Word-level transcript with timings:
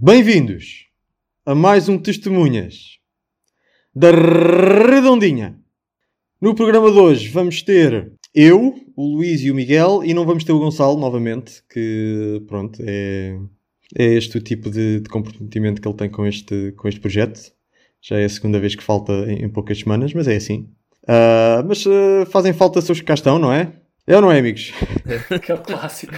Bem-vindos 0.00 0.86
a 1.44 1.56
mais 1.56 1.88
um 1.88 1.98
Testemunhas 1.98 3.00
da 3.92 4.12
Redondinha. 4.12 5.58
No 6.40 6.54
programa 6.54 6.92
de 6.92 6.98
hoje 7.00 7.28
vamos 7.30 7.62
ter 7.62 8.12
eu, 8.32 8.76
o 8.94 9.16
Luís 9.16 9.40
e 9.40 9.50
o 9.50 9.56
Miguel 9.56 10.04
e 10.04 10.14
não 10.14 10.24
vamos 10.24 10.44
ter 10.44 10.52
o 10.52 10.58
Gonçalo 10.60 10.96
novamente, 11.00 11.64
que 11.68 12.40
pronto, 12.46 12.80
é, 12.86 13.40
é 13.98 14.04
este 14.14 14.38
o 14.38 14.40
tipo 14.40 14.70
de, 14.70 15.00
de 15.00 15.08
que 15.10 15.88
ele 15.88 15.96
tem 15.96 16.08
com 16.08 16.24
este, 16.24 16.70
com 16.76 16.86
este 16.86 17.00
projeto. 17.00 17.52
Já 18.00 18.20
é 18.20 18.24
a 18.24 18.28
segunda 18.28 18.60
vez 18.60 18.76
que 18.76 18.84
falta 18.84 19.12
em, 19.26 19.46
em 19.46 19.48
poucas 19.48 19.80
semanas, 19.80 20.14
mas 20.14 20.28
é 20.28 20.36
assim. 20.36 20.70
Uh, 21.02 21.66
mas 21.66 21.84
uh, 21.86 22.24
fazem 22.30 22.52
falta 22.52 22.80
seus 22.80 23.00
que 23.00 23.06
cá 23.06 23.14
estão, 23.14 23.36
não 23.36 23.52
é? 23.52 23.72
É 24.08 24.16
ou 24.16 24.22
não 24.22 24.32
é, 24.32 24.38
amigos? 24.38 24.72
Aquele 25.30 25.58
clássico. 25.58 26.14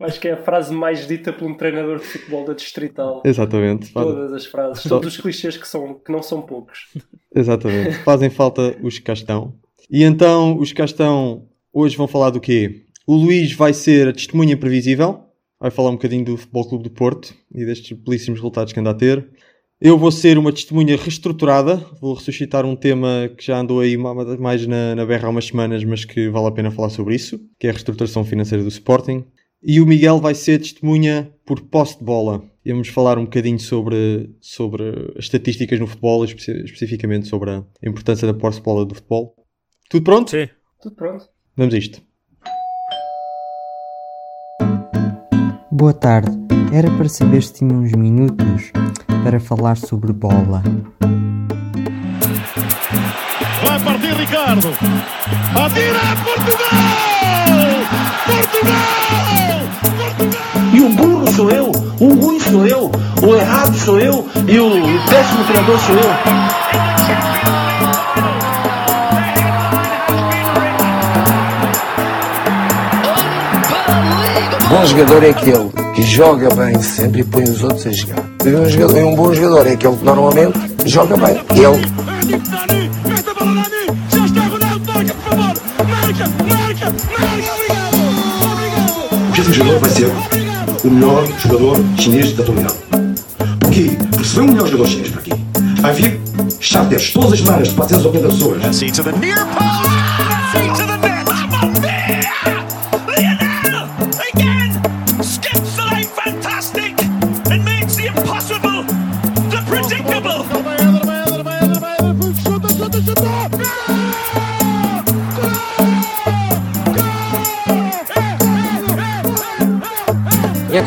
Acho 0.00 0.18
que 0.18 0.26
é 0.26 0.32
a 0.32 0.42
frase 0.42 0.74
mais 0.74 1.06
dita 1.06 1.34
por 1.34 1.46
um 1.46 1.54
treinador 1.54 1.98
de 1.98 2.04
futebol 2.06 2.46
da 2.46 2.54
Distrital. 2.54 3.22
Exatamente. 3.26 3.92
Todas 3.92 4.32
as 4.32 4.46
frases, 4.46 4.82
todos 4.84 5.14
os 5.14 5.20
clichês 5.20 5.54
que, 5.54 5.68
são, 5.68 6.00
que 6.00 6.10
não 6.10 6.22
são 6.22 6.40
poucos. 6.40 6.88
Exatamente. 7.34 7.98
Fazem 7.98 8.30
falta 8.30 8.74
os 8.82 8.98
que 8.98 9.04
cá 9.04 9.12
estão. 9.12 9.52
E 9.90 10.02
então, 10.02 10.58
os 10.58 10.70
que 10.70 10.78
cá 10.78 10.86
estão 10.86 11.46
hoje 11.70 11.94
vão 11.94 12.08
falar 12.08 12.30
do 12.30 12.40
quê? 12.40 12.84
O 13.06 13.14
Luís 13.14 13.52
vai 13.52 13.74
ser 13.74 14.08
a 14.08 14.12
testemunha 14.12 14.54
imprevisível. 14.54 15.24
Vai 15.60 15.70
falar 15.70 15.90
um 15.90 15.96
bocadinho 15.96 16.24
do 16.24 16.38
Futebol 16.38 16.66
Clube 16.66 16.84
do 16.84 16.90
Porto 16.90 17.34
e 17.54 17.66
destes 17.66 17.98
belíssimos 17.98 18.40
resultados 18.40 18.72
que 18.72 18.80
anda 18.80 18.90
a 18.90 18.94
ter. 18.94 19.28
Eu 19.86 19.98
vou 19.98 20.10
ser 20.10 20.38
uma 20.38 20.50
testemunha 20.50 20.96
reestruturada, 20.96 21.76
vou 22.00 22.14
ressuscitar 22.14 22.64
um 22.64 22.74
tema 22.74 23.30
que 23.36 23.44
já 23.44 23.58
andou 23.58 23.80
aí 23.80 23.98
mais 23.98 24.66
na, 24.66 24.94
na 24.94 25.04
berra 25.04 25.26
há 25.26 25.30
umas 25.30 25.44
semanas, 25.44 25.84
mas 25.84 26.06
que 26.06 26.26
vale 26.30 26.46
a 26.46 26.52
pena 26.52 26.70
falar 26.70 26.88
sobre 26.88 27.14
isso, 27.14 27.38
que 27.60 27.66
é 27.66 27.70
a 27.70 27.72
reestruturação 27.74 28.24
financeira 28.24 28.64
do 28.64 28.70
Sporting. 28.70 29.26
E 29.62 29.82
o 29.82 29.86
Miguel 29.86 30.20
vai 30.20 30.34
ser 30.34 30.58
testemunha 30.58 31.30
por 31.44 31.60
posse 31.60 31.98
de 31.98 32.04
bola. 32.04 32.42
Vamos 32.64 32.88
falar 32.88 33.18
um 33.18 33.24
bocadinho 33.24 33.60
sobre, 33.60 34.34
sobre 34.40 34.84
as 35.18 35.26
estatísticas 35.26 35.78
no 35.78 35.86
futebol, 35.86 36.24
espe 36.24 36.50
especificamente 36.64 37.28
sobre 37.28 37.50
a 37.50 37.62
importância 37.82 38.26
da 38.26 38.32
posse 38.32 38.60
de 38.60 38.64
bola 38.64 38.86
do 38.86 38.94
futebol. 38.94 39.36
Tudo 39.90 40.02
pronto? 40.02 40.30
Sim. 40.30 40.48
Tudo 40.80 40.94
pronto. 40.96 41.28
Vamos 41.54 41.74
a 41.74 41.76
isto. 41.76 42.00
Boa 45.76 45.92
tarde. 45.92 46.30
Era 46.72 46.88
para 46.88 47.08
saber 47.08 47.42
se 47.42 47.54
tinha 47.54 47.74
uns 47.74 47.90
minutos 47.90 48.70
para 49.24 49.40
falar 49.40 49.76
sobre 49.76 50.12
bola. 50.12 50.62
Vai 53.66 53.80
partir 53.80 54.14
Ricardo. 54.14 54.68
Atira 54.68 55.98
Portugal! 56.22 56.78
Portugal! 58.24 59.62
Portugal! 59.88 60.72
E 60.72 60.80
o 60.80 60.90
burro 60.90 61.32
sou 61.32 61.50
eu, 61.50 61.72
o 61.98 62.14
ruim 62.24 62.38
sou 62.38 62.64
eu, 62.64 62.92
o 63.26 63.34
errado 63.34 63.74
sou 63.74 63.98
eu 63.98 64.28
e 64.46 64.60
o 64.60 64.70
péssimo 65.10 65.44
treinador 65.44 65.80
sou 65.80 65.96
eu. 65.96 67.73
Bom 74.84 74.88
jogador 74.88 75.24
é 75.24 75.30
aquele 75.30 75.70
que 75.94 76.02
joga 76.02 76.54
bem 76.54 76.82
sempre 76.82 77.22
e 77.22 77.24
põe 77.24 77.42
os 77.44 77.62
outros 77.62 77.86
a 77.86 77.90
jogar. 77.90 78.22
E 78.44 78.48
um, 78.48 78.68
jogador, 78.68 78.98
um 78.98 79.16
bom 79.16 79.32
jogador 79.32 79.66
é 79.66 79.72
aquele 79.72 79.96
que 79.96 80.04
normalmente 80.04 80.58
joga 80.84 81.16
bem. 81.16 81.40
Ele. 81.52 81.86
O 89.22 89.32
próximo 89.32 89.54
jogador 89.54 89.78
vai 89.80 89.90
ser 89.90 90.12
o 90.84 90.90
melhor 90.90 91.26
jogador 91.38 91.80
chinês 91.98 92.32
da 92.34 92.42
atualidade. 92.42 92.74
Porquê? 93.60 93.96
Porque 94.10 94.24
se 94.24 94.36
vem 94.36 94.44
o 94.44 94.52
melhor 94.52 94.66
jogador 94.66 94.86
chinês 94.86 95.08
para 95.08 95.20
aqui, 95.20 95.32
vai 95.80 95.94
vir 95.94 96.20
charters 96.60 97.10
todas 97.10 97.32
as 97.32 97.38
semanas 97.40 97.68
de 97.68 97.74
480 97.74 98.28
pessoas. 98.28 98.62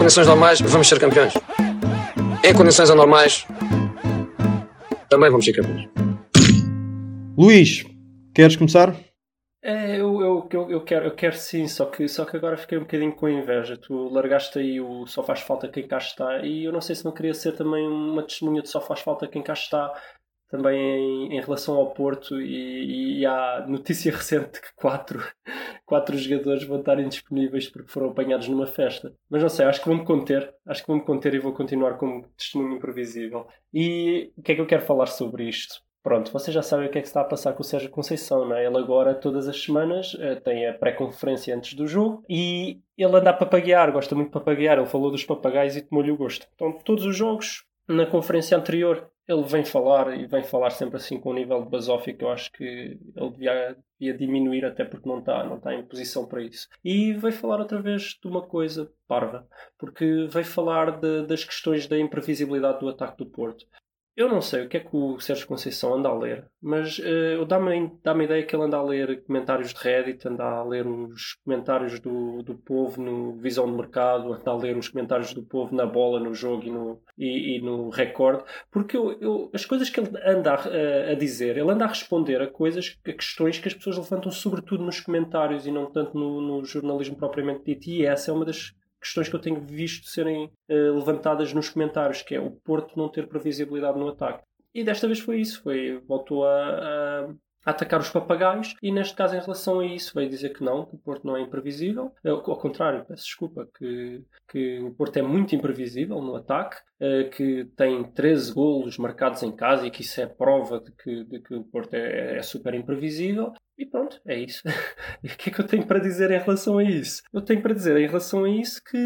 Condições 0.08 0.28
normais, 0.28 0.62
vamos 0.62 0.88
ser 0.88 1.00
campeões. 1.02 1.34
Em 2.42 2.54
condições 2.54 2.90
anormais, 2.90 3.46
também 5.10 5.30
vamos 5.30 5.44
ser 5.44 5.52
campeões. 5.52 5.90
Luís, 7.38 7.86
queres 8.34 8.56
começar? 8.56 8.96
É, 9.62 10.00
eu, 10.00 10.22
eu, 10.22 10.50
eu, 10.50 10.72
eu 10.72 10.82
quero, 10.82 11.08
eu 11.08 11.12
quero 11.14 11.36
sim, 11.36 11.68
só 11.68 11.88
que, 11.88 12.08
só 12.08 12.24
que 12.24 12.38
agora 12.38 12.56
fiquei 12.56 12.78
um 12.78 12.82
bocadinho 12.82 13.12
com 13.14 13.28
inveja. 13.28 13.76
Tu 13.76 14.08
largaste 14.08 14.58
aí 14.60 14.80
o 14.80 15.06
só 15.06 15.22
faz 15.22 15.42
falta 15.42 15.68
quem 15.68 15.86
cá 15.86 15.98
está 15.98 16.40
e 16.40 16.64
eu 16.64 16.72
não 16.72 16.80
sei 16.80 16.96
se 16.96 17.04
não 17.04 17.12
queria 17.12 17.34
ser 17.34 17.52
também 17.52 17.86
uma 17.86 18.24
testemunha 18.24 18.62
de 18.62 18.70
só 18.70 18.80
faz 18.80 19.02
falta 19.02 19.28
quem 19.28 19.44
cá 19.44 19.52
está 19.52 19.92
também 20.50 20.80
em, 20.80 21.38
em 21.38 21.42
relação 21.42 21.76
ao 21.76 21.92
Porto 21.92 22.40
e, 22.42 23.20
e 23.20 23.26
há 23.26 23.66
notícia 23.68 24.12
recente 24.16 24.62
que 24.62 24.74
quatro, 24.76 25.22
quatro 25.86 26.18
jogadores 26.18 26.64
vão 26.64 26.80
estar 26.80 27.00
indisponíveis 27.00 27.68
porque 27.70 27.92
foram 27.92 28.10
apanhados 28.10 28.48
numa 28.48 28.68
festa. 28.68 29.14
Mas 29.30 29.42
não 29.42 29.50
sei, 29.50 29.66
acho 29.66 29.82
que 29.82 29.88
vou-me 29.88 30.06
conter, 30.06 30.54
acho 30.66 30.82
que 30.82 30.88
vou-me 30.88 31.04
conter 31.04 31.34
e 31.34 31.40
vou 31.40 31.54
continuar 31.54 31.98
como 31.98 32.28
testemunho 32.38 32.78
imprevisível. 32.78 33.48
E 33.74 34.32
o 34.38 34.42
que 34.42 34.52
é 34.52 34.56
que 34.56 34.62
eu 34.62 34.68
quero 34.68 34.86
falar 34.86 35.08
sobre 35.08 35.44
isto? 35.48 35.86
Pronto, 36.08 36.32
vocês 36.32 36.54
já 36.54 36.62
sabem 36.62 36.88
o 36.88 36.90
que 36.90 37.00
é 37.00 37.02
que 37.02 37.08
está 37.08 37.20
a 37.20 37.26
passar 37.26 37.52
com 37.52 37.62
o 37.62 37.66
Sérgio 37.66 37.90
Conceição, 37.90 38.48
não 38.48 38.56
é? 38.56 38.66
Ele 38.66 38.78
agora, 38.78 39.14
todas 39.14 39.46
as 39.46 39.62
semanas, 39.62 40.16
eh, 40.18 40.36
tem 40.36 40.66
a 40.66 40.74
pré-conferência 40.74 41.54
antes 41.54 41.74
do 41.74 41.86
jogo 41.86 42.24
e 42.30 42.80
ele 42.98 43.18
anda 43.18 43.32
a 43.32 43.34
papaguear, 43.34 43.92
gosta 43.92 44.16
muito 44.16 44.30
de 44.30 44.34
papaguear. 44.34 44.78
Ele 44.78 44.88
falou 44.88 45.12
dos 45.12 45.26
papagaios 45.26 45.76
e 45.76 45.82
tomou-lhe 45.82 46.10
o 46.10 46.16
gosto. 46.16 46.48
Então, 46.56 46.72
todos 46.72 47.06
os 47.06 47.14
jogos, 47.14 47.66
na 47.90 48.06
conferência 48.06 48.58
anterior, 48.58 49.12
ele 49.28 49.44
vem 49.44 49.66
falar 49.66 50.18
e 50.18 50.26
vem 50.26 50.44
falar 50.44 50.70
sempre 50.70 50.96
assim 50.98 51.20
com 51.20 51.32
um 51.32 51.34
nível 51.34 51.62
de 51.62 51.70
basófia 51.70 52.14
que 52.14 52.24
eu 52.24 52.30
acho 52.30 52.52
que 52.52 52.98
ele 53.16 53.30
devia, 53.32 53.78
devia 54.00 54.18
diminuir, 54.18 54.64
até 54.64 54.86
porque 54.86 55.08
não 55.08 55.20
está, 55.20 55.44
não 55.44 55.58
está 55.58 55.74
em 55.74 55.84
posição 55.86 56.26
para 56.26 56.42
isso. 56.42 56.68
E 56.84 57.14
veio 57.14 57.34
falar 57.34 57.60
outra 57.60 57.82
vez 57.82 58.18
de 58.22 58.28
uma 58.28 58.42
coisa 58.42 58.92
parva, 59.08 59.46
porque 59.78 60.28
veio 60.30 60.46
falar 60.46 61.00
de, 61.00 61.26
das 61.28 61.44
questões 61.44 61.88
da 61.88 62.00
imprevisibilidade 62.00 62.80
do 62.80 62.90
ataque 62.90 63.18
do 63.18 63.26
Porto. 63.26 63.66
Eu 64.18 64.28
não 64.28 64.42
sei 64.42 64.66
o 64.66 64.68
que 64.68 64.78
é 64.78 64.80
que 64.80 64.90
o 64.92 65.20
Sérgio 65.20 65.46
Conceição 65.46 65.94
anda 65.94 66.10
a 66.10 66.18
ler, 66.18 66.50
mas 66.60 66.98
uh, 66.98 67.46
dá-me 67.46 67.92
dá 68.04 68.14
a 68.14 68.24
ideia 68.24 68.44
que 68.44 68.56
ele 68.56 68.64
anda 68.64 68.76
a 68.76 68.82
ler 68.82 69.24
comentários 69.24 69.72
de 69.72 69.80
Reddit, 69.80 70.28
anda 70.28 70.44
a 70.44 70.64
ler 70.64 70.88
os 70.88 71.36
comentários 71.46 72.00
do, 72.00 72.42
do 72.42 72.56
povo 72.56 73.00
no 73.00 73.38
Visão 73.38 73.68
de 73.68 73.78
Mercado, 73.78 74.34
anda 74.34 74.50
a 74.50 74.58
ler 74.58 74.76
os 74.76 74.90
comentários 74.90 75.36
do 75.36 75.44
povo 75.44 75.76
na 75.76 75.86
bola, 75.86 76.20
no 76.20 76.34
jogo 76.34 76.64
e 76.64 76.72
no, 76.72 77.00
e, 77.16 77.58
e 77.58 77.62
no 77.62 77.90
recorde, 77.90 78.44
porque 78.72 78.98
eu, 78.98 79.12
eu, 79.22 79.52
as 79.54 79.66
coisas 79.66 79.88
que 79.88 80.00
ele 80.00 80.10
anda 80.26 80.56
a, 80.56 81.12
a, 81.12 81.14
dizer, 81.14 81.56
ele 81.56 81.70
anda 81.70 81.86
a 81.86 81.90
responder 81.90 82.42
a 82.42 82.48
coisas, 82.48 82.98
a 83.08 83.14
questões 83.14 83.60
que 83.60 83.68
as 83.68 83.76
pessoas 83.76 83.98
levantam 83.98 84.32
sobretudo 84.32 84.84
nos 84.84 85.00
comentários 85.00 85.68
e 85.68 85.72
não 85.72 85.92
tanto 85.92 86.18
no, 86.18 86.42
no 86.42 86.66
jornalismo 86.66 87.16
propriamente 87.16 87.66
dito, 87.66 87.88
e 87.88 88.04
essa 88.04 88.32
é 88.32 88.34
uma 88.34 88.46
das 88.46 88.74
questões 89.02 89.30
que 89.30 89.36
eu 89.36 89.40
tenho 89.40 89.60
visto 89.62 90.08
serem 90.08 90.46
uh, 90.46 90.96
levantadas 90.96 91.54
nos 91.54 91.70
comentários, 91.70 92.22
que 92.22 92.36
é 92.36 92.40
o 92.40 92.52
Porto 92.52 92.98
não 92.98 93.10
ter 93.10 93.28
previsibilidade 93.28 93.98
no 93.98 94.10
ataque. 94.10 94.44
E 94.74 94.84
desta 94.84 95.08
vez 95.08 95.20
foi 95.20 95.40
isso, 95.42 95.62
foi, 95.64 96.00
voltou 96.08 96.46
a, 96.46 97.30
atacar 97.68 98.00
os 98.00 98.10
papagaios 98.10 98.76
e 98.82 98.92
neste 98.92 99.14
caso 99.14 99.36
em 99.36 99.42
relação 99.42 99.82
a 99.82 99.86
isso 99.86 100.14
veio 100.16 100.30
dizer 100.30 100.54
que 100.54 100.64
não, 100.64 100.86
que 100.86 100.96
o 100.96 100.98
Porto 100.98 101.28
não 101.28 101.36
é 101.36 101.42
imprevisível. 101.42 102.14
Ao 102.26 102.58
contrário, 102.58 103.04
peço 103.06 103.26
desculpa, 103.26 103.68
que, 103.78 104.24
que 104.50 104.80
o 104.80 104.92
Porto 104.92 105.18
é 105.18 105.22
muito 105.22 105.54
imprevisível 105.54 106.22
no 106.22 106.38
ataque, 106.38 106.78
uh, 107.02 107.30
que 107.30 107.66
tem 107.76 108.04
13 108.04 108.54
golos 108.54 108.98
marcados 108.98 109.44
em 109.44 109.52
casa 109.52 109.86
e 109.86 109.92
que 109.92 110.02
isso 110.02 110.22
é 110.22 110.26
prova 110.26 110.80
de 110.80 110.92
que, 110.94 111.26
de 111.26 111.42
que 111.42 111.56
o 111.56 111.64
Porto 111.66 111.94
é, 111.94 112.38
é 112.38 112.42
super 112.42 112.74
imprevisível. 112.74 113.52
E 113.78 113.86
pronto, 113.86 114.20
é 114.26 114.40
isso. 114.40 114.64
e 115.22 115.28
o 115.28 115.38
que 115.38 115.50
é 115.50 115.54
que 115.54 115.60
eu 115.60 115.68
tenho 115.68 115.86
para 115.86 116.00
dizer 116.00 116.32
em 116.32 116.40
relação 116.40 116.78
a 116.78 116.84
isso? 116.84 117.22
Eu 117.34 117.42
tenho 117.42 117.62
para 117.62 117.74
dizer 117.74 117.98
em 117.98 118.08
relação 118.08 118.46
a 118.46 118.50
isso 118.50 118.82
que 118.82 118.98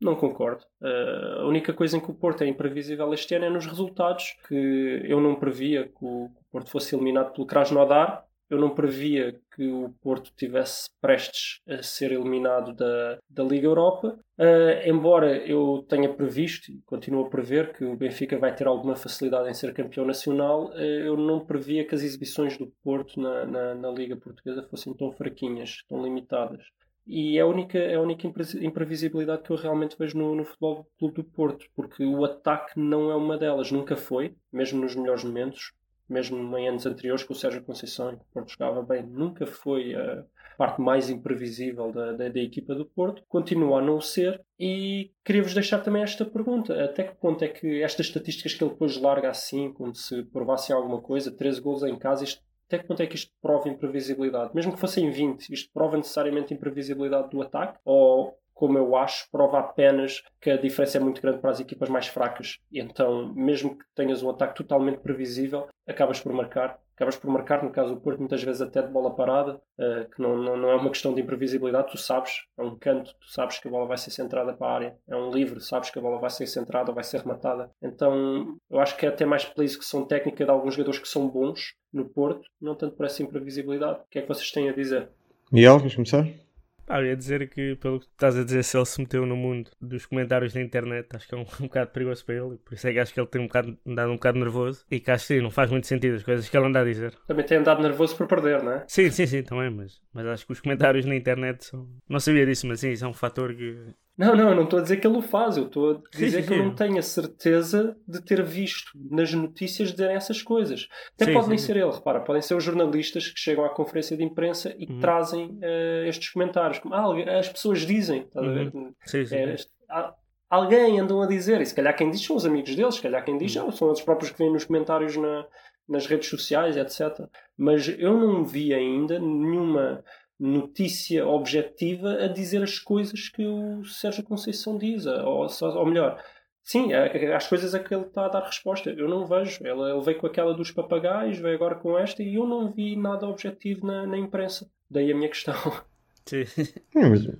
não 0.00 0.16
concordo. 0.16 0.64
Uh, 0.80 1.40
a 1.42 1.46
única 1.46 1.74
coisa 1.74 1.98
em 1.98 2.00
que 2.00 2.10
o 2.10 2.14
Porto 2.14 2.42
é 2.42 2.46
imprevisível 2.46 3.12
este 3.12 3.34
ano 3.34 3.44
é 3.44 3.50
nos 3.50 3.66
resultados, 3.66 4.34
que 4.48 5.02
eu 5.04 5.20
não 5.20 5.38
previa 5.38 5.84
que 5.84 6.02
o 6.04 6.30
Porto 6.50 6.70
fosse 6.70 6.94
eliminado 6.94 7.32
pelo 7.32 7.46
Krasnodar, 7.46 8.24
eu 8.50 8.58
não 8.58 8.74
previa 8.74 9.40
que 9.54 9.70
o 9.70 9.94
Porto 10.02 10.32
tivesse 10.36 10.90
prestes 11.00 11.60
a 11.68 11.82
ser 11.84 12.10
eliminado 12.10 12.74
da, 12.74 13.18
da 13.30 13.44
Liga 13.44 13.68
Europa. 13.68 14.18
Uh, 14.36 14.88
embora 14.88 15.36
eu 15.46 15.86
tenha 15.88 16.12
previsto 16.12 16.72
e 16.72 16.82
continuo 16.84 17.24
a 17.24 17.30
prever 17.30 17.72
que 17.72 17.84
o 17.84 17.96
Benfica 17.96 18.36
vai 18.38 18.52
ter 18.54 18.66
alguma 18.66 18.96
facilidade 18.96 19.48
em 19.48 19.54
ser 19.54 19.72
campeão 19.72 20.04
nacional, 20.04 20.70
uh, 20.70 20.80
eu 20.80 21.16
não 21.16 21.38
previa 21.38 21.86
que 21.86 21.94
as 21.94 22.02
exibições 22.02 22.58
do 22.58 22.72
Porto 22.82 23.20
na, 23.20 23.46
na, 23.46 23.74
na, 23.76 23.90
Liga 23.90 24.16
Portuguesa 24.16 24.66
fossem 24.68 24.92
tão 24.94 25.12
fraquinhas, 25.12 25.84
tão 25.88 26.02
limitadas. 26.02 26.64
E 27.06 27.38
é 27.38 27.42
a 27.42 27.46
única, 27.46 27.78
é 27.78 27.94
a 27.94 28.00
única 28.00 28.26
impre- 28.26 28.66
imprevisibilidade 28.66 29.42
que 29.42 29.50
eu 29.50 29.56
realmente 29.56 29.96
vejo 29.96 30.18
no, 30.18 30.34
no 30.34 30.44
Futebol 30.44 30.86
Clube 30.98 31.14
do 31.14 31.24
Porto, 31.24 31.66
porque 31.76 32.04
o 32.04 32.24
ataque 32.24 32.78
não 32.78 33.12
é 33.12 33.14
uma 33.14 33.38
delas, 33.38 33.70
nunca 33.70 33.96
foi, 33.96 34.34
mesmo 34.52 34.80
nos 34.80 34.96
melhores 34.96 35.22
momentos, 35.22 35.72
mesmo 36.12 36.56
em 36.58 36.68
anos 36.68 36.86
anteriores 36.86 37.24
com 37.24 37.32
o 37.32 37.36
Sérgio 37.36 37.62
Conceição, 37.62 38.16
que 38.16 38.22
o 38.22 38.32
Porto 38.32 38.50
jogava 38.50 38.82
bem, 38.82 39.02
nunca 39.02 39.46
foi 39.46 39.94
a 39.94 40.24
parte 40.58 40.80
mais 40.80 41.08
imprevisível 41.08 41.90
da, 41.90 42.12
da, 42.12 42.28
da 42.28 42.40
equipa 42.40 42.74
do 42.74 42.84
Porto, 42.84 43.22
continua 43.28 43.78
a 43.78 43.82
não 43.82 44.00
ser, 44.00 44.42
e 44.58 45.10
queria-vos 45.24 45.54
deixar 45.54 45.78
também 45.78 46.02
esta 46.02 46.24
pergunta, 46.24 46.84
até 46.84 47.04
que 47.04 47.14
ponto 47.14 47.42
é 47.42 47.48
que 47.48 47.82
estas 47.82 48.06
estatísticas 48.06 48.54
que 48.54 48.62
ele 48.62 48.72
depois 48.72 48.96
larga 48.96 49.30
assim, 49.30 49.72
como 49.72 49.94
se 49.94 50.22
provassem 50.24 50.76
alguma 50.76 51.00
coisa, 51.00 51.30
13 51.30 51.60
gols 51.60 51.82
em 51.82 51.98
casa, 51.98 52.24
isto 52.24 52.42
até 52.70 52.78
que 52.78 52.86
ponto 52.86 53.02
é 53.02 53.06
que 53.08 53.16
isto 53.16 53.32
prova 53.42 53.68
imprevisibilidade? 53.68 54.54
Mesmo 54.54 54.72
que 54.72 54.78
fossem 54.78 55.10
20, 55.10 55.52
isto 55.52 55.72
prova 55.72 55.96
necessariamente 55.96 56.54
imprevisibilidade 56.54 57.28
do 57.28 57.42
ataque? 57.42 57.76
Ou, 57.84 58.38
como 58.60 58.76
eu 58.76 58.94
acho, 58.94 59.26
prova 59.32 59.58
apenas 59.58 60.22
que 60.38 60.50
a 60.50 60.58
diferença 60.58 60.98
é 60.98 61.00
muito 61.00 61.22
grande 61.22 61.38
para 61.38 61.48
as 61.48 61.60
equipas 61.60 61.88
mais 61.88 62.08
fracas? 62.08 62.58
E 62.70 62.78
então, 62.78 63.32
mesmo 63.34 63.78
que 63.78 63.84
tenhas 63.94 64.22
um 64.22 64.28
ataque 64.28 64.54
totalmente 64.54 64.98
previsível, 64.98 65.66
acabas 65.88 66.20
por 66.20 66.30
marcar. 66.34 66.78
Acabas 66.94 67.16
por 67.16 67.30
marcar, 67.30 67.64
no 67.64 67.70
caso 67.70 67.94
do 67.94 68.00
Porto, 68.02 68.18
muitas 68.18 68.42
vezes 68.42 68.60
até 68.60 68.82
de 68.82 68.92
bola 68.92 69.14
parada, 69.16 69.54
uh, 69.54 70.10
que 70.14 70.20
não, 70.20 70.36
não, 70.36 70.58
não, 70.58 70.68
é 70.68 70.76
uma 70.76 70.90
questão 70.90 71.14
de 71.14 71.22
imprevisibilidade, 71.22 71.90
tu 71.90 71.96
sabes, 71.96 72.42
é 72.58 72.62
um 72.62 72.76
canto, 72.78 73.14
tu 73.18 73.32
sabes 73.32 73.58
que 73.58 73.66
a 73.66 73.70
bola 73.70 73.86
vai 73.86 73.96
ser 73.96 74.10
centrada 74.10 74.52
para 74.52 74.66
a 74.66 74.74
área, 74.74 74.96
é 75.08 75.16
um 75.16 75.30
livre, 75.30 75.58
sabes 75.62 75.88
que 75.88 75.98
a 75.98 76.02
bola 76.02 76.20
vai 76.20 76.28
ser 76.28 76.46
centrada 76.46 76.90
ou 76.90 76.94
vai 76.94 77.02
ser 77.02 77.22
rematada. 77.22 77.70
Então, 77.82 78.58
eu 78.70 78.78
acho 78.78 78.94
que 78.98 79.06
é 79.06 79.08
até 79.08 79.24
mais 79.24 79.46
pela 79.46 79.64
execução 79.64 80.04
técnica 80.04 80.44
de 80.44 80.50
alguns 80.50 80.74
jogadores 80.74 81.00
que 81.00 81.08
são 81.08 81.26
bons 81.26 81.74
no 81.90 82.04
Porto, 82.04 82.46
não 82.60 82.74
tanto 82.74 82.94
por 82.94 83.06
essa 83.06 83.22
imprevisibilidade. 83.22 84.00
O 84.00 84.10
que 84.10 84.18
é 84.18 84.22
que 84.22 84.28
vocês 84.28 84.50
têm 84.50 84.68
a 84.68 84.74
dizer? 84.74 85.08
Miguel, 85.50 85.78
queres 85.78 85.94
começar? 85.94 86.26
Ah, 86.90 87.00
eu 87.00 87.06
ia 87.06 87.16
dizer 87.16 87.48
que, 87.48 87.76
pelo 87.76 88.00
que 88.00 88.06
estás 88.06 88.36
a 88.36 88.42
dizer, 88.42 88.64
se 88.64 88.76
ele 88.76 88.84
se 88.84 89.00
meteu 89.00 89.24
no 89.24 89.36
mundo 89.36 89.70
dos 89.80 90.06
comentários 90.06 90.52
na 90.54 90.60
internet, 90.60 91.06
acho 91.14 91.28
que 91.28 91.34
é 91.36 91.38
um, 91.38 91.42
um 91.60 91.66
bocado 91.68 91.92
perigoso 91.92 92.24
para 92.24 92.34
ele. 92.34 92.58
Por 92.64 92.74
isso 92.74 92.88
é 92.88 92.92
que 92.92 92.98
acho 92.98 93.14
que 93.14 93.20
ele 93.20 93.28
tem 93.28 93.40
um 93.40 93.46
bocado, 93.46 93.78
andado 93.86 94.10
um 94.10 94.14
bocado 94.14 94.38
nervoso. 94.40 94.84
E 94.90 94.98
que 94.98 95.08
acho 95.08 95.24
que 95.28 95.34
sim, 95.34 95.40
não 95.40 95.52
faz 95.52 95.70
muito 95.70 95.86
sentido 95.86 96.16
as 96.16 96.24
coisas 96.24 96.48
que 96.48 96.56
ele 96.56 96.66
anda 96.66 96.80
a 96.80 96.84
dizer. 96.84 97.14
Também 97.28 97.46
tem 97.46 97.58
andado 97.58 97.80
nervoso 97.80 98.16
por 98.16 98.26
perder, 98.26 98.60
não 98.60 98.72
é? 98.72 98.84
Sim, 98.88 99.08
sim, 99.12 99.24
sim, 99.24 99.42
também. 99.44 99.70
Mas, 99.70 100.00
mas 100.12 100.26
acho 100.26 100.44
que 100.44 100.52
os 100.52 100.60
comentários 100.60 101.06
na 101.06 101.14
internet 101.14 101.64
são. 101.64 101.88
Não 102.08 102.18
sabia 102.18 102.44
disso, 102.44 102.66
mas 102.66 102.80
sim, 102.80 102.90
isso 102.90 103.04
é 103.04 103.08
um 103.08 103.14
fator 103.14 103.54
que. 103.54 103.94
Não, 104.20 104.36
não, 104.36 104.50
eu 104.50 104.54
não 104.54 104.64
estou 104.64 104.78
a 104.78 104.82
dizer 104.82 104.98
que 104.98 105.06
ele 105.06 105.16
o 105.16 105.22
faz, 105.22 105.56
eu 105.56 105.64
estou 105.64 105.92
a 105.92 106.00
dizer 106.14 106.42
sim, 106.42 106.46
que 106.46 106.52
eu 106.52 106.62
não 106.62 106.74
tenho 106.74 106.98
a 106.98 107.02
certeza 107.02 107.96
de 108.06 108.20
ter 108.20 108.42
visto 108.42 108.92
nas 109.10 109.32
notícias 109.32 109.92
dizerem 109.92 110.14
essas 110.14 110.42
coisas. 110.42 110.88
Até 111.14 111.24
sim, 111.24 111.32
pode 111.32 111.48
nem 111.48 111.56
ser 111.56 111.78
ele, 111.78 111.90
repara, 111.90 112.20
podem 112.20 112.42
ser 112.42 112.54
os 112.54 112.62
jornalistas 112.62 113.30
que 113.30 113.40
chegam 113.40 113.64
à 113.64 113.70
conferência 113.70 114.18
de 114.18 114.22
imprensa 114.22 114.74
e 114.78 114.84
uhum. 114.84 115.00
trazem 115.00 115.46
uh, 115.46 116.06
estes 116.06 116.28
comentários. 116.28 116.78
Como, 116.80 116.94
ah, 116.94 117.38
as 117.38 117.48
pessoas 117.48 117.80
dizem, 117.86 118.20
estás 118.20 118.46
a 118.46 118.52
ver? 118.52 118.70
Uhum. 118.74 118.92
Sim, 119.06 119.24
sim. 119.24 119.36
É, 119.36 119.56
alguém 120.50 121.00
andam 121.00 121.22
a 121.22 121.26
dizer, 121.26 121.62
e 121.62 121.64
se 121.64 121.74
calhar 121.74 121.96
quem 121.96 122.10
diz 122.10 122.22
são 122.22 122.36
os 122.36 122.44
amigos 122.44 122.76
deles, 122.76 122.96
se 122.96 123.00
calhar 123.00 123.24
quem 123.24 123.38
diz 123.38 123.56
uhum. 123.56 123.72
são 123.72 123.90
os 123.90 124.02
próprios 124.02 124.30
que 124.30 124.38
vêm 124.38 124.52
nos 124.52 124.64
comentários 124.64 125.16
na, 125.16 125.46
nas 125.88 126.06
redes 126.06 126.28
sociais, 126.28 126.76
etc. 126.76 127.26
Mas 127.56 127.88
eu 127.88 128.18
não 128.18 128.44
vi 128.44 128.74
ainda 128.74 129.18
nenhuma 129.18 130.04
notícia 130.40 131.26
objetiva 131.26 132.24
a 132.24 132.26
dizer 132.26 132.62
as 132.62 132.78
coisas 132.78 133.28
que 133.28 133.46
o 133.46 133.84
Sérgio 133.84 134.24
Conceição 134.24 134.78
diz, 134.78 135.04
ou, 135.04 135.46
ou 135.62 135.86
melhor, 135.86 136.18
sim, 136.62 136.94
as 136.94 137.46
coisas 137.46 137.74
a 137.74 137.78
que 137.78 137.94
ele 137.94 138.06
está 138.06 138.24
a 138.24 138.28
dar 138.28 138.46
resposta. 138.46 138.90
Eu 138.90 139.08
não 139.08 139.26
vejo. 139.26 139.58
Ele, 139.60 139.92
ele 139.92 140.00
veio 140.00 140.18
com 140.18 140.26
aquela 140.26 140.54
dos 140.54 140.70
papagaios, 140.70 141.38
veio 141.38 141.54
agora 141.54 141.74
com 141.74 141.98
esta, 141.98 142.22
e 142.22 142.36
eu 142.36 142.46
não 142.46 142.72
vi 142.72 142.96
nada 142.96 143.28
objetivo 143.28 143.86
na, 143.86 144.06
na 144.06 144.16
imprensa. 144.16 144.70
Daí 144.90 145.12
a 145.12 145.14
minha 145.14 145.28
questão. 145.28 145.54
Sim. 146.24 146.44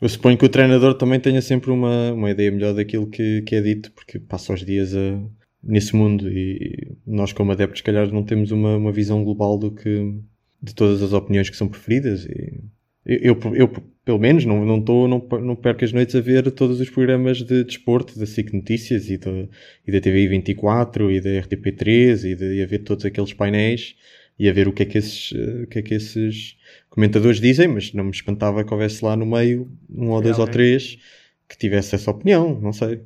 eu 0.00 0.08
suponho 0.08 0.38
que 0.38 0.46
o 0.46 0.48
treinador 0.48 0.94
também 0.94 1.18
tenha 1.18 1.42
sempre 1.42 1.70
uma, 1.70 2.12
uma 2.12 2.30
ideia 2.30 2.52
melhor 2.52 2.72
daquilo 2.72 3.10
que, 3.10 3.42
que 3.42 3.56
é 3.56 3.60
dito, 3.60 3.90
porque 3.92 4.20
passa 4.20 4.52
os 4.52 4.64
dias 4.64 4.94
a, 4.94 5.20
nesse 5.60 5.96
mundo 5.96 6.28
e 6.30 6.96
nós, 7.04 7.32
como 7.32 7.50
adeptos, 7.50 7.78
se 7.78 7.84
calhar 7.84 8.10
não 8.12 8.22
temos 8.22 8.52
uma, 8.52 8.76
uma 8.76 8.92
visão 8.92 9.24
global 9.24 9.58
do 9.58 9.72
que 9.72 10.20
de 10.64 10.74
todas 10.74 11.02
as 11.02 11.12
opiniões 11.12 11.50
que 11.50 11.56
são 11.56 11.68
preferidas. 11.68 12.24
E 12.24 12.60
eu, 13.04 13.38
eu, 13.42 13.54
eu, 13.54 13.68
pelo 14.04 14.18
menos, 14.18 14.44
não, 14.46 14.64
não, 14.64 14.80
tô, 14.80 15.06
não, 15.06 15.18
não 15.40 15.54
perco 15.54 15.84
as 15.84 15.92
noites 15.92 16.14
a 16.14 16.20
ver 16.20 16.50
todos 16.52 16.80
os 16.80 16.88
programas 16.88 17.42
de 17.42 17.62
desporto, 17.62 18.14
de 18.14 18.20
da 18.20 18.26
SIC 18.26 18.52
Notícias 18.52 19.10
e 19.10 19.18
da, 19.18 19.30
e 19.86 19.92
da 19.92 20.00
TVI 20.00 20.28
24 20.28 21.10
e 21.10 21.20
da 21.20 21.30
RTP3 21.30 22.24
e, 22.24 22.34
de, 22.34 22.54
e 22.54 22.62
a 22.62 22.66
ver 22.66 22.78
todos 22.78 23.04
aqueles 23.04 23.34
painéis 23.34 23.94
e 24.38 24.48
a 24.48 24.52
ver 24.52 24.66
o 24.66 24.72
que 24.72 24.82
é 24.82 24.86
que 24.86 24.98
esses, 24.98 25.32
o 25.32 25.66
que 25.66 25.78
é 25.78 25.82
que 25.82 25.94
esses 25.94 26.56
comentadores 26.88 27.40
dizem, 27.40 27.68
mas 27.68 27.92
não 27.92 28.04
me 28.04 28.10
espantava 28.10 28.64
que 28.64 28.72
houvesse 28.72 29.04
lá 29.04 29.14
no 29.14 29.26
meio 29.26 29.70
um 29.90 30.08
ou 30.08 30.22
dois 30.22 30.38
ou 30.38 30.46
três 30.46 30.98
que 31.46 31.58
tivesse 31.58 31.94
essa 31.94 32.10
opinião, 32.10 32.58
não 32.60 32.72
sei. 32.72 33.02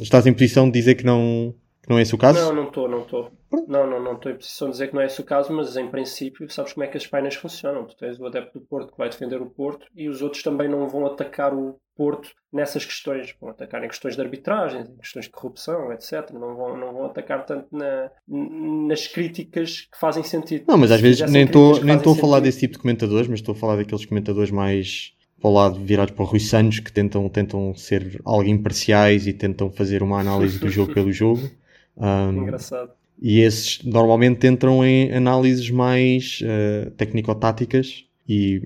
Estás 0.00 0.26
em 0.26 0.32
posição 0.32 0.66
de 0.66 0.78
dizer 0.78 0.94
que 0.94 1.04
não, 1.04 1.54
que 1.84 1.90
não 1.90 1.98
é 1.98 2.02
esse 2.02 2.14
o 2.14 2.18
caso? 2.18 2.40
Não, 2.40 2.54
não 2.54 2.68
estou, 2.68 2.88
não 2.88 3.02
estou. 3.02 3.30
Não, 3.68 3.86
não, 3.86 4.02
não 4.02 4.14
estou 4.14 4.32
em 4.32 4.36
posição 4.36 4.68
de 4.68 4.72
dizer 4.72 4.88
que 4.88 4.94
não 4.94 5.02
é 5.02 5.06
esse 5.06 5.20
o 5.20 5.24
caso, 5.24 5.52
mas 5.52 5.76
em 5.76 5.86
princípio 5.86 6.50
sabes 6.50 6.72
como 6.72 6.84
é 6.84 6.86
que 6.86 6.96
as 6.96 7.06
painas 7.06 7.34
funcionam. 7.34 7.84
Tu 7.84 7.94
tens 7.96 8.18
o 8.18 8.26
adepto 8.26 8.58
do 8.58 8.64
Porto 8.64 8.92
que 8.92 8.98
vai 8.98 9.10
defender 9.10 9.40
o 9.42 9.46
Porto 9.46 9.86
e 9.94 10.08
os 10.08 10.22
outros 10.22 10.42
também 10.42 10.66
não 10.66 10.88
vão 10.88 11.04
atacar 11.04 11.54
o 11.54 11.78
Porto 11.94 12.30
nessas 12.50 12.86
questões. 12.86 13.34
Vão 13.38 13.50
atacar 13.50 13.84
em 13.84 13.88
questões 13.88 14.16
de 14.16 14.22
arbitragem, 14.22 14.80
em 14.80 14.96
questões 14.96 15.26
de 15.26 15.30
corrupção, 15.30 15.92
etc. 15.92 16.30
Não 16.32 16.56
vão, 16.56 16.76
não 16.76 16.92
vão 16.94 17.04
atacar 17.04 17.44
tanto 17.44 17.66
na, 17.70 18.10
nas 18.26 19.06
críticas 19.06 19.82
que 19.82 19.98
fazem 19.98 20.22
sentido. 20.22 20.64
Não, 20.66 20.78
mas 20.78 20.90
às 20.90 21.02
vezes 21.02 21.30
nem 21.30 21.44
estou 21.44 21.84
nem 21.84 21.96
a 21.96 22.14
falar 22.14 22.40
desse 22.40 22.60
tipo 22.60 22.72
de 22.72 22.78
comentadores, 22.78 23.28
mas 23.28 23.40
estou 23.40 23.54
a 23.54 23.58
falar 23.58 23.76
daqueles 23.76 24.06
comentadores 24.06 24.50
mais 24.50 25.12
para 25.38 25.50
o 25.50 25.52
lado 25.52 25.84
virados 25.84 26.14
para 26.14 26.24
o 26.24 26.26
Rui 26.26 26.40
Santos 26.40 26.80
que 26.80 26.90
tentam, 26.90 27.28
tentam 27.28 27.74
ser 27.74 28.18
algo 28.24 28.48
imparciais 28.48 29.26
e 29.26 29.32
tentam 29.34 29.70
fazer 29.70 30.02
uma 30.02 30.18
análise 30.18 30.58
do 30.58 30.70
jogo 30.70 30.94
pelo 30.94 31.12
jogo. 31.12 31.42
Um, 31.96 32.42
Engraçado. 32.42 32.92
E 33.20 33.40
esses 33.40 33.82
normalmente 33.84 34.46
entram 34.46 34.84
em 34.84 35.12
análises 35.12 35.70
mais 35.70 36.40
uh, 36.42 36.90
técnico-táticas 36.92 38.04
e, 38.28 38.60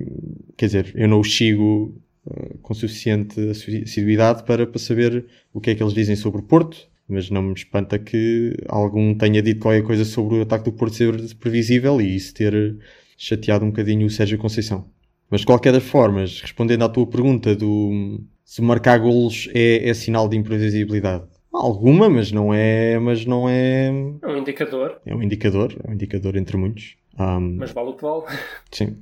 quer 0.56 0.66
dizer, 0.66 0.92
eu 0.94 1.06
não 1.06 1.20
os 1.20 1.36
sigo 1.36 1.94
uh, 2.26 2.58
com 2.58 2.74
suficiente 2.74 3.38
assiduidade 3.50 4.44
para, 4.44 4.66
para 4.66 4.78
saber 4.78 5.26
o 5.52 5.60
que 5.60 5.70
é 5.70 5.74
que 5.74 5.82
eles 5.82 5.94
dizem 5.94 6.16
sobre 6.16 6.40
o 6.40 6.44
Porto, 6.44 6.88
mas 7.06 7.30
não 7.30 7.42
me 7.42 7.54
espanta 7.54 7.98
que 7.98 8.54
algum 8.68 9.14
tenha 9.14 9.42
dito 9.42 9.60
qualquer 9.60 9.82
coisa 9.82 10.04
sobre 10.04 10.36
o 10.36 10.42
ataque 10.42 10.64
do 10.64 10.72
Porto 10.72 10.94
ser 10.94 11.34
previsível 11.36 12.00
e 12.00 12.16
isso 12.16 12.34
ter 12.34 12.76
chateado 13.16 13.64
um 13.64 13.68
bocadinho 13.68 14.06
o 14.06 14.10
Sérgio 14.10 14.38
Conceição. 14.38 14.86
Mas 15.30 15.40
de 15.40 15.46
qualquer 15.46 15.72
das 15.72 15.82
formas, 15.82 16.40
respondendo 16.40 16.84
à 16.84 16.88
tua 16.88 17.06
pergunta 17.06 17.54
do 17.54 18.20
se 18.44 18.62
marcar 18.62 18.98
golos 18.98 19.48
é, 19.52 19.88
é 19.88 19.94
sinal 19.94 20.26
de 20.26 20.36
imprevisibilidade, 20.38 21.26
Alguma, 21.58 22.08
mas 22.08 22.30
não 22.30 22.54
é. 22.54 22.98
Mas 22.98 23.26
não 23.26 23.48
é. 23.48 23.88
É 24.22 24.26
um 24.26 24.38
indicador. 24.38 25.00
É 25.04 25.14
um 25.14 25.22
indicador, 25.22 25.74
é 25.84 25.90
um 25.90 25.94
indicador 25.94 26.36
entre 26.36 26.56
muitos. 26.56 26.96
Um, 27.18 27.56
mas 27.56 27.72
vale 27.72 27.90
o 27.90 27.94
que 27.94 28.02
vale. 28.02 28.22
Sim. 28.70 28.96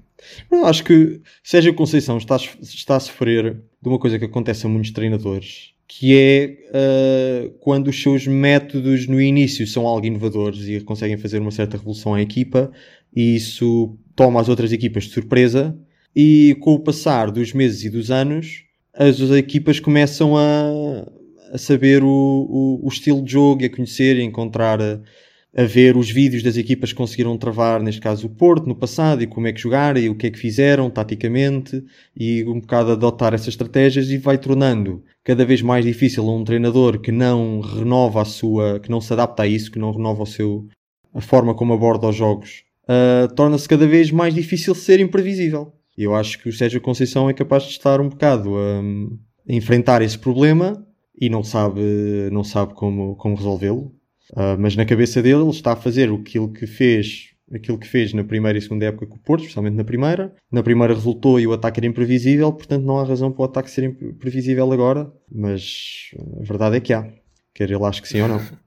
Não, 0.51 0.65
acho 0.65 0.83
que 0.83 1.21
Sérgio 1.45 1.75
Conceição 1.75 2.17
está, 2.17 2.37
está 2.37 2.97
a 2.97 3.01
sofrer 3.01 3.53
de 3.83 3.89
uma 3.89 3.99
coisa 3.99 4.19
que 4.19 4.25
acontece 4.25 4.65
a 4.65 4.69
muitos 4.69 4.91
treinadores, 4.91 5.75
que 5.87 6.17
é 6.17 6.57
uh, 6.71 7.51
quando 7.61 7.89
os 7.89 8.03
seus 8.03 8.27
métodos 8.27 9.07
no 9.07 9.21
início 9.21 9.67
são 9.67 9.87
algo 9.87 10.07
inovadores 10.07 10.67
e 10.67 10.81
conseguem 10.81 11.19
fazer 11.19 11.39
uma 11.39 11.51
certa 11.51 11.77
revolução 11.77 12.15
à 12.15 12.23
equipa, 12.23 12.73
e 13.15 13.37
isso 13.37 13.97
toma 14.17 14.41
as 14.41 14.49
outras 14.49 14.73
equipas 14.73 15.05
de 15.05 15.11
surpresa, 15.11 15.79
e 16.15 16.57
com 16.61 16.73
o 16.73 16.81
passar 16.81 17.31
dos 17.31 17.53
meses 17.53 17.85
e 17.85 17.91
dos 17.91 18.11
anos, 18.11 18.65
as, 18.95 19.21
as 19.21 19.31
equipas 19.33 19.79
começam 19.79 20.37
a, 20.37 21.07
a 21.57 21.59
saber 21.59 22.05
o, 22.05 22.07
o, 22.09 22.87
o, 22.87 22.89
estilo 22.89 23.23
de 23.23 23.33
jogo 23.33 23.63
e 23.63 23.65
a 23.65 23.71
conhecer 23.71 24.19
e 24.19 24.23
encontrar 24.23 24.79
a, 24.81 25.01
a, 25.57 25.65
ver 25.65 25.97
os 25.97 26.11
vídeos 26.11 26.43
das 26.43 26.59
equipas 26.59 26.91
que 26.91 26.99
conseguiram 26.99 27.37
travar, 27.39 27.83
neste 27.83 28.01
caso 28.01 28.27
o 28.27 28.31
Porto, 28.31 28.67
no 28.67 28.75
passado, 28.75 29.23
e 29.23 29.27
como 29.27 29.47
é 29.47 29.55
que 29.55 29.61
jogaram 29.61 29.99
e 29.99 30.11
o 30.11 30.15
que 30.15 30.27
é 30.27 30.31
que 30.31 30.39
fizeram 30.39 30.91
taticamente 30.91 31.83
e 32.15 32.45
um 32.45 32.61
bocado 32.61 32.93
adotar 32.93 33.33
essas 33.33 33.49
estratégias 33.49 34.11
e 34.11 34.19
vai 34.19 34.37
tornando 34.37 35.03
cada 35.25 35.47
vez 35.47 35.63
mais 35.63 35.83
difícil 35.83 36.29
a 36.29 36.37
um 36.37 36.45
treinador 36.45 37.01
que 37.01 37.11
não 37.11 37.61
renova 37.61 38.21
a 38.21 38.27
sua, 38.27 38.79
que 38.79 38.91
não 38.91 39.01
se 39.01 39.15
adapta 39.15 39.45
a 39.45 39.47
isso, 39.47 39.73
que 39.73 39.79
não 39.79 39.93
renova 39.93 40.25
o 40.25 40.27
seu, 40.27 40.67
a 41.15 41.23
forma 41.23 41.55
como 41.55 41.73
aborda 41.73 42.07
os 42.07 42.15
jogos, 42.15 42.65
uh, 42.85 43.35
torna-se 43.35 43.67
cada 43.67 43.87
vez 43.87 44.11
mais 44.11 44.35
difícil 44.35 44.75
ser 44.75 45.01
imprevisível. 45.01 45.73
Eu 45.97 46.15
acho 46.15 46.39
que 46.39 46.51
o 46.51 46.53
Sérgio 46.53 46.83
Conceição 46.83 47.31
é 47.31 47.33
capaz 47.33 47.63
de 47.63 47.71
estar 47.71 47.99
um 47.99 48.11
bocado 48.11 48.59
a 48.59 48.83
enfrentar 49.49 50.03
esse 50.03 50.19
problema 50.19 50.86
e 51.19 51.29
não 51.29 51.43
sabe, 51.43 51.81
não 52.31 52.45
sabe 52.45 52.75
como, 52.75 53.17
como 53.17 53.37
resolvê-lo. 53.37 53.95
Uh, 54.33 54.59
mas 54.59 54.75
na 54.75 54.85
cabeça 54.85 55.23
dele 55.23 55.43
ele 55.43 55.51
está 55.51 55.73
a 55.73 55.77
fazer 55.77 56.11
aquilo 56.13 56.53
que 56.53 56.67
fez 56.67 57.37
aquilo 57.55 57.79
que 57.79 57.87
fez 57.87 58.13
na 58.13 58.25
primeira 58.25 58.59
e 58.59 58.63
segunda 58.63 58.87
época 58.87 59.07
com 59.07 59.15
o 59.15 59.21
Porto, 59.21 59.43
especialmente 59.43 59.77
na 59.77 59.85
primeira. 59.85 60.35
Na 60.51 60.63
primeira 60.63 60.95
resultou 60.95 61.39
e 61.39 61.47
o 61.47 61.53
ataque 61.53 61.81
era 61.81 61.87
imprevisível, 61.87 62.53
portanto 62.53 62.85
não 62.85 62.99
há 62.99 63.05
razão 63.05 63.31
para 63.31 63.43
o 63.43 63.45
ataque 63.45 63.71
ser 63.71 63.85
imprevisível 63.85 64.73
agora, 64.73 65.13
mas 65.31 66.11
a 66.41 66.45
verdade 66.45 66.77
é 66.77 66.81
que 66.81 66.93
há. 66.93 67.09
Quer 67.55 67.71
ele 67.71 67.85
acho 67.85 68.03
que 68.03 68.09
sim 68.09 68.21
ou 68.21 68.29
não. 68.29 68.41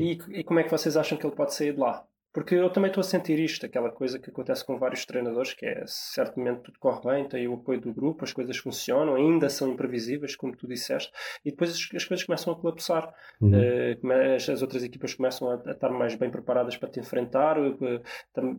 E, 0.00 0.16
e, 0.30 0.44
como 0.44 0.60
é 0.60 0.62
que 0.62 0.70
vocês 0.70 0.96
acham 0.96 1.18
que 1.18 1.26
ele 1.26 1.34
pode 1.34 1.52
sair 1.52 1.72
de 1.72 1.80
lá? 1.80 2.04
Porque 2.32 2.54
eu 2.54 2.70
também 2.70 2.88
estou 2.88 3.00
a 3.00 3.04
sentir 3.04 3.38
isto, 3.38 3.64
aquela 3.64 3.90
coisa 3.90 4.18
que 4.18 4.30
acontece 4.30 4.64
com 4.64 4.78
vários 4.78 5.04
treinadores, 5.06 5.54
que 5.54 5.64
é 5.64 5.82
certamente 5.86 6.62
tudo 6.62 6.78
corre 6.78 7.00
bem, 7.02 7.28
tem 7.28 7.48
o 7.48 7.54
apoio 7.54 7.80
do 7.80 7.92
grupo, 7.92 8.24
as 8.24 8.32
coisas 8.32 8.56
funcionam, 8.58 9.14
ainda 9.14 9.48
são 9.48 9.68
imprevisíveis, 9.68 10.36
como 10.36 10.54
tu 10.54 10.68
disseste, 10.68 11.10
e 11.44 11.50
depois 11.50 11.70
as, 11.70 11.88
as 11.94 12.04
coisas 12.04 12.24
começam 12.24 12.52
a 12.52 12.56
colapsar. 12.56 13.12
Uhum. 13.40 13.52
Uh, 13.52 14.34
as, 14.36 14.48
as, 14.48 14.62
outras 14.62 14.84
equipas 14.84 15.14
começam 15.14 15.50
a, 15.50 15.54
a, 15.66 15.72
estar 15.72 15.90
mais 15.90 16.14
bem 16.14 16.30
preparadas 16.30 16.76
para 16.76 16.88
te 16.88 17.00
enfrentar, 17.00 17.58
uh, 17.58 17.78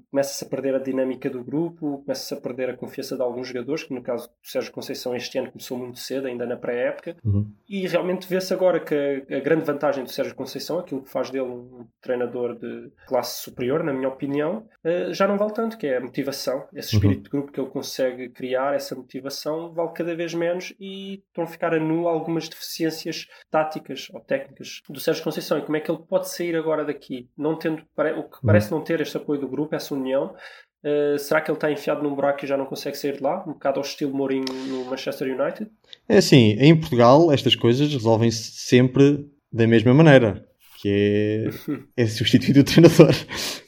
começa-se 0.09 0.43
a 0.43 0.47
perder 0.47 0.75
a 0.75 0.79
dinâmica 0.79 1.29
do 1.29 1.43
grupo, 1.43 1.99
começa-se 2.03 2.33
a 2.33 2.37
perder 2.37 2.71
a 2.71 2.77
confiança 2.77 3.15
de 3.15 3.21
alguns 3.21 3.47
jogadores, 3.47 3.83
que 3.83 3.93
no 3.93 4.01
caso 4.01 4.27
do 4.27 4.33
Sérgio 4.43 4.71
Conceição 4.71 5.15
este 5.15 5.37
ano 5.37 5.51
começou 5.51 5.77
muito 5.77 5.99
cedo, 5.99 6.27
ainda 6.27 6.45
na 6.45 6.57
pré-época, 6.57 7.15
uhum. 7.23 7.51
e 7.67 7.87
realmente 7.87 8.27
vê-se 8.27 8.53
agora 8.53 8.79
que 8.79 8.95
a, 8.95 9.37
a, 9.37 9.39
grande 9.39 9.63
vantagem 9.63 10.03
do 10.03 10.09
Sérgio 10.09 10.35
Conceição, 10.35 10.79
aquilo 10.79 11.03
que 11.03 11.09
faz 11.09 11.29
dele 11.29 11.45
um 11.45 11.85
treinador 12.01 12.57
de 12.57 12.91
classe 13.07 13.43
superior, 13.43 13.58
na 13.83 13.93
minha 13.93 14.09
opinião, 14.09 14.67
uh, 14.83 15.13
já 15.13 15.27
não 15.27 15.37
vale 15.37 15.53
tanto, 15.53 15.77
que 15.77 15.87
é 15.87 15.97
a 15.97 16.01
motivação, 16.01 16.67
esse 16.73 16.95
espírito 16.95 17.17
uhum. 17.17 17.23
de 17.23 17.29
grupo 17.29 17.51
que 17.51 17.59
ele 17.59 17.69
consegue 17.69 18.29
criar, 18.29 18.75
essa 18.75 18.95
motivação, 18.95 19.73
vale 19.73 19.91
cada 19.93 20.15
vez 20.15 20.33
menos 20.33 20.73
e 20.79 21.23
estão 21.27 21.43
a 21.43 21.47
ficar 21.47 21.73
a 21.73 21.79
nu 21.79 22.07
algumas 22.07 22.47
deficiências 22.47 23.27
táticas 23.49 24.07
ou 24.13 24.19
técnicas 24.21 24.81
do 24.89 24.99
Sérgio 24.99 25.23
Conceição 25.23 25.57
e 25.57 25.61
como 25.61 25.77
é 25.77 25.79
que 25.79 25.91
ele 25.91 26.01
pode 26.07 26.29
sair 26.29 26.55
agora 26.55 26.85
daqui, 26.85 27.29
não 27.37 27.57
tendo, 27.57 27.83
o 28.17 28.23
que 28.23 28.45
parece 28.45 28.71
não 28.71 28.81
ter 28.81 29.01
este 29.01 29.17
apoio 29.17 29.39
do 29.39 29.47
grupo, 29.47 29.75
essa 29.75 29.93
união, 29.93 30.35
Uh, 30.81 31.19
será 31.19 31.41
que 31.41 31.51
ele 31.51 31.57
está 31.57 31.69
enfiado 31.69 32.01
num 32.01 32.15
buraco 32.15 32.45
e 32.45 32.47
já 32.47 32.55
não 32.55 32.65
consegue 32.65 32.97
sair 32.97 33.17
de 33.17 33.21
lá? 33.21 33.43
Um 33.45 33.51
bocado 33.51 33.79
ao 33.79 33.85
estilo 33.85 34.13
Mourinho 34.13 34.45
no 34.67 34.85
Manchester 34.85 35.27
United? 35.27 35.69
É 36.07 36.17
assim, 36.17 36.55
em 36.57 36.79
Portugal 36.79 37.31
estas 37.33 37.53
coisas 37.53 37.91
resolvem-se 37.91 38.51
sempre 38.51 39.29
da 39.51 39.67
mesma 39.67 39.93
maneira, 39.93 40.47
que 40.81 41.49
é, 41.97 42.03
é 42.03 42.07
substituir 42.07 42.57
o 42.57 42.63
treinador. 42.63 43.13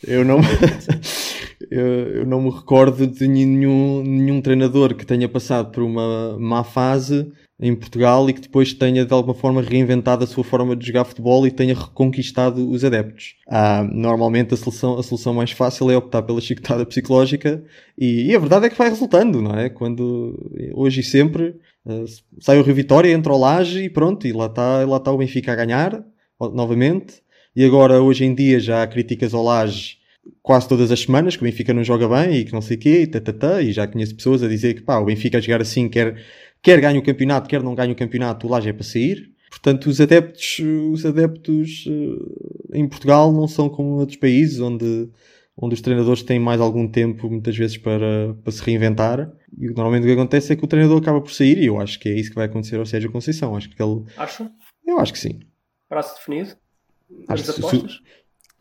Eu 0.08 0.24
não, 0.24 0.40
eu, 1.70 1.86
eu, 2.16 2.26
não 2.26 2.42
me 2.42 2.50
recordo 2.50 3.06
de 3.06 3.28
nenhum, 3.28 4.02
nenhum 4.02 4.42
treinador 4.42 4.96
que 4.96 5.06
tenha 5.06 5.28
passado 5.28 5.72
por 5.72 5.84
uma 5.84 6.38
má 6.40 6.64
fase 6.64 7.30
em 7.60 7.76
Portugal 7.76 8.28
e 8.30 8.34
que 8.34 8.42
depois 8.42 8.74
tenha 8.74 9.06
de 9.06 9.14
alguma 9.14 9.36
forma 9.36 9.62
reinventado 9.62 10.24
a 10.24 10.28
sua 10.28 10.44
forma 10.44 10.76
de 10.76 10.88
jogar 10.88 11.04
futebol 11.04 11.46
e 11.46 11.52
tenha 11.52 11.76
reconquistado 11.76 12.68
os 12.72 12.84
adeptos. 12.84 13.36
Ah, 13.48 13.84
normalmente 13.84 14.54
a 14.54 14.58
solução, 14.58 14.98
a 14.98 15.04
solução 15.04 15.34
mais 15.34 15.52
fácil 15.52 15.92
é 15.92 15.98
optar 15.98 16.24
pela 16.24 16.42
chicotada 16.42 16.86
psicológica 16.86 17.62
e, 17.98 18.32
e, 18.32 18.36
a 18.36 18.40
verdade 18.40 18.66
é 18.66 18.70
que 18.70 18.78
vai 18.78 18.90
resultando, 18.90 19.42
não 19.42 19.54
é? 19.54 19.70
Quando 19.70 20.50
hoje 20.74 21.02
e 21.02 21.04
sempre 21.04 21.56
uh, 21.86 22.06
sai 22.40 22.58
o 22.58 22.64
Rio 22.64 22.74
Vitória, 22.74 23.12
entra 23.12 23.34
o 23.34 23.38
Laje 23.38 23.84
e 23.84 23.90
pronto, 23.90 24.26
e 24.26 24.32
lá 24.32 24.46
está 24.46 24.86
lá 24.86 25.00
tá 25.00 25.12
o 25.12 25.18
Benfica 25.18 25.52
a 25.52 25.56
ganhar 25.56 26.04
novamente. 26.50 27.22
E 27.56 27.66
agora, 27.66 28.02
hoje 28.02 28.26
em 28.26 28.34
dia, 28.34 28.60
já 28.60 28.82
há 28.82 28.88
críticas 28.88 29.34
ao 29.34 29.44
Laje 29.44 29.98
quase 30.42 30.68
todas 30.68 30.92
as 30.92 31.02
semanas 31.02 31.36
que 31.36 31.44
o 31.44 31.46
Benfica 31.46 31.74
não 31.74 31.84
joga 31.84 32.08
bem 32.08 32.38
e 32.38 32.46
que 32.46 32.54
não 32.54 32.62
sei 32.62 32.78
o 32.78 32.80
quê, 32.80 33.02
e, 33.02 33.08
tatata, 33.08 33.62
e 33.62 33.72
já 33.72 33.88
conheço 33.88 34.16
pessoas 34.16 34.44
a 34.44 34.48
dizer 34.48 34.76
que 34.76 34.82
pá, 34.82 35.00
o 35.00 35.06
Benfica 35.06 35.38
a 35.38 35.42
jogar 35.42 35.62
assim 35.62 35.90
quer 35.90 36.16
quer 36.62 36.80
ganhe 36.80 37.00
o 37.00 37.04
campeonato, 37.04 37.50
quer 37.50 37.64
não 37.64 37.74
ganhe 37.74 37.92
o 37.92 37.96
campeonato, 37.96 38.46
o 38.46 38.50
Laje 38.50 38.70
é 38.70 38.74
para 38.74 38.84
sair. 38.84 39.32
Portanto, 39.50 39.88
os 39.88 40.00
adeptos, 40.00 40.60
os 40.92 41.06
adeptos 41.06 41.86
uh, 41.88 42.74
em 42.74 42.88
Portugal 42.88 43.34
não 43.34 43.48
são 43.48 43.68
como 43.68 44.00
outros 44.00 44.18
países 44.18 44.62
onde, 44.62 45.10
onde 45.58 45.74
os 45.74 45.82
treinadores 45.82 46.24
têm 46.24 46.40
mais 46.40 46.62
algum 46.62 46.88
tempo, 46.88 47.30
muitas 47.30 47.58
vezes, 47.58 47.78
para, 47.78 48.34
para 48.44 48.52
se 48.52 48.64
reinventar. 48.64 49.30
E 49.60 49.68
normalmente 49.68 50.04
o 50.04 50.06
que 50.06 50.14
acontece 50.14 50.54
é 50.54 50.56
que 50.56 50.64
o 50.64 50.68
treinador 50.68 51.00
acaba 51.02 51.20
por 51.20 51.34
sair, 51.34 51.58
e 51.58 51.66
eu 51.66 51.82
acho 51.82 52.00
que 52.00 52.08
é 52.08 52.14
isso 52.14 52.30
que 52.30 52.36
vai 52.36 52.46
acontecer 52.46 52.78
ao 52.78 52.86
Sérgio 52.86 53.12
Conceição. 53.12 53.56
Acho 53.56 53.70
que 53.70 53.82
ele. 53.82 54.04
Acho? 54.16 54.50
Eu 54.86 55.00
acho 55.00 55.12
que 55.12 55.20
sim. 55.20 55.40
Prazo 55.92 56.16
definido? 56.16 56.56
Acho 57.28 57.44
que 57.44 57.52
se, 57.52 58.00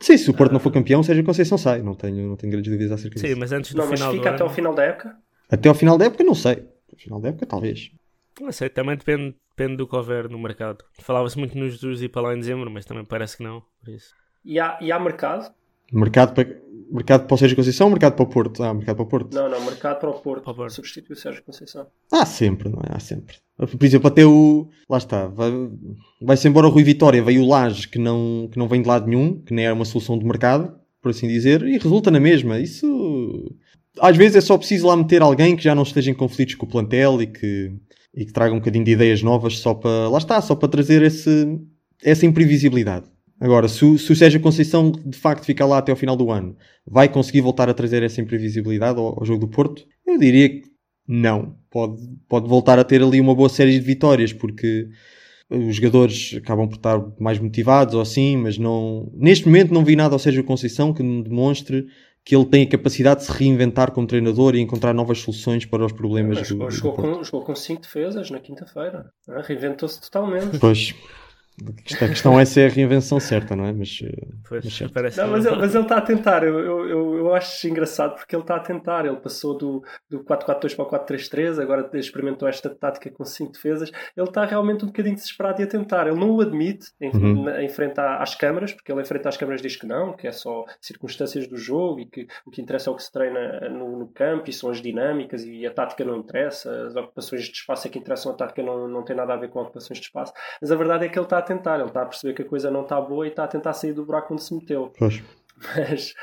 sim, 0.00 0.18
se 0.18 0.30
o 0.30 0.34
Porto 0.34 0.50
não 0.50 0.58
for 0.58 0.72
campeão, 0.72 1.02
Sérgio 1.02 1.24
Conceição 1.24 1.56
sai. 1.56 1.80
Não 1.80 1.94
tenho, 1.94 2.28
não 2.28 2.36
tenho 2.36 2.50
grandes 2.50 2.70
dúvidas 2.70 2.98
acerca 2.98 3.14
disso. 3.14 3.26
Sim, 3.26 3.38
mas 3.38 3.52
antes 3.52 3.72
do 3.72 3.78
não, 3.78 3.84
final 3.84 4.08
mas 4.08 4.16
fica 4.16 4.30
até 4.30 4.42
ano... 4.42 4.48
ao 4.48 4.54
final 4.54 4.74
da 4.74 4.82
época? 4.82 5.16
Até 5.48 5.68
ao 5.68 5.74
final 5.74 5.96
da 5.96 6.06
época, 6.06 6.24
não 6.24 6.34
sei 6.34 6.66
final 7.00 7.20
da 7.20 7.28
época, 7.30 7.46
talvez. 7.46 7.90
Não 8.40 8.52
sei, 8.52 8.68
também 8.68 8.96
depende, 8.96 9.36
depende 9.50 9.76
do 9.76 9.88
que 9.88 9.96
houver 9.96 10.28
no 10.28 10.38
mercado. 10.38 10.84
Falava-se 11.00 11.38
muito 11.38 11.56
nos 11.58 11.72
Jesus 11.72 12.02
ir 12.02 12.08
para 12.08 12.22
lá 12.22 12.34
em 12.34 12.38
dezembro, 12.38 12.70
mas 12.70 12.84
também 12.84 13.04
parece 13.04 13.38
que 13.38 13.42
não. 13.42 13.62
Por 13.82 13.92
isso. 13.92 14.14
E, 14.44 14.58
há, 14.60 14.78
e 14.80 14.92
há 14.92 14.98
mercado? 14.98 15.52
Mercado 15.92 16.34
para, 16.34 16.48
mercado 16.90 17.26
para 17.26 17.34
o 17.34 17.38
Sérgio 17.38 17.56
Conceição 17.56 17.86
ou 17.86 17.90
mercado 17.90 18.14
para 18.14 18.22
o 18.24 18.28
Porto? 18.28 18.62
Ah, 18.62 18.74
mercado 18.74 18.96
para 18.96 19.04
o 19.04 19.08
Porto. 19.08 19.34
Não, 19.34 19.48
não, 19.48 19.64
mercado 19.64 20.00
para 20.00 20.10
o 20.10 20.14
Porto. 20.14 20.42
Para 20.42 20.52
o 20.52 20.56
Porto. 20.56 20.72
Substitui 20.72 21.14
o 21.14 21.18
Sérgio 21.18 21.42
Conceição. 21.44 21.86
Há 22.12 22.26
sempre, 22.26 22.68
não 22.68 22.80
é? 22.80 22.94
Há 22.94 23.00
sempre. 23.00 23.36
Por 23.56 23.84
exemplo, 23.84 24.08
até 24.08 24.24
o. 24.24 24.68
Lá 24.88 24.98
está. 24.98 25.26
Vai, 25.26 25.50
vai-se 26.22 26.48
embora 26.48 26.66
o 26.66 26.70
Rui 26.70 26.82
Vitória, 26.82 27.22
veio 27.22 27.42
o 27.42 27.48
Laje 27.48 27.88
que 27.88 27.98
não, 27.98 28.48
que 28.50 28.58
não 28.58 28.68
vem 28.68 28.82
de 28.82 28.88
lado 28.88 29.06
nenhum, 29.06 29.40
que 29.40 29.52
nem 29.52 29.66
é 29.66 29.72
uma 29.72 29.84
solução 29.84 30.18
de 30.18 30.24
mercado, 30.24 30.74
por 31.02 31.10
assim 31.10 31.28
dizer, 31.28 31.62
e 31.62 31.78
resulta 31.78 32.10
na 32.10 32.20
mesma. 32.20 32.58
Isso 32.58 32.86
às 33.98 34.16
vezes 34.16 34.36
é 34.36 34.40
só 34.40 34.56
preciso 34.56 34.86
lá 34.86 34.96
meter 34.96 35.22
alguém 35.22 35.56
que 35.56 35.62
já 35.62 35.74
não 35.74 35.82
esteja 35.82 36.10
em 36.10 36.14
conflitos 36.14 36.54
com 36.54 36.66
o 36.66 36.68
plantel 36.68 37.20
e 37.22 37.26
que, 37.26 37.72
e 38.14 38.24
que 38.24 38.32
traga 38.32 38.54
um 38.54 38.58
bocadinho 38.58 38.84
de 38.84 38.92
ideias 38.92 39.22
novas 39.22 39.58
só 39.58 39.74
para, 39.74 40.08
lá 40.08 40.18
está, 40.18 40.40
só 40.40 40.54
para 40.54 40.68
trazer 40.68 41.02
esse, 41.02 41.58
essa 42.02 42.24
imprevisibilidade. 42.24 43.06
Agora, 43.40 43.66
se, 43.68 43.82
o, 43.84 43.98
se 43.98 44.12
o 44.12 44.16
Sérgio 44.16 44.40
Conceição 44.40 44.92
de 44.92 45.16
facto 45.16 45.44
ficar 45.44 45.64
lá 45.64 45.78
até 45.78 45.90
ao 45.90 45.96
final 45.96 46.14
do 46.14 46.30
ano, 46.30 46.54
vai 46.86 47.08
conseguir 47.08 47.40
voltar 47.40 47.70
a 47.70 47.74
trazer 47.74 48.02
essa 48.02 48.20
imprevisibilidade 48.20 48.98
ao, 48.98 49.18
ao 49.18 49.24
jogo 49.24 49.46
do 49.46 49.48
Porto? 49.48 49.86
Eu 50.06 50.18
diria 50.18 50.48
que 50.48 50.70
não. 51.08 51.56
Pode, 51.70 52.02
pode 52.28 52.48
voltar 52.48 52.78
a 52.78 52.84
ter 52.84 53.02
ali 53.02 53.20
uma 53.20 53.34
boa 53.34 53.48
série 53.48 53.72
de 53.72 53.80
vitórias, 53.80 54.32
porque 54.32 54.88
os 55.48 55.76
jogadores 55.76 56.34
acabam 56.36 56.68
por 56.68 56.76
estar 56.76 57.02
mais 57.18 57.38
motivados 57.38 57.94
ou 57.94 58.00
assim, 58.00 58.36
mas 58.36 58.58
não, 58.58 59.10
neste 59.14 59.46
momento 59.46 59.72
não 59.72 59.84
vi 59.84 59.96
nada 59.96 60.14
ao 60.14 60.18
Sérgio 60.18 60.44
Conceição 60.44 60.92
que 60.92 61.02
me 61.02 61.22
demonstre 61.22 61.86
que 62.24 62.36
ele 62.36 62.44
tem 62.44 62.64
a 62.64 62.68
capacidade 62.68 63.20
de 63.20 63.26
se 63.26 63.32
reinventar 63.32 63.90
como 63.92 64.06
treinador 64.06 64.54
e 64.54 64.60
encontrar 64.60 64.92
novas 64.92 65.18
soluções 65.18 65.64
para 65.64 65.84
os 65.84 65.92
problemas 65.92 66.38
Mas, 66.38 66.48
do, 66.48 66.70
jogou, 66.70 66.70
do 66.70 66.92
com, 66.92 67.24
jogou 67.24 67.44
com 67.46 67.54
cinco 67.56 67.82
defesas 67.82 68.30
na 68.30 68.38
quinta-feira. 68.38 69.10
É? 69.28 69.40
Reinventou-se 69.40 70.00
totalmente. 70.00 70.58
Pois. 70.58 70.94
A 71.68 72.08
questão 72.08 72.38
é 72.38 72.44
se 72.44 72.60
é 72.60 72.66
a 72.66 72.68
reinvenção 72.70 73.20
certa, 73.20 73.54
não 73.54 73.66
é? 73.66 73.72
Mas, 73.72 74.00
eh, 74.02 74.26
pois, 74.48 74.64
mas, 74.64 74.90
parece 74.92 75.18
não, 75.20 75.28
mas, 75.28 75.44
ele, 75.44 75.56
mas 75.56 75.74
ele 75.74 75.84
está 75.84 75.96
a 75.98 76.00
tentar. 76.00 76.42
Eu, 76.44 76.58
eu, 76.58 77.14
eu 77.18 77.34
acho 77.34 77.68
engraçado 77.68 78.14
porque 78.16 78.34
ele 78.34 78.42
está 78.42 78.56
a 78.56 78.60
tentar. 78.60 79.04
Ele 79.06 79.16
passou 79.16 79.56
do, 79.56 79.82
do 80.08 80.20
4-4-2 80.24 80.74
para 80.76 80.84
o 80.84 80.88
4-3-3, 81.06 81.60
agora 81.62 81.88
experimentou 81.94 82.48
esta 82.48 82.70
tática 82.70 83.10
com 83.10 83.24
5 83.24 83.52
defesas. 83.52 83.90
Ele 84.16 84.26
está 84.28 84.44
realmente 84.44 84.84
um 84.84 84.88
bocadinho 84.88 85.14
desesperado 85.14 85.60
e 85.60 85.64
a 85.64 85.66
tentar. 85.66 86.06
Ele 86.06 86.18
não 86.18 86.30
o 86.30 86.40
admite 86.40 86.88
em, 87.00 87.10
Uhum. 87.10 87.44
na- 87.44 87.62
em 87.62 87.68
frente 87.68 87.98
às 88.00 88.34
câmaras, 88.34 88.72
porque 88.72 88.90
ele 88.90 89.00
em 89.00 89.04
frente 89.04 89.26
às 89.28 89.36
câmaras 89.36 89.60
diz 89.60 89.76
que 89.76 89.86
não, 89.86 90.12
que 90.12 90.26
é 90.26 90.32
só 90.32 90.64
circunstâncias 90.80 91.46
do 91.46 91.56
jogo 91.56 92.00
e 92.00 92.06
que 92.06 92.26
o 92.46 92.50
que 92.50 92.60
interessa 92.62 92.88
é 92.88 92.92
o 92.92 92.96
que 92.96 93.02
se 93.02 93.12
treina 93.12 93.68
no, 93.68 93.98
no 93.98 94.06
campo 94.08 94.48
e 94.48 94.52
são 94.52 94.70
as 94.70 94.80
dinâmicas 94.80 95.44
e 95.44 95.66
a 95.66 95.70
tática 95.70 96.04
não 96.04 96.16
interessa, 96.16 96.86
as 96.86 96.96
ocupações 96.96 97.44
de 97.44 97.50
espaço 97.52 97.86
é 97.86 97.90
que 97.90 97.98
interessam, 97.98 98.32
a 98.32 98.34
tática 98.34 98.62
não, 98.62 98.88
não 98.88 99.02
tem 99.04 99.14
nada 99.16 99.34
a 99.34 99.36
ver 99.36 99.48
com 99.50 99.60
ocupações 99.60 99.98
de 99.98 100.06
espaço. 100.06 100.32
Mas 100.60 100.70
a 100.72 100.76
verdade 100.76 101.04
é 101.04 101.08
que 101.08 101.18
ele 101.18 101.26
está 101.26 101.38
a 101.38 101.42
tentar, 101.50 101.76
ele 101.78 101.88
está 101.88 102.02
a 102.02 102.06
perceber 102.06 102.34
que 102.34 102.42
a 102.42 102.48
coisa 102.52 102.70
não 102.70 102.82
está 102.82 103.00
boa 103.00 103.26
e 103.26 103.30
está 103.30 103.44
a 103.44 103.48
tentar 103.48 103.72
sair 103.72 103.92
do 103.92 104.04
buraco 104.04 104.32
onde 104.32 104.42
se 104.42 104.54
meteu. 104.54 104.92
Pois. 104.98 105.22
Mas, 105.76 106.14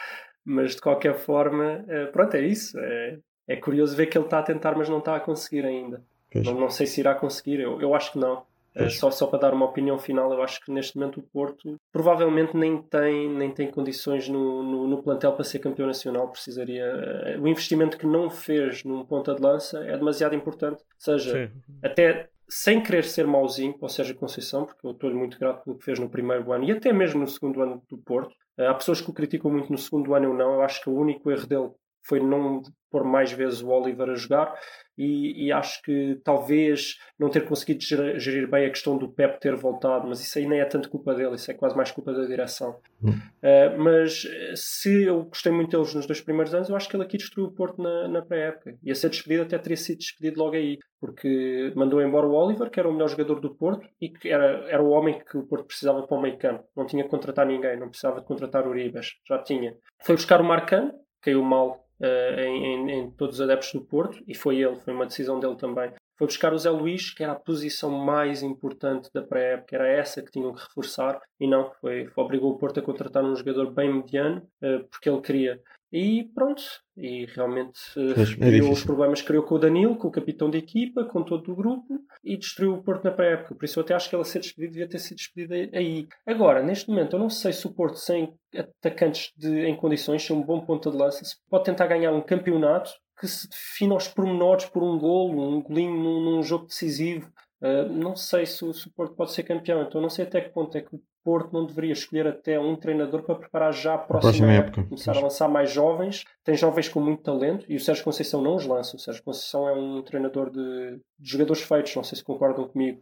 mas 0.43 0.75
de 0.75 0.81
qualquer 0.81 1.15
forma, 1.15 1.83
eh, 1.87 2.05
pronto, 2.07 2.35
é 2.35 2.41
isso. 2.41 2.77
É, 2.79 3.17
é 3.47 3.55
curioso 3.55 3.95
ver 3.95 4.07
que 4.07 4.17
ele 4.17 4.25
está 4.25 4.39
a 4.39 4.43
tentar, 4.43 4.75
mas 4.77 4.89
não 4.89 4.99
está 4.99 5.15
a 5.15 5.19
conseguir 5.19 5.65
ainda. 5.65 6.01
Não, 6.35 6.53
não 6.53 6.69
sei 6.69 6.85
se 6.87 6.99
irá 7.01 7.13
conseguir, 7.15 7.59
eu, 7.59 7.79
eu 7.81 7.93
acho 7.93 8.11
que 8.13 8.19
não. 8.19 8.37
Eh, 8.75 8.83
Pois. 8.83 8.99
Só, 8.99 9.09
só 9.09 9.25
para 9.27 9.39
dar 9.39 9.53
uma 9.53 9.65
opinião 9.65 9.97
final, 9.97 10.31
eu 10.31 10.41
acho 10.43 10.59
que 10.63 10.71
neste 10.71 10.97
momento 10.97 11.19
o 11.19 11.23
Porto 11.23 11.75
provavelmente 11.91 12.55
nem 12.55 12.81
tem, 12.81 13.27
nem 13.29 13.49
tem 13.51 13.71
condições 13.71 14.29
no, 14.29 14.61
no, 14.63 14.87
no 14.87 15.01
plantel 15.03 15.33
para 15.33 15.43
ser 15.43 15.59
campeão 15.59 15.87
nacional. 15.87 16.29
Precisaria. 16.29 16.83
eh, 16.85 17.37
O 17.39 17.47
investimento 17.47 17.97
que 17.97 18.05
não 18.05 18.29
fez 18.29 18.83
num 18.83 19.03
ponta 19.03 19.33
de 19.35 19.41
lança 19.41 19.83
é 19.83 19.97
demasiado 19.97 20.35
importante. 20.35 20.83
Seja, 20.97 21.31
Sim. 21.33 21.51
até 21.83 22.29
sem 22.49 22.81
querer 22.81 23.03
ser 23.03 23.27
mauzinho 23.27 23.77
para 23.77 23.87
o 23.87 23.89
Sérgio 23.89 24.15
Conceição, 24.15 24.65
porque 24.65 24.85
eu 24.85 24.91
estou-lhe 24.91 25.15
muito 25.15 25.37
grato 25.37 25.63
pelo 25.63 25.77
que 25.77 25.85
fez 25.85 25.99
no 25.99 26.09
primeiro 26.09 26.51
ano 26.51 26.63
e 26.65 26.71
até 26.71 26.93
mesmo 26.93 27.19
no 27.21 27.27
segundo 27.27 27.61
ano 27.61 27.81
do 27.89 27.97
Porto. 27.97 28.33
Eh, 28.57 28.67
Há 28.67 28.73
pessoas 28.73 29.01
que 29.01 29.09
o 29.09 29.13
criticam 29.13 29.51
muito 29.51 29.71
no 29.71 29.77
segundo 29.77 30.13
ano, 30.13 30.25
eu 30.27 30.33
não. 30.33 30.53
Eu 30.53 30.61
acho 30.61 30.81
que 30.81 30.89
o 30.89 30.95
único 30.95 31.29
erro 31.29 31.47
dele 31.47 31.69
foi 32.03 32.19
não 32.19 32.61
pôr 32.89 33.03
mais 33.03 33.31
vezes 33.31 33.61
o 33.61 33.67
Oliver 33.67 34.09
a 34.09 34.15
jogar 34.15 34.53
e, 34.97 35.45
e 35.45 35.51
acho 35.51 35.81
que 35.83 36.19
talvez 36.23 36.97
não 37.19 37.29
ter 37.29 37.45
conseguido 37.45 37.83
ger- 37.83 38.19
gerir 38.19 38.49
bem 38.49 38.65
a 38.65 38.69
questão 38.69 38.97
do 38.97 39.09
Pep 39.09 39.39
ter 39.39 39.55
voltado, 39.55 40.07
mas 40.07 40.21
isso 40.21 40.37
aí 40.37 40.47
nem 40.47 40.59
é 40.59 40.65
tanto 40.65 40.89
culpa 40.89 41.13
dele, 41.13 41.35
isso 41.35 41.51
é 41.51 41.53
quase 41.53 41.75
mais 41.75 41.91
culpa 41.91 42.13
da 42.13 42.25
direção. 42.25 42.79
Hum. 43.03 43.11
Uh, 43.11 43.77
mas 43.77 44.25
eh, 44.25 44.53
se 44.55 45.03
eu 45.03 45.23
gostei 45.25 45.51
muito 45.51 45.71
deles 45.71 45.93
nos 45.93 46.07
dois 46.07 46.21
primeiros 46.21 46.53
anos, 46.53 46.69
eu 46.69 46.75
acho 46.75 46.89
que 46.89 46.95
ele 46.95 47.03
aqui 47.03 47.17
destruiu 47.17 47.47
o 47.47 47.51
Porto 47.51 47.81
na, 47.81 48.07
na 48.07 48.21
pré-época. 48.21 48.75
E 48.83 48.91
a 48.91 48.95
ser 48.95 49.09
despedido 49.09 49.43
até 49.43 49.57
teria 49.57 49.77
sido 49.77 49.99
despedido 49.99 50.39
logo 50.39 50.55
aí, 50.55 50.77
porque 50.99 51.71
mandou 51.75 52.01
embora 52.01 52.25
o 52.25 52.33
Oliver, 52.33 52.69
que 52.69 52.79
era 52.79 52.89
o 52.89 52.93
melhor 52.93 53.09
jogador 53.09 53.39
do 53.39 53.55
Porto 53.55 53.87
e 54.01 54.09
que 54.09 54.29
era, 54.29 54.65
era 54.69 54.81
o 54.81 54.89
homem 54.89 55.19
que 55.19 55.37
o 55.37 55.43
Porto 55.43 55.65
precisava 55.65 56.05
para 56.05 56.17
o 56.17 56.21
meio 56.21 56.37
campo. 56.37 56.63
Não 56.75 56.85
tinha 56.85 57.03
que 57.03 57.09
contratar 57.09 57.45
ninguém, 57.45 57.77
não 57.79 57.89
precisava 57.89 58.19
de 58.19 58.25
contratar 58.25 58.67
Uribas, 58.67 59.13
já 59.27 59.37
tinha. 59.39 59.75
Foi 60.01 60.15
buscar 60.15 60.41
o 60.41 60.43
Marcano, 60.43 60.93
caiu 61.21 61.43
mal 61.43 61.86
em, 62.01 62.65
em- 62.65 62.91
em 62.91 63.11
todos 63.11 63.35
os 63.35 63.41
adeptos 63.41 63.73
do 63.73 63.81
Porto, 63.81 64.23
e 64.27 64.35
foi 64.35 64.57
ele, 64.59 64.75
foi 64.77 64.93
uma 64.93 65.05
decisão 65.05 65.39
dele 65.39 65.55
também. 65.55 65.91
Foi 66.17 66.27
buscar 66.27 66.53
o 66.53 66.57
Zé 66.57 66.69
Luís, 66.69 67.13
que 67.13 67.23
era 67.23 67.33
a 67.33 67.39
posição 67.39 67.91
mais 67.91 68.41
importante 68.41 69.09
da 69.13 69.21
pré-época, 69.21 69.75
era 69.75 69.87
essa 69.87 70.21
que 70.21 70.31
tinham 70.31 70.53
que 70.53 70.61
reforçar, 70.61 71.21
e 71.39 71.47
não, 71.47 71.71
foi, 71.79 72.07
foi 72.07 72.23
obrigou 72.23 72.51
o 72.51 72.57
Porto 72.57 72.79
a 72.79 72.83
contratar 72.83 73.23
um 73.23 73.35
jogador 73.35 73.71
bem 73.71 73.93
mediano, 73.93 74.41
uh, 74.63 74.83
porque 74.89 75.09
ele 75.09 75.21
queria. 75.21 75.61
E 75.91 76.25
pronto, 76.35 76.61
e 76.97 77.25
realmente 77.27 77.79
uh, 77.95 78.11
é 78.11 78.35
criou 78.35 78.71
os 78.71 78.83
problemas 78.83 79.21
que 79.21 79.27
criou 79.27 79.43
com 79.43 79.55
o 79.55 79.59
Danilo, 79.59 79.95
com 79.95 80.09
o 80.09 80.11
capitão 80.11 80.49
da 80.49 80.57
equipa, 80.57 81.05
com 81.05 81.23
todo 81.23 81.49
o 81.51 81.55
grupo, 81.55 82.01
e 82.23 82.35
destruiu 82.35 82.73
o 82.73 82.83
Porto 82.83 83.05
na 83.05 83.11
pré-época. 83.11 83.55
Por 83.55 83.63
isso 83.63 83.79
eu 83.79 83.83
até 83.83 83.93
acho 83.93 84.09
que 84.09 84.15
ele 84.15 84.21
a 84.21 84.25
ser 84.25 84.39
despedido 84.39 84.73
devia 84.73 84.89
ter 84.89 84.99
sido 84.99 85.17
despedido 85.17 85.53
aí. 85.53 86.07
Agora, 86.25 86.61
neste 86.61 86.89
momento, 86.89 87.15
eu 87.15 87.19
não 87.19 87.29
sei 87.29 87.53
se 87.53 87.65
o 87.65 87.73
Porto, 87.73 87.97
sem 87.97 88.33
atacantes 88.53 89.31
de, 89.37 89.65
em 89.65 89.75
condições, 89.77 90.25
sem 90.25 90.35
um 90.35 90.43
bom 90.43 90.59
ponto 90.59 90.91
de 90.91 90.97
lança, 90.97 91.23
pode 91.49 91.63
tentar 91.63 91.87
ganhar 91.87 92.11
um 92.11 92.21
campeonato 92.21 92.91
que 93.19 93.27
se 93.27 93.49
define 93.49 93.93
aos 93.93 94.07
pormenores 94.07 94.65
por 94.65 94.83
um 94.83 94.97
golo, 94.97 95.57
um 95.57 95.61
golinho 95.61 95.95
num, 95.95 96.21
num 96.21 96.43
jogo 96.43 96.67
decisivo. 96.67 97.31
Uh, 97.59 97.91
não 97.91 98.15
sei 98.15 98.45
se 98.45 98.63
o, 98.63 98.71
se 98.71 98.87
o, 98.87 98.91
Porto 98.91 99.15
pode 99.15 99.31
ser 99.31 99.41
campeão, 99.41 99.81
então 99.81 99.99
não 99.99 100.11
sei 100.11 100.25
até 100.25 100.39
que 100.39 100.49
ponto 100.49 100.77
é 100.77 100.81
que 100.81 100.95
o 100.95 101.01
Porto 101.23 101.51
não 101.51 101.65
deveria 101.65 101.91
escolher 101.91 102.27
até 102.27 102.59
um 102.59 102.75
treinador 102.75 103.23
para 103.23 103.33
preparar 103.35 103.73
já 103.73 103.95
a 103.95 103.97
próxima, 103.97 104.17
a 104.17 104.21
próxima 104.21 104.53
época. 104.53 104.83
Começar 104.83 105.17
a 105.17 105.19
lançar 105.19 105.47
mais 105.49 105.71
jovens. 105.71 106.23
Tem 106.43 106.55
jovens 106.55 106.87
com 106.87 106.99
muito 106.99 107.23
talento 107.23 107.65
e 107.67 107.75
o 107.75 107.79
Sérgio 107.79 108.03
Conceição 108.03 108.41
não 108.41 108.55
os 108.55 108.65
lança. 108.65 108.95
O 108.95 108.99
Sérgio 108.99 109.23
Conceição 109.23 109.67
é 109.67 109.73
um 109.73 110.01
treinador 110.03 110.51
de, 110.51 110.99
de 111.19 111.29
jogadores 111.31 111.63
feitos, 111.63 111.95
não 111.95 112.03
sei 112.03 112.17
se 112.17 112.23
concordam 112.23 112.67
comigo. 112.67 113.01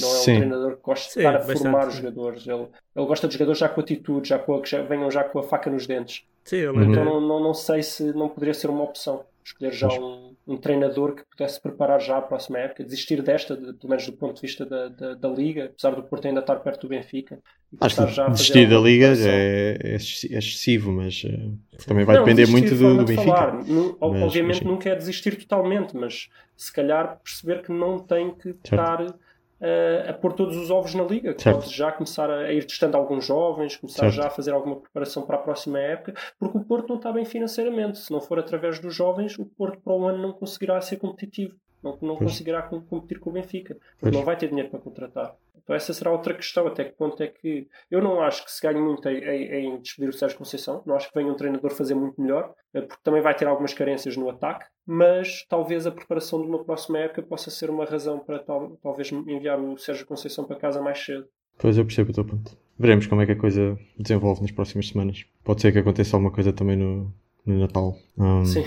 Não 0.00 0.08
é 0.08 0.12
um 0.12 0.16
Sim. 0.16 0.36
treinador 0.38 0.76
que 0.76 0.82
gosta 0.82 1.04
de 1.04 1.20
estar 1.20 1.36
a 1.36 1.38
bastante. 1.38 1.58
formar 1.58 1.88
os 1.88 1.94
jogadores. 1.94 2.46
Ele, 2.48 2.66
ele 2.96 3.06
gosta 3.06 3.28
de 3.28 3.34
jogadores 3.34 3.58
já 3.60 3.68
com 3.68 3.80
atitude, 3.80 4.28
já 4.28 4.38
com 4.40 4.56
a, 4.56 4.60
que 4.60 4.68
já, 4.68 4.82
venham 4.82 5.10
já 5.10 5.22
com 5.22 5.38
a 5.38 5.42
faca 5.44 5.70
nos 5.70 5.86
dentes. 5.86 6.24
Sim, 6.44 6.62
então 6.62 7.04
não, 7.04 7.20
não, 7.20 7.40
não 7.40 7.54
sei 7.54 7.82
se 7.82 8.12
não 8.12 8.28
poderia 8.28 8.52
ser 8.52 8.68
uma 8.68 8.82
opção 8.82 9.24
escolher 9.44 9.72
já 9.72 9.88
um, 9.88 10.34
um, 10.46 10.56
treinador 10.56 11.14
que 11.14 11.22
pudesse 11.24 11.60
preparar 11.60 12.00
já 12.00 12.16
a 12.16 12.22
próxima 12.22 12.58
época, 12.58 12.82
desistir 12.82 13.20
desta, 13.22 13.54
de, 13.54 13.74
pelo 13.74 13.90
menos 13.90 14.06
do 14.06 14.12
ponto 14.14 14.36
de 14.36 14.40
vista 14.40 14.64
da, 14.64 14.88
da, 14.88 15.14
da, 15.14 15.28
Liga, 15.28 15.66
apesar 15.66 15.94
do 15.94 16.02
Porto 16.02 16.26
ainda 16.26 16.40
estar 16.40 16.56
perto 16.56 16.82
do 16.82 16.88
Benfica. 16.88 17.38
Acho 17.80 18.06
que 18.06 18.30
desistir 18.30 18.68
da 18.68 18.78
Liga 18.78 19.12
é, 19.16 19.78
é, 19.82 19.94
excessivo, 19.96 20.92
mas 20.92 21.24
uh, 21.24 21.58
também 21.86 22.04
vai 22.04 22.16
não, 22.16 22.24
depender 22.24 22.50
muito 22.50 22.74
do, 22.74 22.98
do 22.98 23.04
Benfica. 23.04 23.22
Falar. 23.22 23.54
mas, 23.54 23.94
obviamente 24.00 24.64
mas, 24.64 24.72
nunca 24.72 24.88
é 24.88 24.94
desistir 24.94 25.36
totalmente, 25.36 25.94
mas 25.94 26.28
se 26.56 26.72
calhar 26.72 27.20
perceber 27.22 27.62
que 27.62 27.70
não 27.70 27.98
tem 27.98 28.34
que 28.34 28.54
certo. 28.54 28.64
estar 28.64 29.14
a, 29.60 30.10
a 30.10 30.14
pôr 30.14 30.32
todos 30.32 30.56
os 30.56 30.70
ovos 30.70 30.94
na 30.94 31.04
liga. 31.04 31.34
Certo. 31.38 31.60
Pode 31.60 31.74
já 31.74 31.92
começar 31.92 32.30
a, 32.30 32.52
ir 32.52 32.64
testando 32.64 32.96
alguns 32.96 33.24
jovens, 33.24 33.76
começar 33.76 34.02
certo. 34.02 34.14
já 34.14 34.26
a 34.26 34.30
fazer 34.30 34.52
alguma 34.52 34.76
preparação 34.76 35.24
para 35.24 35.36
a 35.36 35.40
próxima 35.40 35.78
época, 35.78 36.14
porque 36.38 36.58
o 36.58 36.64
Porto 36.64 36.88
não 36.88 36.96
está 36.96 37.12
bem 37.12 37.24
financeiramente. 37.24 37.98
Se 37.98 38.12
não 38.12 38.20
for 38.20 38.38
através 38.38 38.78
dos 38.78 38.94
jovens, 38.94 39.38
o 39.38 39.44
Porto 39.44 39.78
para 39.80 39.92
o 39.92 40.06
ano 40.06 40.18
não 40.18 40.32
conseguirá 40.32 40.80
ser 40.80 40.96
competitivo. 40.96 41.54
Não, 41.82 41.98
não 42.00 42.16
conseguirá 42.16 42.62
competir 42.62 43.20
com 43.20 43.28
o 43.28 43.32
Benfica, 43.34 43.74
porque 43.74 43.96
pois. 44.00 44.14
não 44.14 44.24
vai 44.24 44.36
ter 44.38 44.48
dinheiro 44.48 44.70
para 44.70 44.80
contratar. 44.80 45.36
Então 45.64 45.74
essa 45.74 45.92
será 45.92 46.12
outra 46.12 46.34
questão, 46.34 46.66
até 46.66 46.84
que 46.84 46.92
ponto 46.92 47.20
é 47.22 47.26
que... 47.26 47.66
Eu 47.90 48.02
não 48.02 48.20
acho 48.20 48.44
que 48.44 48.52
se 48.52 48.62
ganhe 48.62 48.80
muito 48.80 49.08
em, 49.08 49.18
em, 49.18 49.66
em 49.66 49.80
despedir 49.80 50.10
o 50.10 50.12
Sérgio 50.12 50.38
Conceição, 50.38 50.82
não 50.86 50.94
acho 50.94 51.08
que 51.08 51.18
venha 51.18 51.32
um 51.32 51.36
treinador 51.36 51.70
fazer 51.70 51.94
muito 51.94 52.20
melhor, 52.20 52.54
eh, 52.72 52.82
porque 52.82 53.02
também 53.02 53.22
vai 53.22 53.34
ter 53.34 53.46
algumas 53.46 53.72
carências 53.72 54.16
no 54.16 54.28
ataque, 54.28 54.66
mas 54.86 55.44
talvez 55.48 55.86
a 55.86 55.90
preparação 55.90 56.40
de 56.42 56.48
uma 56.48 56.62
próxima 56.62 56.98
época 56.98 57.22
possa 57.22 57.50
ser 57.50 57.70
uma 57.70 57.86
razão 57.86 58.18
para 58.18 58.38
tal, 58.38 58.78
talvez 58.82 59.10
enviar 59.10 59.58
o 59.58 59.76
Sérgio 59.78 60.06
Conceição 60.06 60.44
para 60.44 60.56
casa 60.56 60.82
mais 60.82 61.02
cedo. 61.02 61.26
Pois 61.58 61.78
eu 61.78 61.84
percebo 61.84 62.10
o 62.10 62.14
teu 62.14 62.24
ponto. 62.24 62.56
Veremos 62.78 63.06
como 63.06 63.22
é 63.22 63.26
que 63.26 63.32
a 63.32 63.36
coisa 63.36 63.78
desenvolve 63.98 64.42
nas 64.42 64.50
próximas 64.50 64.88
semanas. 64.88 65.24
Pode 65.44 65.62
ser 65.62 65.72
que 65.72 65.78
aconteça 65.78 66.16
alguma 66.16 66.32
coisa 66.32 66.52
também 66.52 66.76
no, 66.76 67.12
no 67.46 67.60
Natal. 67.60 67.96
Um, 68.18 68.44
Sim. 68.44 68.64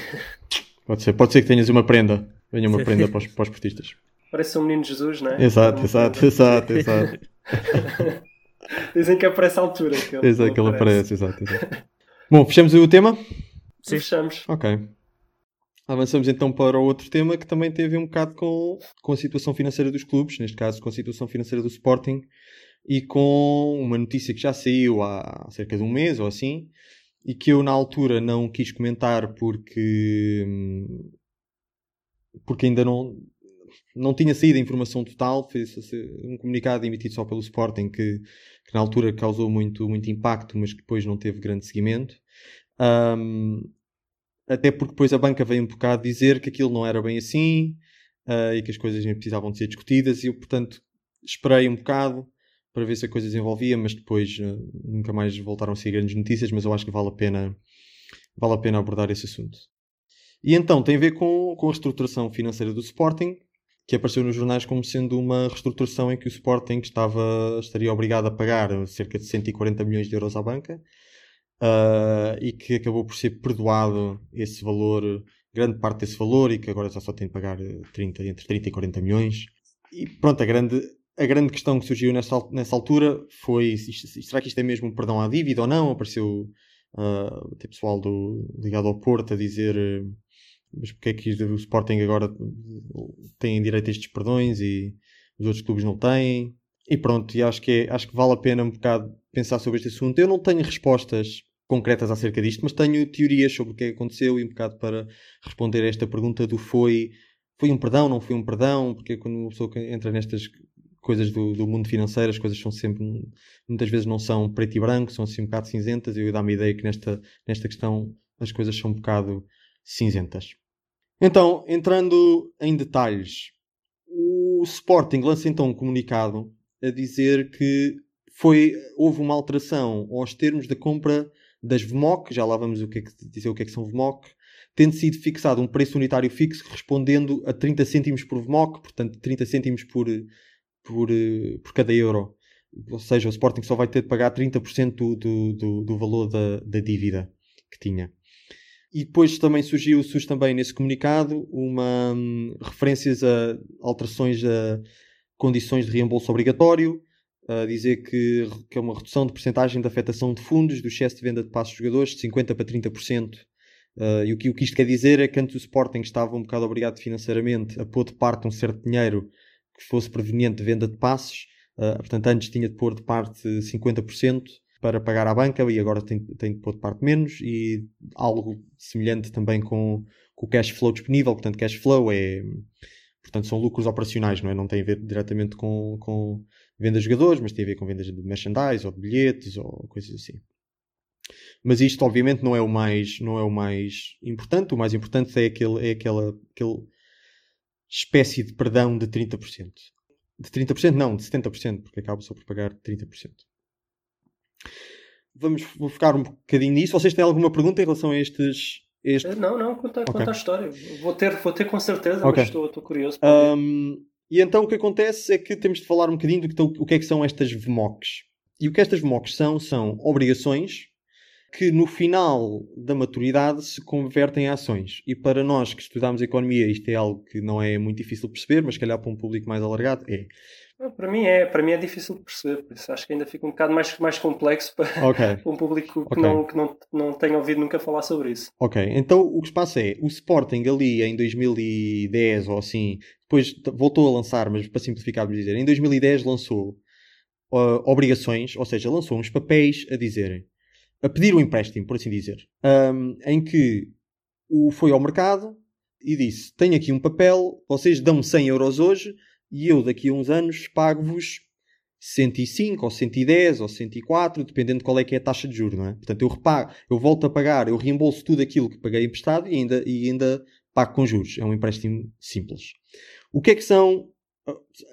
Pode 0.86 1.04
ser. 1.04 1.13
Pode 1.13 1.34
ser 1.34 1.42
que 1.42 1.48
tenhas 1.48 1.68
uma 1.68 1.86
prenda. 1.86 2.25
Venha 2.51 2.70
uma 2.70 2.82
prenda 2.82 3.08
para 3.10 3.18
os, 3.18 3.27
para 3.27 3.44
os 3.44 3.50
portistas. 3.50 3.98
Parece 4.32 4.58
um 4.58 4.64
menino 4.64 4.84
Jesus, 4.84 5.22
não 5.22 5.32
é? 5.32 5.44
Exato, 5.44 5.84
exato, 5.84 6.26
exato, 6.26 6.74
exato. 6.74 7.20
Dizem 8.94 9.18
que 9.18 9.26
aparece 9.26 9.60
à 9.60 9.62
altura. 9.62 9.96
Que 9.96 10.16
ele, 10.18 10.28
exato, 10.28 10.54
que 10.54 10.60
ele 10.60 10.70
aparece, 10.70 11.14
exato, 11.14 11.44
exato. 11.44 11.84
Bom, 12.30 12.46
fechamos 12.46 12.74
o 12.74 12.88
tema? 12.88 13.16
Sim. 13.82 14.00
Fechamos. 14.00 14.44
Ok. 14.48 14.88
Avançamos 15.88 16.28
então 16.28 16.52
para 16.52 16.78
o 16.78 16.84
outro 16.84 17.10
tema 17.10 17.38
que 17.38 17.48
também 17.48 17.72
teve 17.72 17.98
um 17.98 18.06
bocado 18.06 18.36
com, 18.36 18.78
com 19.02 19.14
a 19.14 19.18
situação 19.18 19.54
financeira 19.54 19.90
dos 19.90 20.04
clubes, 20.04 20.38
neste 20.38 20.58
caso 20.58 20.82
com 20.82 20.90
a 20.90 20.92
situação 20.92 21.28
financeira 21.30 21.62
do 21.62 21.70
Sporting 21.70 22.22
e 22.86 23.02
com 23.02 23.80
uma 23.82 23.98
notícia 23.98 24.34
que 24.34 24.42
já 24.42 24.52
saiu 24.52 25.02
há 25.02 25.48
cerca 25.50 25.78
de 25.78 25.84
um 25.84 25.90
mês 25.90 26.20
ou 26.20 26.28
assim 26.28 26.70
e 27.26 27.34
que 27.34 27.52
eu 27.52 27.63
na 27.63 27.72
altura 27.72 28.20
não 28.20 28.50
quis 28.50 28.72
comentar 28.72 29.34
porque 29.34 30.46
porque 32.46 32.66
ainda 32.66 32.84
não 32.84 33.18
não 33.98 34.14
tinha 34.14 34.34
saído 34.34 34.58
a 34.58 34.62
informação 34.62 35.04
total, 35.04 35.50
fez 35.50 35.76
um 36.24 36.38
comunicado 36.38 36.86
emitido 36.86 37.14
só 37.14 37.26
pelo 37.26 37.40
Sporting 37.40 37.90
que, 37.90 38.20
que, 38.20 38.74
na 38.74 38.80
altura 38.80 39.14
causou 39.14 39.50
muito, 39.50 39.88
muito 39.90 40.10
impacto, 40.10 40.58
mas 40.58 40.72
que 40.72 40.80
depois 40.80 41.06
não 41.06 41.18
teve 41.18 41.40
grande 41.40 41.66
seguimento. 41.66 42.16
Um, 42.80 43.62
até 44.48 44.72
porque 44.72 44.94
depois 44.94 45.12
a 45.12 45.18
banca 45.18 45.44
veio 45.44 45.64
um 45.64 45.68
bocado 45.68 46.04
dizer 46.04 46.40
que 46.40 46.50
aquilo 46.50 46.72
não 46.72 46.86
era 46.86 47.02
bem 47.02 47.18
assim 47.18 47.76
uh, 48.28 48.54
e 48.56 48.62
que 48.62 48.72
as 48.72 48.78
coisas 48.78 49.04
precisavam 49.04 49.52
de 49.52 49.58
ser 49.58 49.68
discutidas 49.68 50.24
e 50.24 50.28
eu, 50.28 50.34
portanto, 50.34 50.82
esperei 51.24 51.68
um 51.68 51.76
bocado 51.76 52.26
para 52.74 52.86
ver 52.86 52.96
se 52.96 53.06
a 53.06 53.10
coisa 53.10 53.28
desenvolvia, 53.28 53.78
mas 53.78 53.94
depois 53.94 54.38
uh, 54.40 54.72
nunca 54.86 55.12
mais 55.12 55.38
voltaram 55.38 55.74
a 55.74 55.76
ser 55.76 55.92
grandes 55.92 56.16
notícias, 56.16 56.52
mas 56.52 56.64
eu 56.64 56.74
acho 56.74 56.86
que 56.86 56.92
vale 56.92 57.10
a 57.10 57.12
pena, 57.12 57.56
vale 58.38 58.54
a 58.54 58.58
pena 58.58 58.78
abordar 58.78 59.10
esse 59.12 59.26
assunto. 59.26 59.58
E 60.44 60.54
então 60.54 60.84
tem 60.84 60.96
a 60.96 61.00
ver 61.00 61.12
com, 61.14 61.56
com 61.58 61.66
a 61.66 61.70
reestruturação 61.72 62.32
financeira 62.32 62.74
do 62.74 62.80
Sporting, 62.80 63.36
que 63.88 63.95
apareceu 63.95 64.23
nos 64.23 64.36
jornais 64.36 64.65
como 64.65 64.84
sendo 64.84 65.17
uma 65.17 65.47
reestruturação 65.47 66.12
em 66.12 66.17
que 66.17 66.28
o 66.28 66.30
Sporting 66.30 66.80
estava, 66.80 67.58
estaria 67.62 67.91
obrigado 67.91 68.28
a 68.28 68.32
pagar 68.32 68.69
cerca 68.86 69.17
de 69.17 69.26
140 69.26 69.84
milhões 69.86 70.10
de 70.10 70.15
euros 70.15 70.36
à 70.36 70.41
banca 70.43 70.82
uh, 71.62 72.38
e 72.41 72.52
que 72.52 72.76
acabou 72.76 73.06
por 73.06 73.15
ser 73.15 73.39
perdoado 73.41 74.19
esse 74.34 74.62
valor, 74.62 75.23
grande 75.54 75.80
parte 75.80 76.02
desse 76.02 76.17
valor, 76.17 76.52
e 76.52 76.60
que 76.60 76.69
agora 76.69 76.89
já 76.89 77.00
só 77.00 77.13
tem 77.13 77.28
de 77.28 77.34
pagar 77.34 77.58
30, 77.93 78.26
entre 78.26 78.45
30 78.45 78.67
e 78.67 78.71
40 78.71 79.02
milhões. 79.02 79.45
E 79.93 80.06
pronto, 80.06 80.43
a 80.43 80.45
grande, 80.45 80.82
a 81.17 81.26
grande 81.26 81.52
questão 81.52 81.80
que 81.80 81.86
surgiu 81.86 82.12
nessa, 82.12 82.36
nessa 82.52 82.76
altura 82.76 83.19
foi: 83.41 83.76
será 83.78 84.41
que 84.41 84.50
isto 84.50 84.60
é 84.60 84.63
mesmo 84.63 84.89
um 84.89 84.95
perdão 84.95 85.21
à 85.21 85.30
dívida 85.30 85.62
ou 85.62 85.67
não? 85.67 85.91
Apareceu 85.91 86.50
uh, 86.97 87.56
pessoal 87.56 88.00
do, 88.02 88.45
ligado 88.60 88.88
ao 88.88 89.00
Porto 89.00 89.34
a 89.34 89.38
dizer. 89.38 89.76
Uh, 89.78 90.27
mas 90.73 90.91
porque 90.91 91.10
é 91.10 91.13
que 91.13 91.43
o 91.43 91.56
Sporting 91.56 91.99
agora 92.01 92.30
tem 93.39 93.62
direito 93.62 93.88
a 93.88 93.91
estes 93.91 94.12
perdões 94.12 94.60
e 94.60 94.93
os 95.39 95.45
outros 95.45 95.63
clubes 95.63 95.84
não 95.84 95.97
têm? 95.97 96.56
E 96.89 96.97
pronto, 96.97 97.36
e 97.36 97.43
acho 97.43 97.62
que, 97.62 97.71
é, 97.71 97.91
acho 97.91 98.08
que 98.08 98.15
vale 98.15 98.34
a 98.34 98.38
pena 98.38 98.63
um 98.63 98.71
bocado 98.71 99.13
pensar 99.32 99.60
sobre 99.60 99.77
este 99.77 99.89
assunto. 99.89 100.17
Eu 100.19 100.27
não 100.27 100.39
tenho 100.39 100.62
respostas 100.62 101.43
concretas 101.67 102.10
acerca 102.10 102.41
disto, 102.41 102.62
mas 102.63 102.71
tenho 102.71 103.06
teorias 103.12 103.53
sobre 103.53 103.73
o 103.73 103.75
que 103.75 103.86
aconteceu 103.86 104.39
e 104.39 104.43
um 104.43 104.47
bocado 104.47 104.77
para 104.77 105.06
responder 105.43 105.84
a 105.84 105.88
esta 105.88 106.08
pergunta 106.08 106.47
do 106.47 106.58
foi, 106.58 107.12
foi 107.60 107.69
um 107.71 107.77
perdão, 107.77 108.08
não 108.08 108.21
foi 108.21 108.36
um 108.36 108.43
perdão, 108.43 108.93
porque 108.95 109.17
quando 109.17 109.36
uma 109.36 109.49
pessoa 109.49 109.69
entra 109.75 110.12
nestas 110.12 110.49
coisas 111.01 111.30
do, 111.32 111.53
do 111.53 111.67
mundo 111.67 111.88
financeiro, 111.88 112.30
as 112.30 112.39
coisas 112.39 112.58
são 112.58 112.71
sempre, 112.71 113.03
muitas 113.67 113.89
vezes 113.89 114.06
não 114.06 114.17
são 114.17 114.51
preto 114.51 114.77
e 114.77 114.80
branco, 114.80 115.12
são 115.12 115.23
assim 115.23 115.41
um 115.41 115.45
bocado 115.45 115.67
cinzentas, 115.67 116.15
e 116.15 116.21
eu 116.21 116.32
dá-me 116.32 116.53
a 116.53 116.56
ideia 116.56 116.73
que 116.73 116.84
nesta, 116.84 117.21
nesta 117.45 117.67
questão 117.67 118.13
as 118.39 118.51
coisas 118.51 118.75
são 118.77 118.91
um 118.91 118.93
bocado 118.93 119.43
cinzentas. 119.88 120.56
Então, 121.21 121.63
entrando 121.65 122.54
em 122.60 122.76
detalhes, 122.76 123.52
o 124.06 124.62
Sporting 124.63 125.21
lança 125.21 125.47
então 125.47 125.69
um 125.69 125.73
comunicado 125.73 126.54
a 126.84 126.91
dizer 126.91 127.50
que 127.52 127.95
foi, 128.36 128.73
houve 128.97 129.21
uma 129.21 129.34
alteração 129.34 130.08
aos 130.12 130.34
termos 130.34 130.67
da 130.67 130.76
compra 130.76 131.32
das 131.63 131.82
VMOC, 131.82 132.34
já 132.34 132.45
lá 132.45 132.58
vamos 132.58 132.82
o 132.82 132.88
que 132.88 133.00
é 133.00 133.02
que, 133.02 133.12
dizer 133.30 133.50
o 133.50 133.56
que 133.56 133.63
é 133.63 133.65
que 133.65 133.71
são 133.71 133.86
VMOC, 133.86 134.28
tendo 134.76 134.93
sido 134.93 135.17
fixado 135.17 135.62
um 135.62 135.67
preço 135.67 135.97
unitário 135.97 136.30
fixo 136.30 136.65
correspondendo 136.65 137.41
a 137.47 137.54
30 137.54 137.86
cêntimos 137.86 138.23
por 138.23 138.43
VMOC, 138.43 138.82
portanto 138.82 139.19
30 139.19 139.45
cêntimos 139.45 139.84
por, 139.86 140.08
por, 140.84 141.10
por 141.63 141.73
cada 141.73 141.93
euro. 141.93 142.36
Ou 142.91 143.00
seja, 143.00 143.28
o 143.28 143.32
Sporting 143.32 143.63
só 143.63 143.76
vai 143.76 143.88
ter 143.88 144.02
de 144.02 144.08
pagar 144.08 144.32
30% 144.32 144.93
do, 144.93 145.15
do, 145.15 145.54
do, 145.54 145.84
do 145.84 145.97
valor 145.97 146.28
da, 146.28 146.60
da 146.60 146.80
dívida 146.80 147.32
que 147.71 147.80
tinha. 147.80 148.13
E 148.93 149.04
depois 149.04 149.38
também 149.38 149.62
surgiu, 149.62 150.02
surge 150.02 150.26
também 150.26 150.54
nesse 150.54 150.73
comunicado 150.73 151.47
uma 151.52 152.13
hum, 152.15 152.56
referências 152.62 153.23
a 153.23 153.58
alterações 153.82 154.43
a 154.43 154.80
condições 155.38 155.86
de 155.86 155.91
reembolso 155.91 156.32
obrigatório, 156.32 157.02
a 157.47 157.65
dizer 157.65 157.97
que, 157.97 158.50
que 158.69 158.78
é 158.78 158.82
uma 158.82 158.95
redução 158.95 159.26
de 159.26 159.32
porcentagem 159.32 159.82
de 159.82 159.88
afetação 159.88 160.34
de 160.34 160.41
fundos 160.41 160.82
do 160.82 160.88
excesso 160.88 161.15
de 161.15 161.21
venda 161.21 161.43
de 161.43 161.50
passos 161.50 161.73
de 161.73 161.78
jogadores 161.78 162.15
de 162.15 162.28
50% 162.28 162.56
para 162.56 162.65
30%. 162.65 163.36
Uh, 163.95 164.23
e 164.26 164.34
o 164.34 164.38
que, 164.38 164.50
o 164.50 164.54
que 164.54 164.63
isto 164.63 164.76
quer 164.76 164.86
dizer 164.86 165.19
é 165.19 165.28
que 165.28 165.39
antes 165.39 165.56
o 165.56 165.58
Sporting 165.58 166.02
estava 166.02 166.36
um 166.36 166.43
bocado 166.43 166.65
obrigado 166.65 167.00
financeiramente 167.00 167.80
a 167.82 167.86
pôr 167.86 168.06
de 168.06 168.13
parte 168.13 168.47
um 168.47 168.52
certo 168.52 168.84
dinheiro 168.84 169.28
que 169.76 169.84
fosse 169.84 170.10
proveniente 170.10 170.58
de 170.58 170.63
venda 170.63 170.88
de 170.88 170.97
passos, 170.97 171.47
uh, 171.78 171.97
portanto 171.97 172.28
antes 172.28 172.50
tinha 172.50 172.69
de 172.69 172.76
pôr 172.76 172.93
de 172.93 173.02
parte 173.02 173.41
50%, 173.47 174.43
para 174.82 175.02
pagar 175.02 175.28
à 175.28 175.34
banca 175.34 175.63
e 175.72 175.80
agora 175.80 176.02
tem, 176.02 176.20
tem 176.20 176.54
de 176.54 176.60
pôr 176.60 176.74
de 176.74 176.80
parte 176.80 177.04
menos 177.04 177.40
e 177.42 177.86
algo 178.16 178.56
semelhante 178.78 179.32
também 179.32 179.60
com, 179.60 180.04
com 180.36 180.46
o 180.46 180.50
cash 180.50 180.70
flow 180.70 180.92
disponível, 180.92 181.34
portanto 181.34 181.58
cash 181.58 181.76
flow 181.76 182.12
é 182.12 182.44
Portanto, 183.28 183.48
são 183.48 183.60
lucros 183.60 183.86
operacionais, 183.86 184.42
não 184.42 184.50
é? 184.50 184.54
Não 184.54 184.68
tem 184.68 184.82
a 184.82 184.86
ver 184.86 185.06
diretamente 185.06 185.58
com, 185.58 185.98
com 186.00 186.46
vendas 186.80 187.04
de 187.04 187.10
jogadores, 187.10 187.42
mas 187.42 187.52
tem 187.52 187.63
a 187.63 187.68
ver 187.68 187.76
com 187.76 187.86
vendas 187.86 188.06
de 188.06 188.13
merchandise 188.24 188.86
ou 188.86 188.92
de 188.92 189.02
bilhetes 189.02 189.58
ou 189.58 189.86
coisas 189.90 190.16
assim. 190.16 190.42
Mas 191.62 191.82
isto, 191.82 192.06
obviamente, 192.06 192.42
não 192.42 192.56
é 192.56 192.62
o 192.62 192.70
mais, 192.70 193.20
não 193.20 193.38
é 193.38 193.44
o 193.44 193.50
mais 193.50 194.16
importante. 194.24 194.74
O 194.74 194.78
mais 194.78 194.94
importante 194.94 195.38
é, 195.38 195.48
aquele, 195.48 195.90
é 195.90 195.92
aquela, 195.92 196.30
aquele 196.52 196.88
espécie 197.90 198.44
de 198.44 198.54
perdão 198.54 198.98
de 198.98 199.08
30%. 199.08 199.74
De 200.40 200.50
30% 200.50 200.94
não, 200.94 201.18
de 201.18 201.24
70%, 201.24 201.82
porque 201.84 202.00
acaba 202.00 202.22
só 202.22 202.34
por 202.34 202.46
pagar 202.46 202.74
30%. 202.76 203.32
Vamos 205.36 205.63
vou 205.78 205.89
ficar 205.89 206.15
um 206.15 206.24
bocadinho 206.24 206.74
nisso. 206.74 206.93
Vocês 206.93 207.13
têm 207.13 207.24
alguma 207.24 207.52
pergunta 207.52 207.82
em 207.82 207.86
relação 207.86 208.12
a 208.12 208.20
estes. 208.20 208.82
Este? 209.04 209.36
Não, 209.36 209.58
não, 209.58 209.76
conta, 209.76 210.02
Ok. 210.02 210.13
conta 210.13 210.32
a 210.32 210.34
história. 210.34 210.70
Vou 211.02 211.13
ter, 211.13 211.36
vou 211.38 211.54
ter 211.54 211.65
com 211.65 211.80
certeza, 211.80 212.26
Ok. 212.28 212.41
mas 212.41 212.50
estou, 212.50 212.65
estou 212.65 212.84
curioso. 212.84 213.20
Um, 213.24 214.04
e 214.30 214.41
então 214.41 214.63
o 214.63 214.67
que 214.67 214.76
acontece 214.76 215.34
é 215.34 215.38
que 215.38 215.56
temos 215.56 215.80
de 215.80 215.86
falar 215.86 216.10
um 216.10 216.13
bocadinho 216.13 216.41
do 216.41 216.50
que, 216.50 216.82
o 216.82 216.86
que 216.86 216.96
é 216.96 217.00
que 217.00 217.06
são 217.06 217.24
estas 217.24 217.52
VMOCs. 217.52 218.24
E 218.60 218.67
o 218.67 218.74
que 218.74 218.82
estas 218.82 219.00
VMOCs 219.00 219.36
são, 219.36 219.60
são 219.60 219.98
obrigações 220.02 220.88
que 221.54 221.72
no 221.72 221.88
final 221.88 222.63
da 222.76 222.93
maturidade 222.93 223.63
se 223.63 223.82
convertem 223.82 224.46
em 224.46 224.50
ações. 224.50 225.02
E 225.08 225.15
para 225.15 225.43
nós 225.43 225.74
que 225.74 225.82
estudamos 225.82 226.22
economia, 226.22 226.70
isto 226.70 226.89
é 226.89 226.96
algo 226.96 227.24
que 227.24 227.39
não 227.39 227.62
é 227.62 227.78
muito 227.78 227.98
difícil 227.98 228.28
de 228.28 228.34
perceber, 228.34 228.62
mas 228.62 228.74
se 228.74 228.80
calhar 228.80 229.00
para 229.00 229.10
um 229.10 229.15
público 229.15 229.48
mais 229.48 229.63
alargado 229.63 230.04
é. 230.10 230.26
Para 230.96 231.12
mim 231.12 231.24
é, 231.24 231.44
para 231.46 231.63
mim 231.63 231.72
é 231.72 231.78
difícil 231.78 232.16
de 232.16 232.22
perceber, 232.22 232.62
por 232.62 232.76
isso 232.76 232.92
acho 232.92 233.08
que 233.08 233.13
ainda 233.13 233.26
fica 233.26 233.48
um 233.48 233.50
bocado 233.50 233.74
mais, 233.74 233.98
mais 233.98 234.20
complexo 234.20 234.76
para, 234.76 235.08
Ok. 235.08 235.38
para 235.38 235.42
um 235.52 235.58
público 235.58 236.06
que, 236.06 236.13
Ok. 236.20 236.22
não, 236.22 236.46
que 236.46 236.56
não, 236.56 236.78
não 236.94 237.13
tenha 237.13 237.36
ouvido 237.36 237.60
nunca 237.60 237.80
falar 237.80 238.04
sobre 238.04 238.32
isso. 238.32 238.52
Ok, 238.60 238.80
então 238.92 239.22
o 239.22 239.42
que 239.42 239.48
se 239.48 239.54
passa 239.54 239.82
é, 239.82 239.98
o 240.00 240.08
Sporting 240.08 240.63
ali 240.68 241.02
em 241.02 241.16
2010 241.16 242.48
ou 242.48 242.60
assim, 242.60 243.00
depois 243.24 243.56
voltou 243.74 244.08
a 244.08 244.18
lançar, 244.18 244.52
mas 244.52 244.68
para 244.68 244.80
simplificar 244.80 245.26
vos 245.26 245.36
dizer, 245.36 245.56
em 245.56 245.66
2010 245.66 246.24
lançou 246.24 246.78
uh, 247.52 247.82
obrigações, 247.86 248.56
ou 248.56 248.66
seja, 248.66 248.90
lançou 248.92 249.18
uns 249.18 249.32
papéis 249.32 249.86
a 249.92 249.98
dizerem, 249.98 250.46
a 251.02 251.10
pedir 251.10 251.34
um 251.34 251.40
empréstimo, 251.40 251.88
por 251.88 251.96
assim 251.96 252.12
dizer, 252.12 252.38
um, 252.94 253.18
em 253.26 253.44
que 253.44 253.88
o 254.48 254.70
foi 254.70 254.92
ao 254.92 255.00
mercado 255.00 255.58
e 256.00 256.16
disse, 256.16 256.54
tenho 256.56 256.76
aqui 256.76 256.92
um 256.92 257.00
papel, 257.00 257.63
vocês 257.68 258.00
dão 258.00 258.22
100 258.22 258.48
euros 258.48 258.80
hoje 258.80 259.16
e 259.52 259.68
eu 259.68 259.82
daqui 259.82 260.10
a 260.10 260.14
uns 260.14 260.30
anos 260.30 260.68
pago-vos 260.68 261.42
105 262.00 262.86
ou 262.86 262.92
110 262.92 263.62
ou 263.62 263.68
104, 263.68 264.44
dependendo 264.44 264.80
de 264.80 264.84
qual 264.84 265.00
é 265.00 265.04
que 265.04 265.16
é 265.16 265.18
a 265.18 265.22
taxa 265.22 265.48
de 265.48 265.56
juros, 265.56 265.78
não 265.78 265.88
é? 265.88 265.94
Portanto, 265.94 266.22
eu 266.22 266.28
repago, 266.28 266.72
eu 266.90 267.00
volto 267.00 267.26
a 267.26 267.30
pagar, 267.30 267.68
eu 267.68 267.76
reembolso 267.76 268.24
tudo 268.24 268.42
aquilo 268.42 268.70
que 268.70 268.78
paguei 268.78 269.04
emprestado 269.04 269.48
e 269.48 269.56
ainda, 269.56 269.84
e 269.86 270.10
ainda 270.10 270.44
pago 270.74 270.94
com 270.94 271.06
juros. 271.06 271.38
É 271.40 271.46
um 271.46 271.54
empréstimo 271.54 272.12
simples. 272.20 272.74
O 273.32 273.42
que 273.42 273.52
é 273.52 273.56
que 273.56 273.64
são... 273.64 274.08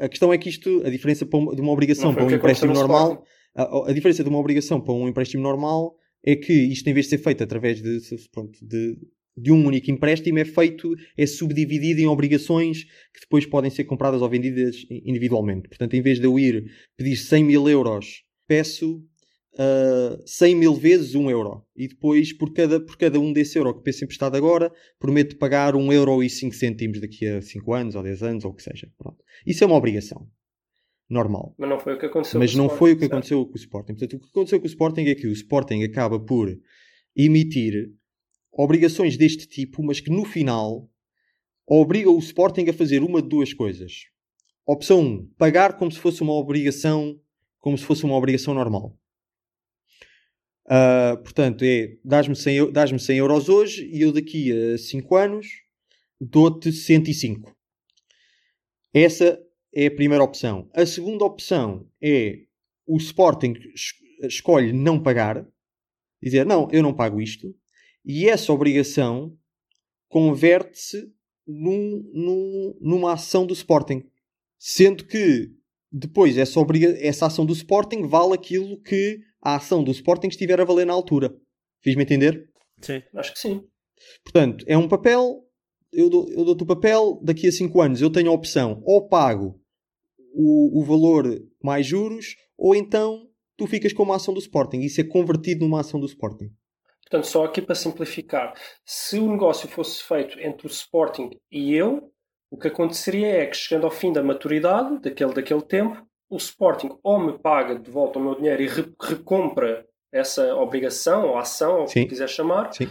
A 0.01 0.09
questão 0.09 0.33
é 0.33 0.39
que 0.39 0.49
isto, 0.49 0.83
a 0.85 0.91
diferença 0.91 1.25
de 1.25 1.61
uma 1.61 1.71
obrigação 1.71 2.13
para 2.13 2.25
um 2.25 2.31
empréstimo 2.31 2.73
no 2.73 2.81
normal, 2.81 3.23
a, 3.55 3.91
a 3.91 3.93
diferença 3.93 4.25
de 4.25 4.29
uma 4.29 4.39
obrigação 4.39 4.81
para 4.81 4.93
um 4.93 5.07
empréstimo 5.07 5.43
normal 5.43 5.95
é 6.25 6.35
que 6.35 6.53
isto, 6.53 6.89
em 6.89 6.95
vez 6.95 7.07
de 7.07 7.11
ser 7.11 7.19
feito 7.19 7.45
através 7.45 7.81
de, 7.81 8.01
pronto, 8.33 8.59
de, 8.61 8.97
de 9.37 9.51
um 9.51 9.67
único 9.67 9.91
empréstimo, 9.91 10.39
é 10.39 10.45
feito, 10.45 10.95
é 11.17 11.27
subdividido 11.27 12.01
em 12.01 12.07
obrigações 12.07 12.85
que 12.85 13.21
depois 13.21 13.45
podem 13.47 13.71
ser 13.71 13.85
compradas 13.85 14.23
ou 14.23 14.29
vendidas 14.29 14.77
individualmente. 14.91 15.69
Portanto, 15.69 15.95
em 15.95 16.03
vez 16.03 16.19
de 16.19 16.27
eu 16.27 16.39
ir 16.39 16.71
pedir 16.97 17.17
100 17.17 17.45
mil 17.45 17.69
euros, 17.69 18.23
peço 18.47 19.03
ah, 19.59 20.19
100 20.27 20.57
mil 20.57 20.75
vezes 20.75 21.15
1 21.15 21.31
euro. 21.31 21.65
E 21.77 21.89
depois, 21.89 22.33
por 22.33 22.53
cada, 22.53 22.81
por 22.81 22.97
cada 22.97 23.19
um 23.21 23.33
desse 23.33 23.59
euro 23.59 23.75
que 23.75 23.83
peço 23.83 24.05
emprestado 24.05 24.37
agora, 24.37 24.73
prometo 24.99 25.37
pagar 25.37 25.77
1 25.77 25.93
euro 25.93 26.23
e 26.23 26.31
5 26.31 26.55
cêntimos 26.55 27.01
daqui 27.01 27.27
a 27.27 27.41
5 27.41 27.73
anos 27.73 27.95
ou 27.95 28.03
10 28.03 28.23
anos 28.23 28.45
ou 28.45 28.51
o 28.51 28.55
que 28.55 28.63
seja. 28.63 28.91
Pronto. 28.99 29.23
Isso 29.47 29.63
é 29.63 29.67
uma 29.67 29.77
obrigação. 29.77 30.27
Normal. 31.09 31.55
Mas 31.59 31.69
não 31.69 31.79
foi 31.79 31.95
o 31.95 31.99
que 31.99 32.07
aconteceu 32.07 32.41
Mas 32.41 32.53
com 32.53 32.59
não 32.59 32.69
foi 32.69 32.93
o 32.93 32.97
que 32.97 33.05
aconteceu 33.05 33.45
com 33.45 33.53
o 33.53 33.57
Sporting. 33.57 33.93
Portanto, 33.93 34.17
o 34.17 34.21
que 34.21 34.27
aconteceu 34.27 34.59
com 34.59 34.65
o 34.65 34.69
Sporting 34.69 35.03
é 35.03 35.15
que 35.15 35.27
o 35.27 35.33
Sporting 35.33 35.83
acaba 35.85 36.19
por 36.19 36.49
emitir 37.15 37.93
obrigações 38.57 39.17
deste 39.17 39.47
tipo, 39.47 39.83
mas 39.83 40.01
que 40.01 40.11
no 40.11 40.25
final 40.25 40.89
obriga 41.67 42.11
o 42.11 42.19
Sporting 42.19 42.69
a 42.69 42.73
fazer 42.73 43.03
uma 43.03 43.21
de 43.23 43.29
duas 43.29 43.53
coisas. 43.53 44.07
Opção 44.67 45.01
1, 45.01 45.27
pagar 45.37 45.77
como 45.77 45.91
se 45.91 45.99
fosse 45.99 46.23
uma 46.23 46.33
obrigação, 46.33 47.21
como 47.61 47.77
se 47.77 47.85
fosse 47.85 48.05
uma 48.05 48.17
obrigação 48.17 48.55
normal. 48.55 48.97
Ah, 50.67 51.17
portanto, 51.23 51.63
é 51.63 51.97
dás-me 52.05 52.35
100, 52.35 52.57
eu- 52.57 52.73
dás-me 52.73 52.99
100 52.99 53.19
euros 53.19 53.49
hoje 53.49 53.87
e 53.93 54.01
eu 54.01 54.13
daqui 54.13 54.51
a 54.53 54.79
5 54.79 55.17
anos 55.17 55.47
dou-te 56.21 56.73
105. 56.73 57.55
Essa 58.93 59.39
é 59.75 59.87
a 59.87 59.91
primeira 59.95 60.25
opção. 60.25 60.71
A 60.73 60.87
segunda 60.87 61.25
opção 61.25 61.87
é 62.03 62.45
o 62.87 62.97
Sporting 62.97 63.55
es- 63.75 63.93
escolhe 64.23 64.73
não 64.73 65.03
pagar, 65.03 65.47
dizer 66.23 66.47
não, 66.47 66.69
eu 66.71 66.83
não 66.83 66.95
pago 66.95 67.21
isto, 67.21 67.55
e 68.05 68.29
essa 68.29 68.53
obrigação 68.53 69.37
converte-se 70.09 71.11
num- 71.47 72.03
num- 72.13 72.79
numa 72.81 73.13
ação 73.15 73.47
do 73.47 73.53
Sporting. 73.53 74.03
Sendo 74.59 75.05
que 75.05 75.51
depois 75.91 76.37
essa, 76.39 76.59
obriga- 76.59 76.97
essa 77.01 77.27
ação 77.27 77.45
do 77.45 77.53
Sporting 77.53 78.07
vale 78.07 78.35
aquilo 78.35 78.81
que 78.81 79.21
a 79.41 79.57
ação 79.57 79.83
do 79.85 79.91
Sporting 79.91 80.29
estiver 80.29 80.61
a 80.61 80.65
valer 80.65 80.87
na 80.87 80.93
altura. 80.93 81.35
Fiz-me 81.83 82.03
entender? 82.03 82.49
Sim. 82.81 83.03
Acho 83.15 83.33
que 83.33 83.39
sim. 83.39 83.63
Portanto, 84.23 84.65
é 84.69 84.77
um 84.77 84.89
papel, 84.89 85.45
eu, 85.93 86.09
dou, 86.11 86.29
eu 86.31 86.45
dou-te 86.45 86.63
o 86.63 86.67
papel, 86.67 87.21
daqui 87.23 87.47
a 87.47 87.53
5 87.53 87.81
anos 87.81 88.01
eu 88.01 88.11
tenho 88.11 88.31
a 88.31 88.35
opção, 88.35 88.83
ou 88.85 89.07
pago 89.09 89.61
o, 90.33 90.81
o 90.81 90.85
valor 90.85 91.25
mais 91.63 91.87
juros, 91.87 92.37
ou 92.57 92.75
então 92.75 93.29
tu 93.57 93.67
ficas 93.67 93.93
com 93.93 94.03
uma 94.03 94.17
ação 94.17 94.35
do 94.35 94.41
Sporting. 94.41 94.79
Isso 94.81 95.01
é 95.01 95.05
convertido 95.05 95.65
numa 95.65 95.81
ação 95.81 96.01
do 96.01 96.07
Sporting. 96.07 96.51
Portanto, 97.15 97.31
só 97.31 97.45
aqui 97.45 97.63
para 97.63 97.77
simplificar, 97.77 98.55
se 98.85 99.21
o 99.21 99.31
negócio 99.31 99.69
fosse 99.69 100.03
feito 100.03 100.37
entre 100.41 100.67
o 100.67 100.69
Sporting 100.71 101.31
e 101.49 101.73
eu, 101.73 102.11
o 102.51 102.59
que 102.59 102.67
aconteceria 102.67 103.29
é 103.29 103.47
que 103.47 103.57
chegando 103.57 103.85
ao 103.85 103.91
fim 103.93 104.13
da 104.13 104.21
maturidade 104.21 104.99
daquele, 105.01 105.33
daquele 105.33 105.63
tempo, 105.63 106.05
o 106.29 106.37
Sporting 106.37 106.91
ou 107.05 107.21
me 107.21 107.39
paga 107.39 107.79
de 107.79 107.89
volta 107.89 108.19
o 108.19 108.23
meu 108.23 108.35
dinheiro 108.35 108.63
e 108.63 108.67
re- 108.67 108.93
recompra 109.01 109.87
essa 110.13 110.57
obrigação 110.57 111.29
ou 111.29 111.39
ação, 111.39 111.79
ou 111.79 111.85
o 111.85 111.87
que 111.87 112.05
quiser 112.07 112.29
chamar, 112.29 112.73
Sim. 112.73 112.89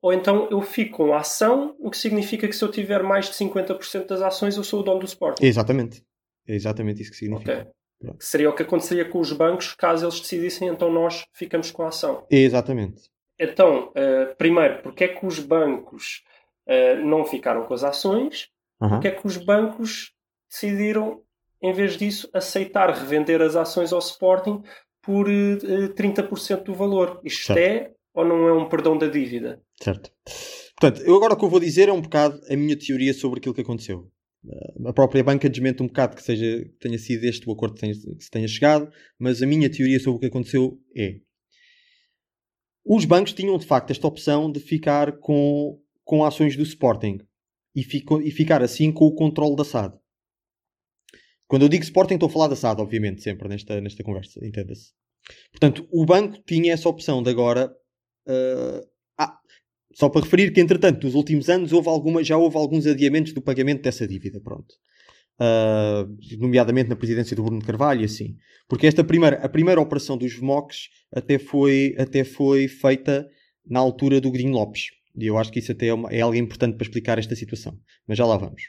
ou 0.00 0.14
então 0.14 0.48
eu 0.50 0.62
fico 0.62 0.96
com 0.96 1.12
a 1.12 1.18
ação, 1.18 1.76
o 1.78 1.90
que 1.90 1.98
significa 1.98 2.48
que 2.48 2.56
se 2.56 2.64
eu 2.64 2.70
tiver 2.70 3.02
mais 3.02 3.26
de 3.26 3.32
50% 3.32 4.06
das 4.06 4.22
ações, 4.22 4.56
eu 4.56 4.64
sou 4.64 4.80
o 4.80 4.82
dono 4.82 5.00
do 5.00 5.06
Sporting. 5.06 5.44
Exatamente. 5.44 6.02
É 6.46 6.54
exatamente 6.54 7.02
isso 7.02 7.10
que 7.10 7.18
significa. 7.18 7.52
Ok. 7.52 7.66
Pronto. 8.00 8.18
Que 8.18 8.24
seria 8.24 8.48
o 8.48 8.54
que 8.54 8.62
aconteceria 8.62 9.04
com 9.04 9.18
os 9.20 9.30
bancos 9.32 9.74
caso 9.74 10.06
eles 10.06 10.18
decidissem, 10.20 10.68
então 10.68 10.90
nós 10.90 11.26
ficamos 11.34 11.70
com 11.70 11.82
a 11.82 11.88
ação. 11.88 12.24
Exatamente. 12.30 13.02
Então, 13.38 13.92
eh, 13.94 14.34
primeiro, 14.36 14.82
porque 14.82 15.04
é 15.04 15.08
que 15.08 15.24
os 15.24 15.38
bancos 15.38 16.22
eh, 16.66 16.96
não 16.96 17.24
ficaram 17.24 17.64
com 17.66 17.74
as 17.74 17.84
ações? 17.84 18.48
Aham. 18.80 18.90
Porque 18.96 19.08
é 19.08 19.10
que 19.12 19.26
os 19.26 19.36
bancos 19.36 20.12
decidiram, 20.50 21.22
em 21.62 21.72
vez 21.72 21.96
disso, 21.96 22.28
aceitar 22.32 22.90
revender 22.90 23.40
as 23.40 23.56
ações 23.56 23.92
ao 23.92 23.98
Sporting 24.00 24.62
por 25.02 25.28
eh, 25.28 25.58
eh, 25.62 25.88
30% 25.94 26.64
do 26.64 26.74
valor? 26.74 27.20
Isto 27.24 27.46
Certo. 27.54 27.58
é 27.58 27.92
ou 28.14 28.24
não 28.24 28.48
é 28.48 28.52
um 28.52 28.68
perdão 28.68 28.98
da 28.98 29.06
dívida? 29.06 29.62
Certo. 29.80 30.10
Portanto, 30.80 31.02
eu 31.06 31.14
agora 31.16 31.34
o 31.34 31.36
que 31.36 31.44
eu 31.44 31.48
vou 31.48 31.60
dizer 31.60 31.88
é 31.88 31.92
um 31.92 32.00
bocado 32.00 32.40
a 32.50 32.56
minha 32.56 32.76
teoria 32.76 33.14
sobre 33.14 33.38
aquilo 33.38 33.54
que 33.54 33.60
aconteceu. 33.60 34.10
Uh, 34.44 34.88
A 34.88 34.92
própria 34.92 35.22
banca 35.24 35.48
desmente 35.48 35.82
um 35.82 35.86
bocado 35.86 36.16
que, 36.16 36.22
seja, 36.22 36.64
que 36.64 36.78
tenha 36.80 36.98
sido 36.98 37.24
este 37.24 37.48
o 37.48 37.52
acordo 37.52 37.74
que, 37.74 37.80
tenha, 37.80 37.92
que 37.92 38.24
se 38.24 38.30
tenha 38.30 38.46
chegado, 38.46 38.88
mas 39.18 39.42
a 39.42 39.46
minha 39.46 39.70
teoria 39.70 39.98
sobre 39.98 40.16
o 40.16 40.20
que 40.20 40.26
aconteceu 40.26 40.78
é 40.96 41.16
os 42.88 43.04
bancos 43.04 43.34
tinham 43.34 43.58
de 43.58 43.66
facto 43.66 43.90
esta 43.90 44.06
opção 44.06 44.50
de 44.50 44.60
ficar 44.60 45.18
com, 45.18 45.78
com 46.04 46.24
ações 46.24 46.56
do 46.56 46.62
Sporting 46.62 47.18
e, 47.76 47.84
fico, 47.84 48.20
e 48.22 48.30
ficar 48.30 48.62
assim 48.62 48.90
com 48.90 49.04
o 49.04 49.14
controle 49.14 49.54
da 49.54 49.64
SAD. 49.64 49.94
Quando 51.46 51.62
eu 51.62 51.68
digo 51.68 51.84
Sporting, 51.84 52.14
estou 52.14 52.28
a 52.28 52.32
falar 52.32 52.48
da 52.48 52.56
SAD, 52.56 52.80
obviamente, 52.80 53.22
sempre 53.22 53.48
nesta, 53.48 53.80
nesta 53.80 54.02
conversa, 54.02 54.44
entenda-se. 54.44 54.92
Portanto, 55.50 55.86
o 55.92 56.06
banco 56.06 56.42
tinha 56.46 56.72
essa 56.72 56.88
opção 56.88 57.22
de 57.22 57.30
agora. 57.30 57.70
uh, 58.26 58.88
ah, 59.18 59.38
só 59.92 60.08
para 60.08 60.22
referir 60.22 60.52
que, 60.52 60.60
entretanto, 60.60 61.04
nos 61.04 61.14
últimos 61.14 61.48
anos 61.50 61.72
houve 61.72 61.88
alguma, 61.88 62.24
já 62.24 62.38
houve 62.38 62.56
alguns 62.56 62.86
adiamentos 62.86 63.32
do 63.32 63.42
pagamento 63.42 63.82
dessa 63.82 64.08
dívida, 64.08 64.40
pronto. 64.40 64.74
Uh, 65.40 66.16
nomeadamente 66.38 66.88
na 66.88 66.96
presidência 66.96 67.36
do 67.36 67.44
Bruno 67.44 67.64
Carvalho 67.64 68.02
e 68.02 68.04
assim. 68.04 68.36
Porque 68.68 68.86
esta 68.88 69.04
primeira, 69.04 69.36
a 69.36 69.48
primeira 69.48 69.80
operação 69.80 70.18
dos 70.18 70.34
VMOCs 70.34 70.88
até 71.12 71.38
foi, 71.38 71.94
até 71.96 72.24
foi 72.24 72.66
feita 72.66 73.28
na 73.64 73.78
altura 73.78 74.20
do 74.20 74.30
Godinho 74.30 74.52
Lopes. 74.52 74.86
E 75.16 75.26
eu 75.26 75.38
acho 75.38 75.52
que 75.52 75.60
isso 75.60 75.70
até 75.72 75.86
é, 75.86 75.94
uma- 75.94 76.10
é 76.10 76.20
algo 76.20 76.36
importante 76.36 76.76
para 76.76 76.84
explicar 76.84 77.18
esta 77.18 77.36
situação. 77.36 77.78
Mas 78.06 78.18
já 78.18 78.26
lá 78.26 78.36
vamos. 78.36 78.62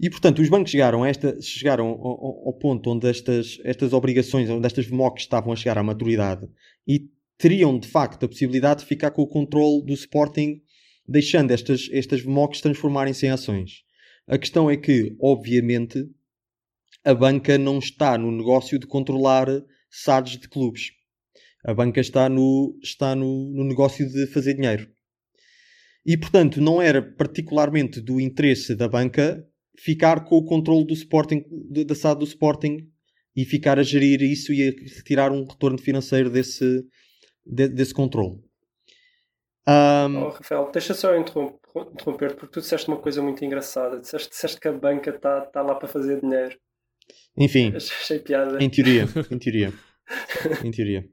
E, 0.00 0.10
portanto, 0.10 0.42
os 0.42 0.48
bancos 0.48 0.72
chegaram, 0.72 1.06
esta, 1.06 1.40
chegaram 1.40 1.86
ao- 1.86 2.48
ao 2.48 2.52
ponto 2.58 2.90
onde 2.90 3.06
estas, 3.08 3.58
estas 3.64 3.92
obrigações, 3.92 4.50
onde 4.50 4.66
estas 4.66 4.86
VMOCs 4.86 5.22
estavam 5.22 5.52
a 5.52 5.56
chegar 5.56 5.78
à 5.78 5.82
maturidade 5.84 6.48
e 6.86 7.08
teriam, 7.38 7.78
de 7.78 7.86
facto, 7.86 8.24
a 8.24 8.28
possibilidade 8.28 8.80
de 8.80 8.86
ficar 8.86 9.12
com 9.12 9.22
o 9.22 9.26
controle 9.28 9.84
do 9.84 9.92
Sporting, 9.92 10.60
deixando 11.06 11.52
estas, 11.52 11.88
estas 11.92 12.22
VMOCs 12.22 12.60
transformarem-se 12.60 13.26
em 13.26 13.30
ações. 13.30 13.82
A 14.26 14.38
questão 14.38 14.70
é 14.70 14.76
que, 14.76 15.16
obviamente, 15.20 16.08
a 17.04 17.14
banca 17.14 17.58
não 17.58 17.78
está 17.78 18.16
no 18.16 18.30
negócio 18.30 18.78
de 18.78 18.86
controlar 18.86 19.46
SADs 19.90 20.38
de 20.38 20.48
clubes. 20.48 20.92
A 21.64 21.74
banca 21.74 22.00
está 22.00 22.28
no, 22.28 22.78
está 22.82 23.14
no, 23.14 23.50
no 23.50 23.64
negócio 23.64 24.08
de 24.08 24.26
fazer 24.28 24.54
dinheiro. 24.54 24.88
E, 26.04 26.16
portanto, 26.16 26.60
não 26.60 26.82
era 26.82 27.00
particularmente 27.00 28.00
do 28.00 28.20
interesse 28.20 28.74
da 28.74 28.88
banca 28.88 29.46
ficar 29.78 30.24
com 30.24 30.36
o 30.36 30.44
controle 30.44 30.84
do 30.84 30.92
Sporting, 30.92 31.44
da 31.86 31.94
SAD 31.94 32.18
do 32.18 32.24
Sporting 32.24 32.88
e 33.34 33.44
ficar 33.44 33.78
a 33.78 33.82
gerir 33.82 34.20
isso 34.22 34.52
e 34.52 34.68
a 34.68 34.70
retirar 34.70 35.32
um 35.32 35.44
retorno 35.44 35.78
financeiro 35.78 36.28
desse, 36.28 36.84
de, 37.46 37.68
desse 37.68 37.94
controle. 37.94 38.40
Um, 39.66 40.16
oh, 40.16 40.28
Rafael, 40.30 40.70
deixa 40.72 40.92
só 40.92 41.16
interromper, 41.16 41.61
porque 41.72 42.46
tu 42.52 42.60
disseste 42.60 42.88
uma 42.88 42.98
coisa 42.98 43.22
muito 43.22 43.44
engraçada. 43.44 43.98
Disseste, 44.00 44.30
disseste 44.30 44.60
que 44.60 44.68
a 44.68 44.72
banca 44.72 45.10
está 45.10 45.40
tá 45.42 45.62
lá 45.62 45.74
para 45.74 45.88
fazer 45.88 46.20
dinheiro. 46.20 46.56
Enfim, 47.36 47.72
Achei 47.76 48.18
piada. 48.18 48.62
em 48.62 48.68
teoria, 48.68 49.06
em 49.30 49.38
teoria, 49.38 49.72
em 50.64 50.70
teoria. 50.70 51.08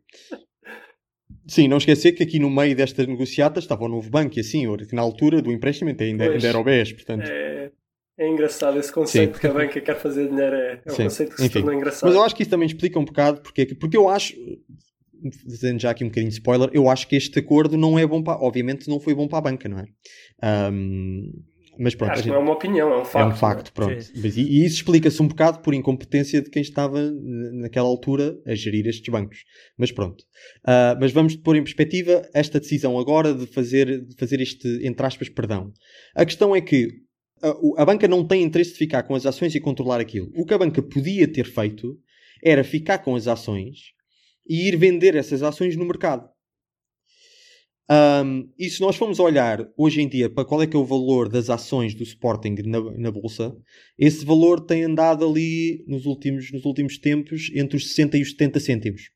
Sim, 1.48 1.68
não 1.68 1.78
esquecer 1.78 2.12
que 2.12 2.22
aqui 2.24 2.38
no 2.40 2.50
meio 2.50 2.76
destas 2.76 3.08
negociatas 3.08 3.64
estava 3.64 3.84
o 3.86 3.88
novo 3.88 4.10
banco 4.10 4.38
e 4.38 4.42
assim, 4.42 4.66
na 4.94 5.02
altura 5.02 5.42
do 5.42 5.52
empréstimo 5.52 5.90
ainda, 5.90 6.04
ainda 6.04 6.48
era 6.48 6.60
o 6.60 6.64
BES, 6.64 6.94
portanto. 6.94 7.24
É, 7.28 7.72
é 8.18 8.28
engraçado 8.28 8.78
esse 8.78 8.92
conceito 8.92 9.36
Sim. 9.36 9.40
que 9.42 9.48
a 9.48 9.54
banca 9.54 9.82
quer 9.82 9.96
fazer 9.96 10.28
dinheiro. 10.30 10.56
É, 10.56 10.82
é 10.86 10.92
um 10.92 10.96
Sim, 10.96 11.04
conceito 11.04 11.30
que 11.32 11.38
se 11.38 11.46
enfim. 11.48 11.54
tornou 11.62 11.74
engraçado. 11.74 12.10
Mas 12.10 12.16
eu 12.16 12.24
acho 12.24 12.36
que 12.36 12.44
isso 12.44 12.52
também 12.52 12.68
explica 12.68 13.00
um 13.00 13.06
bocado 13.06 13.42
porque, 13.42 13.62
é 13.62 13.66
que- 13.66 13.76
porque 13.76 13.98
eu 13.98 14.08
acho, 14.10 14.36
dizendo 15.46 15.80
já 15.82 15.92
aqui 15.92 16.04
um 16.04 16.08
bocadinho 16.08 16.30
de 16.30 16.38
spoiler, 16.38 16.70
eu 16.74 16.90
acho 16.90 17.08
que 17.08 17.16
este 17.16 17.40
acordo 17.40 17.78
não 17.78 17.98
é 18.00 18.06
bom 18.06 18.22
para, 18.24 18.40
obviamente 18.42 18.88
não 18.88 19.00
foi 19.00 19.14
bom 19.14 19.28
para 19.28 19.40
a 19.40 19.42
banca, 19.42 19.68
não 19.70 19.80
é? 19.80 19.86
Ahm, 20.42 21.32
mas 21.82 21.96
pronto, 21.96 22.12
acho 22.12 22.24
que 22.24 22.28
gente- 22.28 22.36
não 22.36 22.42
é 22.42 22.44
uma 22.44 22.54
opinião, 22.54 22.92
é 22.92 22.98
um 23.02 23.06
facto. 23.06 23.26
é 23.26 23.34
um 23.34 23.36
facto, 23.38 23.74
pronto. 23.74 24.02
Sim. 24.02 24.12
Mas, 24.22 24.36
e, 24.36 24.42
e 24.42 24.66
isso 24.66 24.76
explica-se 24.76 25.22
um 25.22 25.28
bocado 25.30 25.60
por 25.60 25.74
incompetência 25.74 26.42
de 26.42 26.50
quem 26.50 26.62
estava 26.62 27.10
naquela 27.54 27.88
altura 27.88 28.38
a 28.46 28.54
gerir 28.54 28.86
estes 28.86 29.08
bancos. 29.10 29.46
Mas 29.78 29.90
pronto. 29.92 30.26
Ah, 30.66 30.98
mas 31.00 31.14
vamos 31.14 31.38
pôr 31.38 31.56
em 31.56 31.64
perspectiva 31.64 32.28
esta 32.34 32.60
decisão 32.60 33.00
agora 33.00 33.34
de 33.34 33.46
fazer, 33.48 34.04
de 34.06 34.14
fazer 34.18 34.42
este, 34.42 34.68
entre 34.86 35.06
aspas, 35.06 35.30
perdão. 35.30 35.72
A 36.14 36.26
questão 36.26 36.54
é 36.54 36.60
que 36.60 36.90
a, 37.42 37.82
a 37.82 37.86
banca 37.86 38.10
não 38.10 38.28
tem 38.28 38.44
interesse 38.44 38.72
de 38.74 38.78
ficar 38.78 39.04
com 39.04 39.16
as 39.16 39.26
ações 39.26 39.56
e 39.56 39.60
controlar 39.62 40.02
aquilo. 40.02 40.30
O 40.36 40.46
que 40.46 40.54
a 40.54 40.58
banca 40.58 40.82
podia 40.82 41.32
ter 41.32 41.46
feito 41.46 41.98
era 42.44 42.62
ficar 42.64 42.98
com 43.00 43.16
as 43.16 43.26
ações 43.26 43.78
e 44.50 44.68
ir 44.68 44.76
vender 44.76 45.16
essas 45.16 45.44
ações 45.44 45.76
no 45.76 45.86
mercado. 45.86 46.28
Um, 47.92 48.52
e 48.58 48.70
se 48.70 48.82
nós 48.82 48.96
formos 48.96 49.20
olhar 49.20 49.68
hoje 49.76 50.00
em 50.00 50.08
dia 50.08 50.30
para 50.30 50.46
qual 50.46 50.62
é 50.62 50.68
que 50.68 50.76
é 50.76 50.80
o 50.80 50.86
valor 50.86 51.28
das 51.28 51.50
ações 51.50 51.96
do 51.96 52.04
Sporting 52.04 52.56
na, 52.66 52.80
na 52.98 53.12
Bolsa, 53.12 53.56
esse 53.98 54.24
valor 54.24 54.60
tem 54.60 54.84
andado 54.84 55.28
ali 55.28 55.84
nos 55.88 56.06
últimos, 56.06 56.52
nos 56.52 56.66
últimos 56.66 57.00
tempos 57.00 57.50
entre 57.56 57.78
os 57.78 57.88
60 57.90 58.18
e 58.18 58.22
os 58.22 58.32
70 58.32 58.60
cêntimos. 58.60 59.10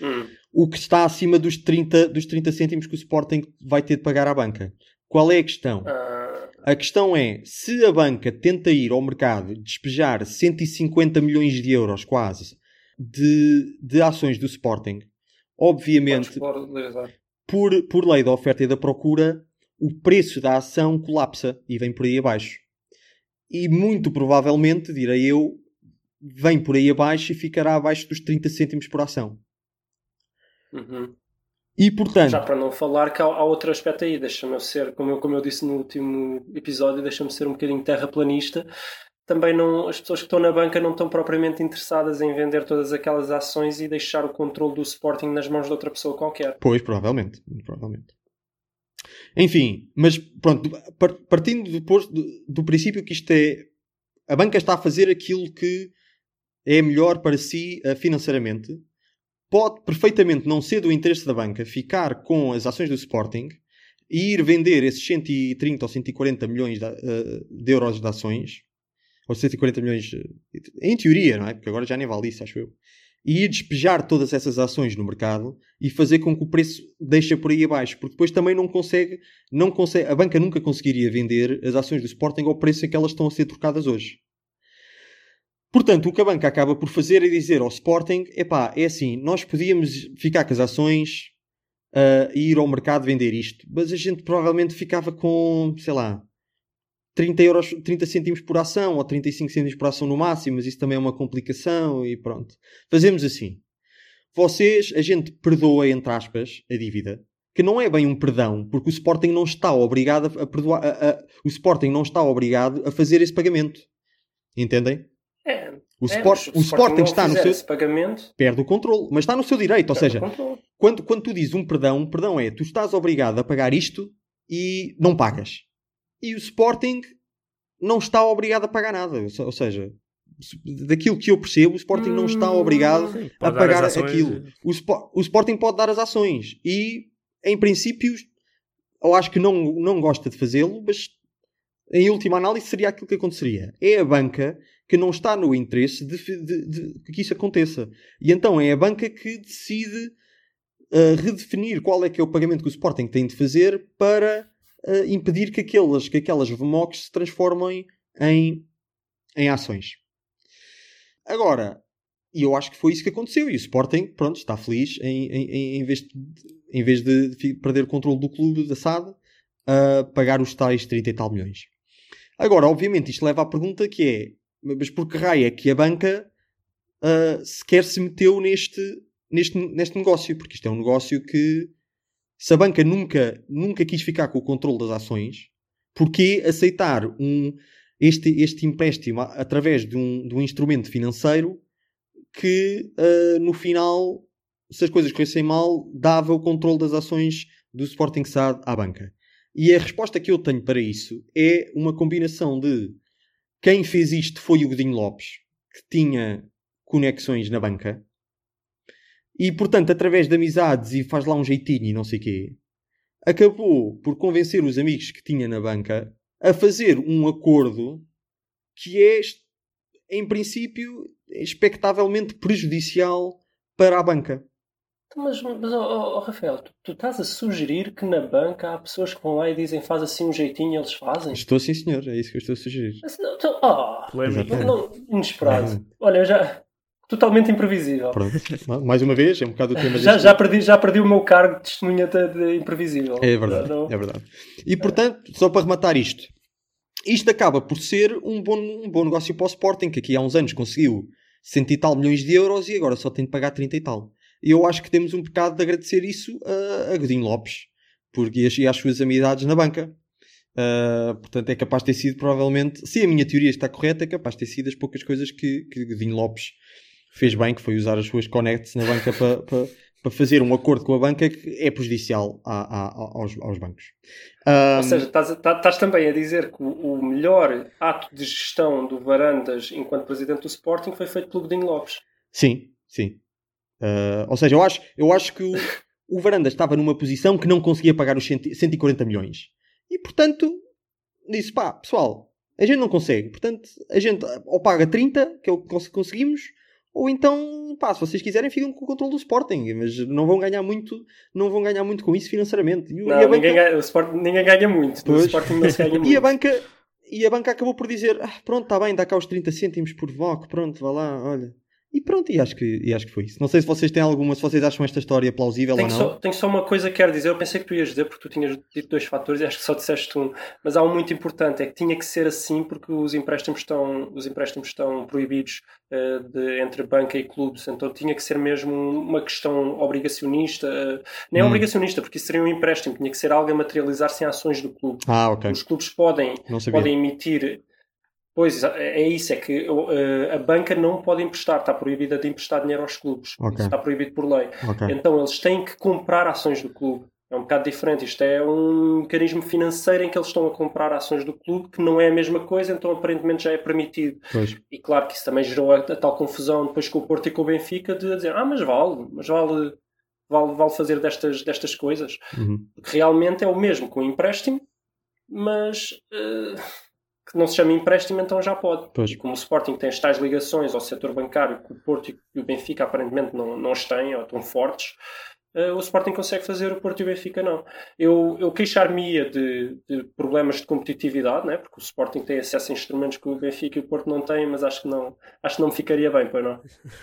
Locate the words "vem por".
21.78-22.04, 26.20-26.76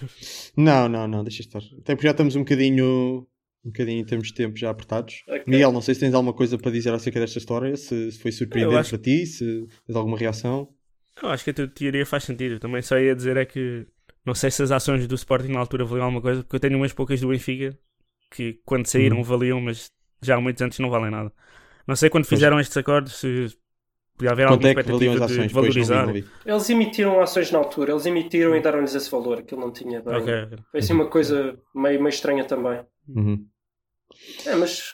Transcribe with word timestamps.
Não, 0.57 0.89
não, 0.89 1.07
não, 1.07 1.23
deixa 1.23 1.41
estar. 1.41 1.59
Até 1.59 1.95
porque 1.95 2.07
já 2.07 2.11
estamos 2.11 2.35
um 2.35 2.39
bocadinho, 2.39 3.27
um 3.67 3.71
bocadinho 3.71 3.99
em 4.01 4.05
termos 4.05 4.27
de 4.29 4.33
tempo 4.33 4.57
já 4.57 4.69
apertados. 4.69 5.23
Ok. 5.27 5.43
Miguel, 5.45 5.71
não 5.71 5.81
sei 5.81 5.93
se 5.93 5.99
tens 6.01 6.13
alguma 6.13 6.33
coisa 6.33 6.57
para 6.57 6.71
dizer 6.71 6.93
acerca 6.93 7.19
desta 7.19 7.37
história, 7.37 7.75
se, 7.75 8.11
se 8.11 8.19
foi 8.19 8.31
surpreendente 8.31 8.75
acho- 8.79 8.89
para 8.91 8.99
ti, 8.99 9.25
se 9.25 9.67
tens 9.85 9.95
alguma 9.95 10.17
reação. 10.17 10.69
Eu 11.21 11.29
acho 11.29 11.43
que 11.43 11.49
a 11.49 11.53
tua 11.53 11.67
teoria 11.67 12.05
faz 12.05 12.23
sentido. 12.23 12.55
Eu 12.55 12.59
Também 12.59 12.81
só 12.81 12.97
ia 12.97 13.15
dizer 13.15 13.37
é 13.37 13.45
que 13.45 13.85
não 14.25 14.35
sei 14.35 14.51
se 14.51 14.61
as 14.63 14.71
ações 14.71 15.07
do 15.07 15.15
Sporting 15.15 15.49
na 15.51 15.59
altura 15.59 15.83
valiam 15.85 16.05
alguma 16.05 16.21
coisa, 16.21 16.43
porque 16.43 16.55
eu 16.55 16.59
tenho 16.59 16.77
umas 16.77 16.93
poucas 16.93 17.19
do 17.21 17.29
Benfica 17.29 17.77
que 18.31 18.59
quando 18.65 18.85
saíram 18.87 19.17
Uhum. 19.17 19.23
valiam, 19.23 19.61
mas 19.61 19.91
já 20.21 20.35
há 20.35 20.41
muitos 20.41 20.61
anos 20.61 20.77
não 20.79 20.89
valem 20.89 21.11
nada. 21.11 21.31
Não 21.87 21.95
sei 21.95 22.09
quando 22.09 22.25
fizeram 22.25 22.59
estes 22.59 22.75
acordos 22.77 23.15
se 23.19 23.47
podia 24.17 24.31
haver 24.31 24.47
Quanto 24.47 24.65
alguma 24.65 24.69
é 24.69 24.75
que 24.75 24.91
valiam 24.91 25.13
as 25.13 25.21
expectativa 25.21 25.25
ações? 25.25 25.47
de 25.47 25.53
Pois, 25.53 25.75
não 25.75 25.85
vi, 25.85 25.89
valorizar. 25.93 26.05
não 26.07 26.13
vi. 26.13 26.25
Eles 26.45 26.69
emitiram 26.69 27.21
ações 27.21 27.51
na 27.51 27.59
altura, 27.59 27.91
eles 27.93 28.05
emitiram 28.05 28.55
e 28.55 28.61
deram-lhes 28.61 28.93
esse 28.95 29.09
valor, 29.09 29.39
aquilo 29.39 29.61
não 29.61 29.71
tinha 29.71 30.01
bem. 30.01 30.15
Ok, 30.15 30.33
ok. 30.43 30.57
Foi 30.71 30.79
assim 30.79 30.93
uma 30.93 31.09
coisa 31.09 31.57
meio, 31.73 31.99
meio 31.99 32.09
estranha 32.09 32.43
também. 32.45 32.81
Uhum. 33.07 33.45
É, 34.45 34.55
mas, 34.55 34.93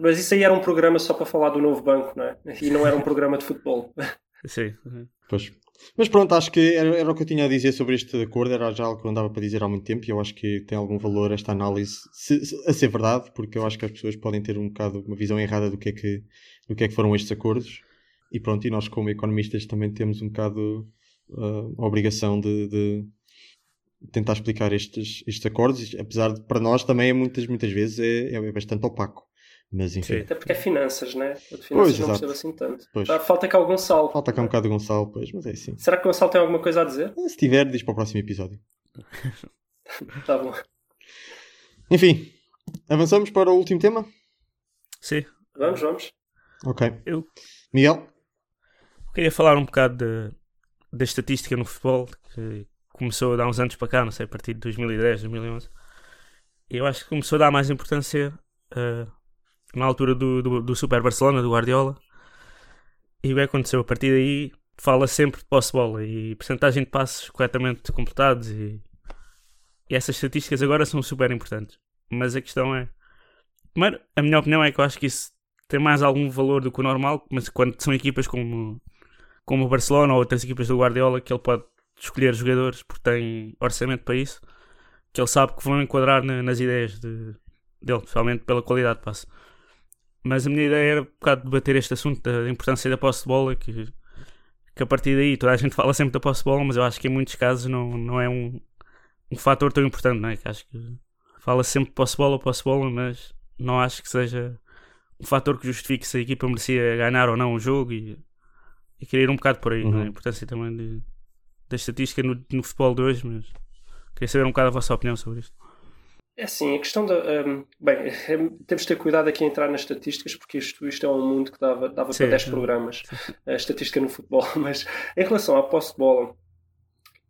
mas 0.00 0.18
isso 0.18 0.34
aí 0.34 0.42
era 0.42 0.52
um 0.52 0.60
programa 0.60 0.98
só 0.98 1.14
para 1.14 1.26
falar 1.26 1.50
do 1.50 1.60
novo 1.60 1.82
banco, 1.82 2.12
não 2.16 2.24
é? 2.24 2.36
E 2.60 2.70
não 2.70 2.86
era 2.86 2.96
um 2.96 3.00
programa 3.00 3.38
de 3.38 3.44
futebol. 3.44 3.94
Sim. 4.46 4.74
uhum. 4.86 5.06
Pois. 5.28 5.52
Mas 5.96 6.08
pronto, 6.08 6.34
acho 6.34 6.50
que 6.50 6.74
era, 6.74 6.96
era 6.96 7.10
o 7.10 7.14
que 7.14 7.22
eu 7.22 7.26
tinha 7.26 7.44
a 7.44 7.48
dizer 7.48 7.72
sobre 7.72 7.94
este 7.94 8.20
acordo, 8.22 8.52
era 8.52 8.70
já 8.72 8.84
algo 8.84 9.00
que 9.00 9.06
eu 9.06 9.10
andava 9.10 9.30
para 9.30 9.40
dizer 9.40 9.62
há 9.62 9.68
muito 9.68 9.84
tempo 9.84 10.04
e 10.04 10.10
eu 10.10 10.20
acho 10.20 10.34
que 10.34 10.60
tem 10.62 10.76
algum 10.76 10.98
valor 10.98 11.32
esta 11.32 11.52
análise 11.52 11.94
se- 12.12 12.44
se- 12.44 12.68
a 12.68 12.72
ser 12.72 12.88
verdade, 12.88 13.30
porque 13.34 13.56
eu 13.56 13.64
acho 13.66 13.78
que 13.78 13.84
as 13.86 13.90
pessoas 13.90 14.16
podem 14.16 14.42
ter 14.42 14.58
um 14.58 14.68
bocado 14.68 15.00
uma 15.06 15.16
visão 15.16 15.38
errada 15.40 15.70
do 15.70 15.78
que 15.78 15.88
é 15.88 15.92
que, 15.92 16.22
do 16.68 16.74
que, 16.74 16.84
é 16.84 16.88
que 16.88 16.94
foram 16.94 17.14
estes 17.14 17.32
acordos. 17.32 17.80
E 18.32 18.38
pronto, 18.38 18.66
e 18.66 18.70
nós 18.70 18.88
como 18.88 19.08
economistas 19.10 19.66
também 19.66 19.90
temos 19.92 20.20
um 20.22 20.28
bocado 20.28 20.86
uh, 21.30 21.74
a 21.82 21.86
obrigação 21.86 22.38
de, 22.40 22.68
de 22.68 23.04
tentar 24.12 24.32
explicar 24.34 24.72
estes, 24.72 25.22
estes 25.26 25.44
acordos, 25.46 25.94
apesar 25.98 26.32
de 26.32 26.40
para 26.42 26.60
nós 26.60 26.84
também 26.84 27.10
é 27.10 27.12
muitas, 27.12 27.46
muitas 27.46 27.70
vezes 27.72 27.98
é, 27.98 28.34
é 28.34 28.52
bastante 28.52 28.84
opaco. 28.86 29.28
Mas 29.72 29.94
enfim, 29.96 30.14
Sim. 30.14 30.20
Até 30.22 30.34
porque 30.34 30.50
é 30.50 30.54
finanças, 30.56 31.14
né? 31.14 31.36
Eu 31.50 31.58
de 31.58 31.64
finanças 31.66 31.96
Pois, 31.96 31.98
não 32.00 32.10
exato. 32.14 32.32
assim 32.32 32.52
tanto. 32.52 32.84
Pois. 32.92 33.06
Tá, 33.06 33.20
falta 33.20 33.46
cá 33.46 33.56
o 33.58 33.66
Gonçalo. 33.66 34.10
falta 34.10 34.32
cá 34.32 34.42
um 34.42 34.46
bocado 34.46 34.64
de 34.64 34.68
Gonçalo, 34.68 35.12
pois, 35.12 35.30
mas 35.32 35.46
é 35.46 35.50
assim. 35.50 35.78
Será 35.78 35.96
que 35.96 36.02
o 36.02 36.06
Gonçalo 36.08 36.30
tem 36.30 36.40
alguma 36.40 36.60
coisa 36.60 36.82
a 36.82 36.84
dizer? 36.84 37.12
Se 37.28 37.36
tiver, 37.36 37.64
diz 37.70 37.82
para 37.84 37.92
o 37.92 37.94
próximo 37.94 38.18
episódio. 38.20 38.58
Tá 40.24 40.38
bom. 40.38 40.52
Enfim, 41.90 42.32
avançamos 42.88 43.30
para 43.30 43.50
o 43.50 43.56
último 43.56 43.80
tema? 43.80 44.06
Sim. 45.00 45.24
Vamos, 45.56 45.80
vamos. 45.80 46.12
Ok. 46.64 46.92
Eu 47.04 47.24
Miguel? 47.72 48.06
queria 49.14 49.32
falar 49.32 49.56
um 49.56 49.64
bocado 49.64 49.96
da, 49.96 50.36
da 50.92 51.04
estatística 51.04 51.56
no 51.56 51.64
futebol, 51.64 52.06
que 52.34 52.66
começou 53.00 53.32
a 53.32 53.36
dar 53.36 53.48
uns 53.48 53.58
anos 53.58 53.76
para 53.76 53.88
cá, 53.88 54.04
não 54.04 54.12
sei, 54.12 54.24
a 54.24 54.28
partir 54.28 54.54
de 54.54 54.60
2010, 54.60 55.22
2011. 55.22 55.68
E 56.70 56.76
eu 56.76 56.86
acho 56.86 57.02
que 57.04 57.08
começou 57.08 57.36
a 57.36 57.40
dar 57.40 57.50
mais 57.50 57.70
importância 57.70 58.32
eh, 58.76 59.06
na 59.74 59.86
altura 59.86 60.14
do, 60.14 60.42
do, 60.42 60.62
do 60.62 60.76
Super 60.76 61.02
Barcelona, 61.02 61.42
do 61.42 61.50
Guardiola. 61.50 61.96
E 63.24 63.32
o 63.32 63.36
que 63.36 63.42
aconteceu? 63.42 63.80
A 63.80 63.84
partir 63.84 64.10
daí 64.12 64.52
fala 64.78 65.06
sempre 65.06 65.40
de 65.40 65.46
posse 65.46 65.68
de 65.68 65.72
bola 65.72 66.04
e 66.04 66.34
percentagem 66.36 66.84
de 66.84 66.90
passos 66.90 67.30
corretamente 67.30 67.90
completados 67.92 68.48
e, 68.50 68.80
e 69.88 69.96
essas 69.96 70.16
estatísticas 70.16 70.62
agora 70.62 70.84
são 70.86 71.02
super 71.02 71.30
importantes. 71.30 71.78
Mas 72.10 72.36
a 72.36 72.40
questão 72.42 72.74
é... 72.74 72.88
Primeiro, 73.72 74.00
a 74.16 74.22
minha 74.22 74.38
opinião 74.38 74.62
é 74.62 74.70
que 74.72 74.80
eu 74.80 74.84
acho 74.84 74.98
que 74.98 75.06
isso 75.06 75.32
tem 75.68 75.80
mais 75.80 76.02
algum 76.02 76.28
valor 76.28 76.60
do 76.62 76.72
que 76.72 76.80
o 76.80 76.82
normal, 76.82 77.26
mas 77.30 77.48
quando 77.48 77.80
são 77.80 77.94
equipas 77.94 78.26
como, 78.26 78.80
como 79.44 79.64
o 79.64 79.68
Barcelona 79.68 80.12
ou 80.12 80.18
outras 80.18 80.44
equipas 80.44 80.68
do 80.68 80.78
Guardiola, 80.78 81.20
que 81.20 81.32
ele 81.32 81.40
pode 81.40 81.64
escolher 82.04 82.34
jogadores 82.34 82.82
porque 82.82 83.02
tem 83.02 83.56
orçamento 83.60 84.04
para 84.04 84.16
isso, 84.16 84.40
que 85.12 85.20
ele 85.20 85.28
sabe 85.28 85.54
que 85.54 85.64
vão 85.64 85.82
enquadrar 85.82 86.22
na, 86.22 86.42
nas 86.42 86.58
ideias 86.60 86.98
de, 86.98 87.34
dele, 87.80 88.00
principalmente 88.00 88.44
pela 88.44 88.62
qualidade 88.62 88.98
de 88.98 89.04
passe. 89.04 89.26
Mas 90.22 90.46
a 90.46 90.50
minha 90.50 90.66
ideia 90.66 90.92
era 90.92 91.02
um 91.02 91.04
bocado 91.04 91.44
debater 91.44 91.76
este 91.76 91.94
assunto 91.94 92.20
da 92.20 92.48
importância 92.48 92.90
da 92.90 92.96
posse 92.96 93.22
de 93.22 93.28
bola, 93.28 93.54
que, 93.56 93.88
que 94.74 94.82
a 94.82 94.86
partir 94.86 95.16
daí 95.16 95.36
toda 95.36 95.52
a 95.52 95.56
gente 95.56 95.74
fala 95.76 95.92
sempre 95.94 96.12
da 96.12 96.20
posse 96.20 96.40
de 96.40 96.44
bola, 96.44 96.64
mas 96.64 96.76
eu 96.76 96.82
acho 96.82 97.00
que 97.00 97.08
em 97.08 97.10
muitos 97.10 97.34
casos 97.34 97.66
não, 97.66 97.96
não 97.96 98.20
é 98.20 98.28
um, 98.28 98.60
um 99.30 99.36
fator 99.36 99.72
tão 99.72 99.84
importante, 99.84 100.20
não 100.20 100.28
é? 100.28 100.36
Que 100.36 100.48
acho 100.48 100.66
que 100.68 100.98
fala 101.40 101.64
sempre 101.64 101.90
de 101.90 101.94
posse 101.94 102.12
de 102.14 102.18
bola, 102.18 102.38
posse 102.38 102.60
de 102.60 102.64
bola, 102.64 102.90
mas 102.90 103.34
não 103.58 103.80
acho 103.80 104.02
que 104.02 104.08
seja 104.08 104.58
um 105.18 105.24
fator 105.24 105.58
que 105.58 105.66
justifique 105.66 106.06
se 106.06 106.18
a 106.18 106.20
equipa 106.20 106.46
merecia 106.46 106.96
ganhar 106.96 107.28
ou 107.28 107.36
não 107.36 107.54
o 107.54 107.58
jogo 107.58 107.92
e, 107.92 108.18
e 108.98 109.06
queria 109.06 109.24
ir 109.24 109.30
um 109.30 109.36
bocado 109.36 109.58
por 109.58 109.72
aí, 109.72 109.82
uhum. 109.82 110.00
é? 110.00 110.02
a 110.04 110.06
importância 110.06 110.46
também 110.46 110.74
de, 110.74 111.02
da 111.70 111.76
estatística 111.76 112.22
no, 112.22 112.44
no 112.52 112.62
futebol 112.62 112.94
de 112.94 113.00
hoje, 113.00 113.26
mas 113.26 113.46
queria 114.14 114.28
saber 114.28 114.44
um 114.44 114.48
bocado 114.48 114.68
a 114.68 114.72
vossa 114.72 114.92
opinião 114.92 115.16
sobre 115.16 115.40
isto. 115.40 115.54
É 116.36 116.44
assim, 116.44 116.74
a 116.74 116.78
questão 116.78 117.06
da. 117.06 117.14
Um, 117.14 117.64
bem, 117.78 117.96
é, 117.96 118.36
temos 118.66 118.82
de 118.82 118.88
ter 118.88 118.96
cuidado 118.96 119.28
aqui 119.28 119.44
a 119.44 119.46
entrar 119.46 119.70
nas 119.70 119.82
estatísticas, 119.82 120.34
porque 120.34 120.58
isto, 120.58 120.86
isto 120.88 121.06
é 121.06 121.08
um 121.08 121.26
mundo 121.26 121.52
que 121.52 121.60
dava, 121.60 121.88
dava 121.88 122.12
sim, 122.12 122.24
para 122.24 122.30
10 122.30 122.44
programas, 122.46 123.02
a 123.46 123.54
estatística 123.54 124.00
no 124.00 124.08
futebol. 124.08 124.46
Mas 124.56 124.86
em 125.16 125.22
relação 125.22 125.56
à 125.56 125.62
posse 125.62 125.92
de 125.92 125.98
bola, 125.98 126.34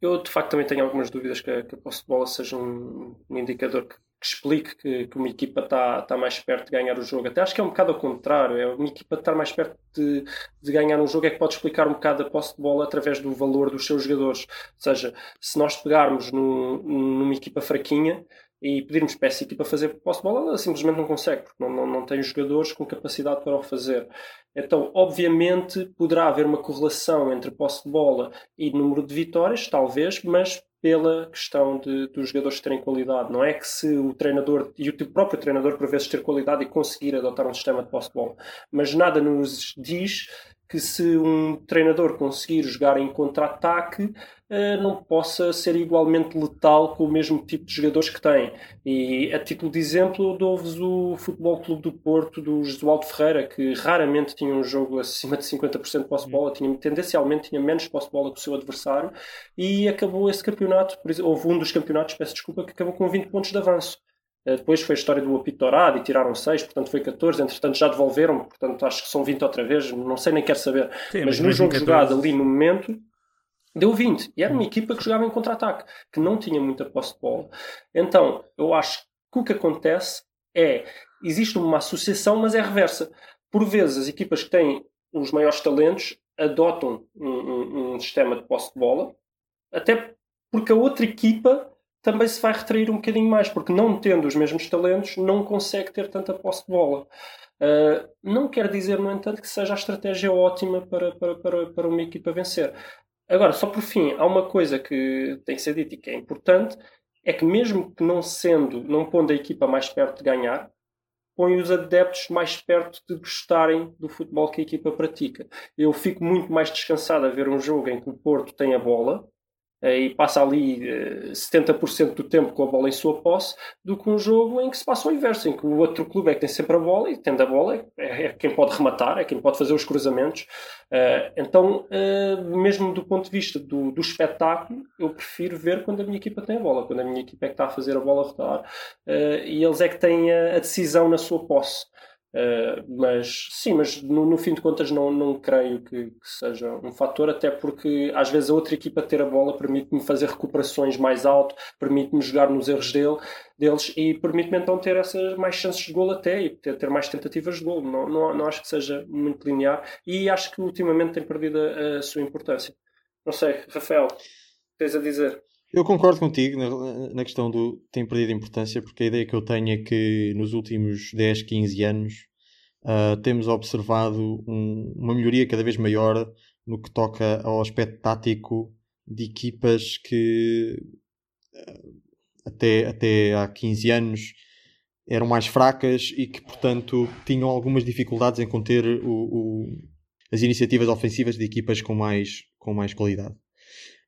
eu 0.00 0.22
de 0.22 0.30
facto 0.30 0.50
também 0.50 0.66
tenho 0.66 0.84
algumas 0.84 1.10
dúvidas 1.10 1.40
que, 1.40 1.62
que 1.64 1.74
a 1.74 1.78
posse 1.78 2.02
de 2.02 2.06
bola 2.06 2.26
seja 2.26 2.56
um, 2.56 3.16
um 3.28 3.38
indicador 3.38 3.86
que, 3.86 3.96
que 4.20 4.26
explique 4.26 4.76
que, 4.76 5.06
que, 5.06 5.16
uma 5.16 5.28
equipa 5.28 5.60
está 5.62 6.02
tá 6.02 6.16
mais 6.16 6.38
perto 6.38 6.66
de 6.66 6.72
ganhar 6.72 6.98
o 6.98 7.02
jogo. 7.02 7.28
Até 7.28 7.40
acho 7.40 7.54
que 7.54 7.60
é 7.60 7.64
um 7.64 7.68
bocado 7.68 7.92
ao 7.92 7.98
contrário. 7.98 8.58
É 8.58 8.66
uma 8.66 8.86
equipa 8.86 9.16
estar 9.16 9.34
mais 9.34 9.50
perto 9.50 9.78
de, 9.94 10.24
de 10.62 10.72
ganhar 10.72 11.00
um 11.00 11.06
jogo 11.06 11.26
é 11.26 11.30
que 11.30 11.38
pode 11.38 11.54
explicar 11.54 11.88
um 11.88 11.94
bocado 11.94 12.22
a 12.22 12.30
posse 12.30 12.54
de 12.54 12.62
bola 12.62 12.84
através 12.84 13.18
do 13.18 13.32
valor 13.32 13.70
dos 13.70 13.86
seus 13.86 14.04
jogadores. 14.04 14.46
Ou 14.48 14.74
seja, 14.76 15.14
se 15.40 15.58
nós 15.58 15.76
pegarmos 15.76 16.30
no, 16.30 16.82
numa 16.82 17.34
equipa 17.34 17.60
fraquinha, 17.60 18.24
e 18.62 18.82
pedirmos 18.82 19.14
para 19.14 19.28
essa 19.28 19.42
equipa 19.42 19.64
fazer 19.64 19.88
posse 20.00 20.20
de 20.20 20.24
bola, 20.24 20.48
ela 20.48 20.58
simplesmente 20.58 20.96
não 20.98 21.06
consegue, 21.06 21.42
porque 21.42 21.56
não, 21.58 21.70
não, 21.70 21.86
não 21.86 22.04
tem 22.04 22.22
jogadores 22.22 22.72
com 22.72 22.84
capacidade 22.84 23.42
para 23.42 23.56
o 23.56 23.62
fazer. 23.62 24.06
Então, 24.54 24.90
obviamente, 24.94 25.86
poderá 25.96 26.28
haver 26.28 26.44
uma 26.44 26.58
correlação 26.58 27.32
entre 27.32 27.50
posse 27.50 27.84
de 27.84 27.90
bola 27.90 28.30
e 28.58 28.70
número 28.70 29.02
de 29.06 29.14
vitórias, 29.14 29.66
talvez, 29.66 30.22
mas 30.22 30.62
pela 30.82 31.26
questão 31.26 31.78
de, 31.78 32.06
dos 32.08 32.28
jogadores 32.30 32.60
terem 32.60 32.80
qualidade. 32.80 33.32
Não 33.32 33.44
é 33.44 33.52
que 33.52 33.66
se 33.66 33.96
o 33.96 34.14
treinador, 34.14 34.72
e 34.78 34.88
o 34.88 35.10
próprio 35.10 35.38
treinador 35.38 35.76
por 35.76 35.88
vezes 35.88 36.08
ter 36.08 36.22
qualidade 36.22 36.62
e 36.64 36.68
conseguir 36.68 37.14
adotar 37.14 37.46
um 37.46 37.54
sistema 37.54 37.82
de 37.82 37.90
posse 37.90 38.08
de 38.08 38.14
bola, 38.14 38.36
mas 38.70 38.94
nada 38.94 39.20
nos 39.20 39.74
diz 39.76 40.28
que 40.70 40.78
se 40.78 41.18
um 41.18 41.56
treinador 41.66 42.16
conseguir 42.16 42.62
jogar 42.62 42.96
em 42.96 43.12
contra-ataque, 43.12 44.14
eh, 44.48 44.76
não 44.76 45.02
possa 45.02 45.52
ser 45.52 45.74
igualmente 45.74 46.38
letal 46.38 46.94
com 46.94 47.04
o 47.04 47.10
mesmo 47.10 47.44
tipo 47.44 47.64
de 47.64 47.74
jogadores 47.74 48.08
que 48.08 48.20
tem. 48.20 48.52
E 48.86 49.32
a 49.34 49.38
título 49.40 49.70
de 49.70 49.80
exemplo, 49.80 50.38
dou-vos 50.38 50.78
o 50.80 51.16
Futebol 51.16 51.60
Clube 51.60 51.82
do 51.82 51.92
Porto 51.92 52.40
do 52.40 52.62
Josualdo 52.62 53.06
Ferreira, 53.06 53.48
que 53.48 53.74
raramente 53.74 54.34
tinha 54.36 54.54
um 54.54 54.62
jogo 54.62 55.00
acima 55.00 55.36
de 55.36 55.44
50% 55.44 56.02
de 56.02 56.08
posse 56.08 56.26
de 56.26 56.30
bola, 56.30 56.52
tinha, 56.52 56.72
tendencialmente 56.76 57.48
tinha 57.48 57.60
menos 57.60 57.88
posse 57.88 58.06
de 58.06 58.12
bola 58.12 58.32
que 58.32 58.38
o 58.38 58.42
seu 58.42 58.54
adversário, 58.54 59.12
e 59.58 59.88
acabou 59.88 60.30
esse 60.30 60.42
campeonato, 60.42 60.96
houve 61.22 61.48
um 61.48 61.58
dos 61.58 61.72
campeonatos, 61.72 62.14
peço 62.14 62.34
desculpa, 62.34 62.64
que 62.64 62.72
acabou 62.72 62.94
com 62.94 63.08
20 63.08 63.28
pontos 63.28 63.50
de 63.50 63.58
avanço. 63.58 63.98
Eh, 64.44 64.56
depois 64.56 64.80
foi 64.80 64.94
a 64.94 64.98
história 64.98 65.22
do 65.22 65.36
apitorado 65.36 65.98
e 65.98 66.02
tiraram 66.02 66.34
6, 66.34 66.62
portanto 66.64 66.90
foi 66.90 67.00
14. 67.00 67.42
Entretanto 67.42 67.76
já 67.76 67.88
devolveram, 67.88 68.44
portanto 68.44 68.86
acho 68.86 69.02
que 69.02 69.08
são 69.08 69.22
20 69.22 69.42
outra 69.42 69.64
vez, 69.64 69.90
não 69.92 70.16
sei 70.16 70.32
nem 70.32 70.42
quero 70.42 70.58
saber. 70.58 70.90
Sim, 71.10 71.24
mas, 71.24 71.38
mas 71.38 71.40
no 71.40 71.52
jogo 71.52 71.72
14... 71.72 71.84
jogado 71.86 72.18
ali 72.18 72.32
no 72.32 72.44
momento 72.44 72.98
deu 73.74 73.92
20. 73.92 74.32
E 74.36 74.42
era 74.42 74.52
uma 74.52 74.62
equipa 74.62 74.96
que 74.96 75.04
jogava 75.04 75.24
em 75.24 75.30
contra-ataque, 75.30 75.84
que 76.12 76.20
não 76.20 76.36
tinha 76.36 76.60
muita 76.60 76.84
posse 76.84 77.14
de 77.14 77.20
bola. 77.20 77.48
Então 77.94 78.44
eu 78.56 78.74
acho 78.74 79.00
que 79.32 79.38
o 79.38 79.44
que 79.44 79.52
acontece 79.52 80.22
é 80.54 80.84
existe 81.22 81.58
uma 81.58 81.78
associação, 81.78 82.36
mas 82.36 82.54
é 82.54 82.60
reversa. 82.60 83.10
Por 83.50 83.64
vezes 83.64 83.98
as 83.98 84.08
equipas 84.08 84.42
que 84.42 84.50
têm 84.50 84.84
os 85.12 85.32
maiores 85.32 85.60
talentos 85.60 86.16
adotam 86.38 87.04
um, 87.14 87.28
um, 87.28 87.94
um 87.94 88.00
sistema 88.00 88.36
de 88.36 88.44
posse 88.44 88.72
de 88.72 88.80
bola, 88.80 89.14
até 89.72 90.14
porque 90.50 90.72
a 90.72 90.74
outra 90.74 91.04
equipa 91.04 91.69
também 92.02 92.26
se 92.28 92.40
vai 92.40 92.52
retrair 92.52 92.90
um 92.90 92.96
bocadinho 92.96 93.28
mais, 93.28 93.48
porque 93.48 93.72
não 93.72 94.00
tendo 94.00 94.26
os 94.26 94.34
mesmos 94.34 94.68
talentos, 94.68 95.16
não 95.16 95.44
consegue 95.44 95.92
ter 95.92 96.08
tanta 96.08 96.34
posse 96.34 96.64
de 96.64 96.72
bola. 96.72 97.06
Uh, 97.60 98.08
não 98.22 98.48
quer 98.48 98.70
dizer, 98.70 98.98
no 98.98 99.12
entanto, 99.12 99.42
que 99.42 99.48
seja 99.48 99.74
a 99.74 99.76
estratégia 99.76 100.32
ótima 100.32 100.86
para, 100.86 101.14
para, 101.16 101.34
para, 101.36 101.66
para 101.72 101.88
uma 101.88 102.02
equipa 102.02 102.32
vencer. 102.32 102.74
Agora, 103.28 103.52
só 103.52 103.66
por 103.66 103.82
fim, 103.82 104.12
há 104.12 104.24
uma 104.24 104.48
coisa 104.48 104.78
que 104.78 105.40
tem 105.44 105.56
que 105.56 105.62
ser 105.62 105.74
dita 105.74 105.94
e 105.94 105.98
que 105.98 106.10
é 106.10 106.14
importante, 106.14 106.76
é 107.24 107.32
que 107.32 107.44
mesmo 107.44 107.94
que 107.94 108.02
não 108.02 108.22
sendo, 108.22 108.82
não 108.82 109.08
pondo 109.08 109.32
a 109.32 109.36
equipa 109.36 109.66
mais 109.66 109.88
perto 109.88 110.18
de 110.18 110.24
ganhar, 110.24 110.70
põe 111.36 111.56
os 111.60 111.70
adeptos 111.70 112.28
mais 112.28 112.56
perto 112.60 113.00
de 113.08 113.16
gostarem 113.16 113.94
do 113.98 114.08
futebol 114.08 114.50
que 114.50 114.60
a 114.60 114.64
equipa 114.64 114.90
pratica. 114.92 115.46
Eu 115.76 115.92
fico 115.92 116.24
muito 116.24 116.52
mais 116.52 116.70
descansado 116.70 117.26
a 117.26 117.30
ver 117.30 117.48
um 117.48 117.60
jogo 117.60 117.88
em 117.88 118.00
que 118.00 118.10
o 118.10 118.14
Porto 118.14 118.54
tem 118.54 118.74
a 118.74 118.78
bola, 118.78 119.26
e 119.82 120.10
passa 120.10 120.42
ali 120.42 120.80
70% 121.32 122.10
eh, 122.10 122.14
do 122.14 122.24
tempo 122.24 122.52
com 122.52 122.64
a 122.64 122.66
bola 122.66 122.88
em 122.88 122.92
sua 122.92 123.20
posse, 123.20 123.54
do 123.84 123.96
que 123.96 124.08
um 124.08 124.18
jogo 124.18 124.60
em 124.60 124.70
que 124.70 124.76
se 124.76 124.84
passa 124.84 125.08
o 125.08 125.12
inverso, 125.12 125.48
em 125.48 125.56
que 125.56 125.66
o 125.66 125.78
outro 125.78 126.04
clube 126.04 126.30
é 126.30 126.34
que 126.34 126.40
tem 126.40 126.48
sempre 126.48 126.76
a 126.76 126.78
bola 126.78 127.10
e 127.10 127.16
tendo 127.16 127.42
a 127.42 127.46
bola 127.46 127.84
é, 127.96 128.26
é 128.26 128.32
quem 128.32 128.54
pode 128.54 128.76
rematar, 128.76 129.18
é 129.18 129.24
quem 129.24 129.40
pode 129.40 129.58
fazer 129.58 129.72
os 129.72 129.84
cruzamentos. 129.84 130.46
Eh, 130.90 131.32
então, 131.36 131.86
mesmo 132.52 132.92
do 132.92 133.04
ponto 133.04 133.24
de 133.24 133.30
vista 133.30 133.58
do, 133.58 133.90
do 133.90 134.00
espetáculo, 134.00 134.82
eu 134.98 135.10
prefiro 135.10 135.56
ver 135.56 135.84
quando 135.84 136.00
a 136.00 136.04
minha 136.04 136.16
equipa 136.16 136.42
tem 136.42 136.56
a 136.56 136.60
bola, 136.60 136.86
quando 136.86 137.00
a 137.00 137.04
minha 137.04 137.20
equipa 137.20 137.46
é 137.46 137.48
que 137.48 137.54
está 137.54 137.66
a 137.66 137.70
fazer 137.70 137.96
a 137.96 138.00
bola 138.00 138.22
rodar 138.22 138.64
e 139.06 139.62
eles 139.64 139.80
é 139.80 139.88
que 139.88 139.98
têm 139.98 140.32
a 140.32 140.58
decisão 140.58 141.08
na 141.08 141.18
sua 141.18 141.46
posse. 141.46 141.86
Uh, 142.32 142.84
mas 142.96 143.48
sim, 143.50 143.74
mas 143.74 144.00
no, 144.02 144.24
no, 144.24 144.38
fim 144.38 144.54
de 144.54 144.60
contas 144.60 144.88
não, 144.88 145.10
não 145.10 145.40
creio 145.40 145.80
que, 145.82 146.10
que, 146.10 146.14
seja 146.22 146.72
um 146.76 146.92
fator, 146.92 147.28
até 147.28 147.50
porque 147.50 148.12
às 148.14 148.30
vezes 148.30 148.50
a 148.50 148.54
outra 148.54 148.74
equipa 148.74 149.02
ter 149.02 149.20
a 149.20 149.24
bola 149.24 149.56
permite-me 149.56 150.00
fazer 150.00 150.28
recuperações 150.28 150.96
mais 150.96 151.26
alto, 151.26 151.56
permite-me 151.76 152.22
jogar 152.22 152.48
nos 152.48 152.68
erros 152.68 152.92
dele, 152.92 153.16
deles 153.58 153.92
e 153.96 154.14
permite-me 154.14 154.58
então 154.58 154.78
ter 154.78 154.96
essas 154.96 155.36
mais 155.36 155.56
chances 155.56 155.84
de 155.84 155.92
gol 155.92 156.08
até 156.12 156.40
e 156.40 156.50
ter, 156.50 156.76
ter 156.78 156.88
mais 156.88 157.08
tentativas 157.08 157.58
de 157.58 157.64
gol. 157.64 157.82
Não, 157.82 158.08
não, 158.08 158.32
não, 158.32 158.46
acho 158.46 158.62
que 158.62 158.68
seja 158.68 159.04
muito 159.08 159.44
linear 159.48 159.82
e 160.06 160.30
acho 160.30 160.52
que 160.52 160.60
ultimamente 160.60 161.14
tem 161.14 161.24
perdido 161.24 161.58
a, 161.58 161.98
a 161.98 162.02
sua 162.02 162.22
importância. 162.22 162.72
Não 163.26 163.32
sei, 163.32 163.64
Rafael, 163.68 164.06
tens 164.78 164.94
a 164.94 165.00
dizer? 165.00 165.42
Eu 165.72 165.84
concordo 165.84 166.18
contigo 166.18 166.58
na, 166.58 167.14
na, 167.14 167.24
questão 167.24 167.48
do 167.48 167.80
tem 167.92 168.04
perdido 168.04 168.32
importância, 168.32 168.82
porque 168.82 169.04
a 169.04 169.06
ideia 169.06 169.26
que 169.26 169.34
eu 169.34 169.42
tenho 169.42 169.68
é 169.70 169.76
que 169.76 170.34
nos 170.34 170.52
últimos 170.52 171.12
10, 171.14 171.42
15 171.42 171.84
anos 171.84 172.14
uh, 172.82 173.16
temos 173.22 173.46
observado 173.46 174.42
um, 174.48 174.92
uma 174.96 175.14
melhoria 175.14 175.46
cada 175.46 175.62
vez 175.62 175.76
maior 175.76 176.28
no 176.66 176.80
que 176.80 176.90
toca 176.90 177.40
ao 177.42 177.60
aspecto 177.60 178.00
tático 178.00 178.74
de 179.06 179.24
equipas 179.24 179.96
que 179.98 180.76
uh, 181.54 182.00
até, 182.44 182.86
até 182.86 183.34
há 183.34 183.46
15 183.46 183.90
anos 183.92 184.20
eram 185.08 185.26
mais 185.26 185.46
fracas 185.46 186.12
e 186.16 186.26
que, 186.26 186.40
portanto, 186.40 187.08
tinham 187.24 187.48
algumas 187.48 187.84
dificuldades 187.84 188.40
em 188.40 188.48
conter 188.48 188.84
o, 189.04 189.08
o, 189.08 189.66
as 190.32 190.42
iniciativas 190.42 190.88
ofensivas 190.88 191.36
de 191.36 191.44
equipas 191.44 191.80
com 191.80 191.94
mais, 191.94 192.44
com 192.58 192.74
mais 192.74 192.92
qualidade. 192.92 193.36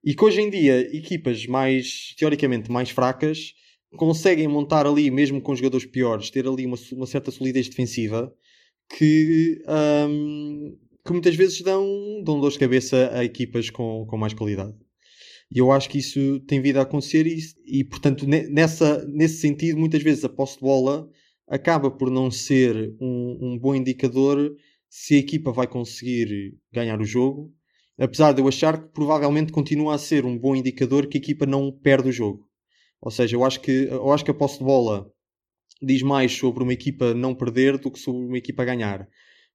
E 0.05 0.15
que 0.15 0.25
hoje 0.25 0.41
em 0.41 0.51
dia 0.51 0.81
equipas 0.97 1.47
mais 1.47 2.15
teoricamente 2.19 2.71
mais 2.71 2.91
fracas 2.91 3.55
conseguem 3.97 4.49
montar 4.49 4.87
ali, 4.87 5.11
mesmo 5.11 5.41
com 5.41 5.55
jogadores 5.55 5.87
piores, 5.87 6.31
ter 6.31 6.47
ali 6.47 6.67
uma, 6.67 6.77
uma 6.93 7.07
certa 7.07 7.31
solidez 7.31 7.69
defensiva 7.69 8.33
que, 8.97 9.63
um, 10.09 10.77
que 11.05 11.13
muitas 11.13 11.35
vezes 11.35 11.61
dão, 11.61 11.87
dão 12.25 12.41
dor 12.41 12.51
de 12.51 12.59
cabeça 12.59 13.11
a 13.13 13.25
equipas 13.25 13.71
com, 13.71 14.07
com 14.07 14.17
mais 14.17 14.35
qualidade. 14.35 14.75
E 15.55 15.59
eu 15.59 15.71
acho 15.71 15.89
que 15.89 15.99
isso 15.99 16.41
tem 16.41 16.61
vindo 16.63 16.79
a 16.79 16.83
acontecer 16.83 17.27
e, 17.27 17.39
e 17.67 17.85
portanto, 17.85 18.27
nessa, 18.27 19.05
nesse 19.07 19.41
sentido, 19.41 19.79
muitas 19.79 20.03
vezes 20.03 20.25
a 20.25 20.29
posse 20.29 20.55
de 20.55 20.63
bola 20.63 21.09
acaba 21.47 21.91
por 21.91 22.11
não 22.11 22.31
ser 22.31 22.95
um, 23.01 23.39
um 23.41 23.59
bom 23.59 23.75
indicador 23.75 24.55
se 24.89 25.15
a 25.15 25.19
equipa 25.19 25.53
vai 25.53 25.67
conseguir 25.67 26.57
ganhar 26.73 27.01
o 27.01 27.05
jogo 27.05 27.53
apesar 27.99 28.32
de 28.32 28.40
eu 28.40 28.49
achar 28.49 28.80
que 28.80 28.88
provavelmente 28.93 29.53
continua 29.53 29.95
a 29.95 29.99
ser 29.99 30.24
um 30.24 30.38
bom 30.38 30.57
indicador 30.57 31.07
que 31.07 31.18
a 31.18 31.20
equipa 31.20 31.47
não 31.47 31.70
perde 31.70 32.09
o 32.09 32.12
jogo. 32.12 32.49
Ou 33.01 33.11
seja, 33.11 33.36
eu 33.36 33.45
acho 33.45 33.61
que, 33.61 33.88
eu 33.90 34.12
acho 34.12 34.24
que 34.24 34.30
a 34.30 34.34
posse 34.34 34.59
de 34.59 34.64
bola 34.64 35.11
diz 35.82 36.03
mais 36.03 36.32
sobre 36.32 36.62
uma 36.62 36.72
equipa 36.72 37.12
não 37.12 37.34
perder 37.34 37.78
do 37.78 37.90
que 37.90 37.99
sobre 37.99 38.24
uma 38.24 38.38
equipa 38.38 38.64
ganhar. 38.64 39.09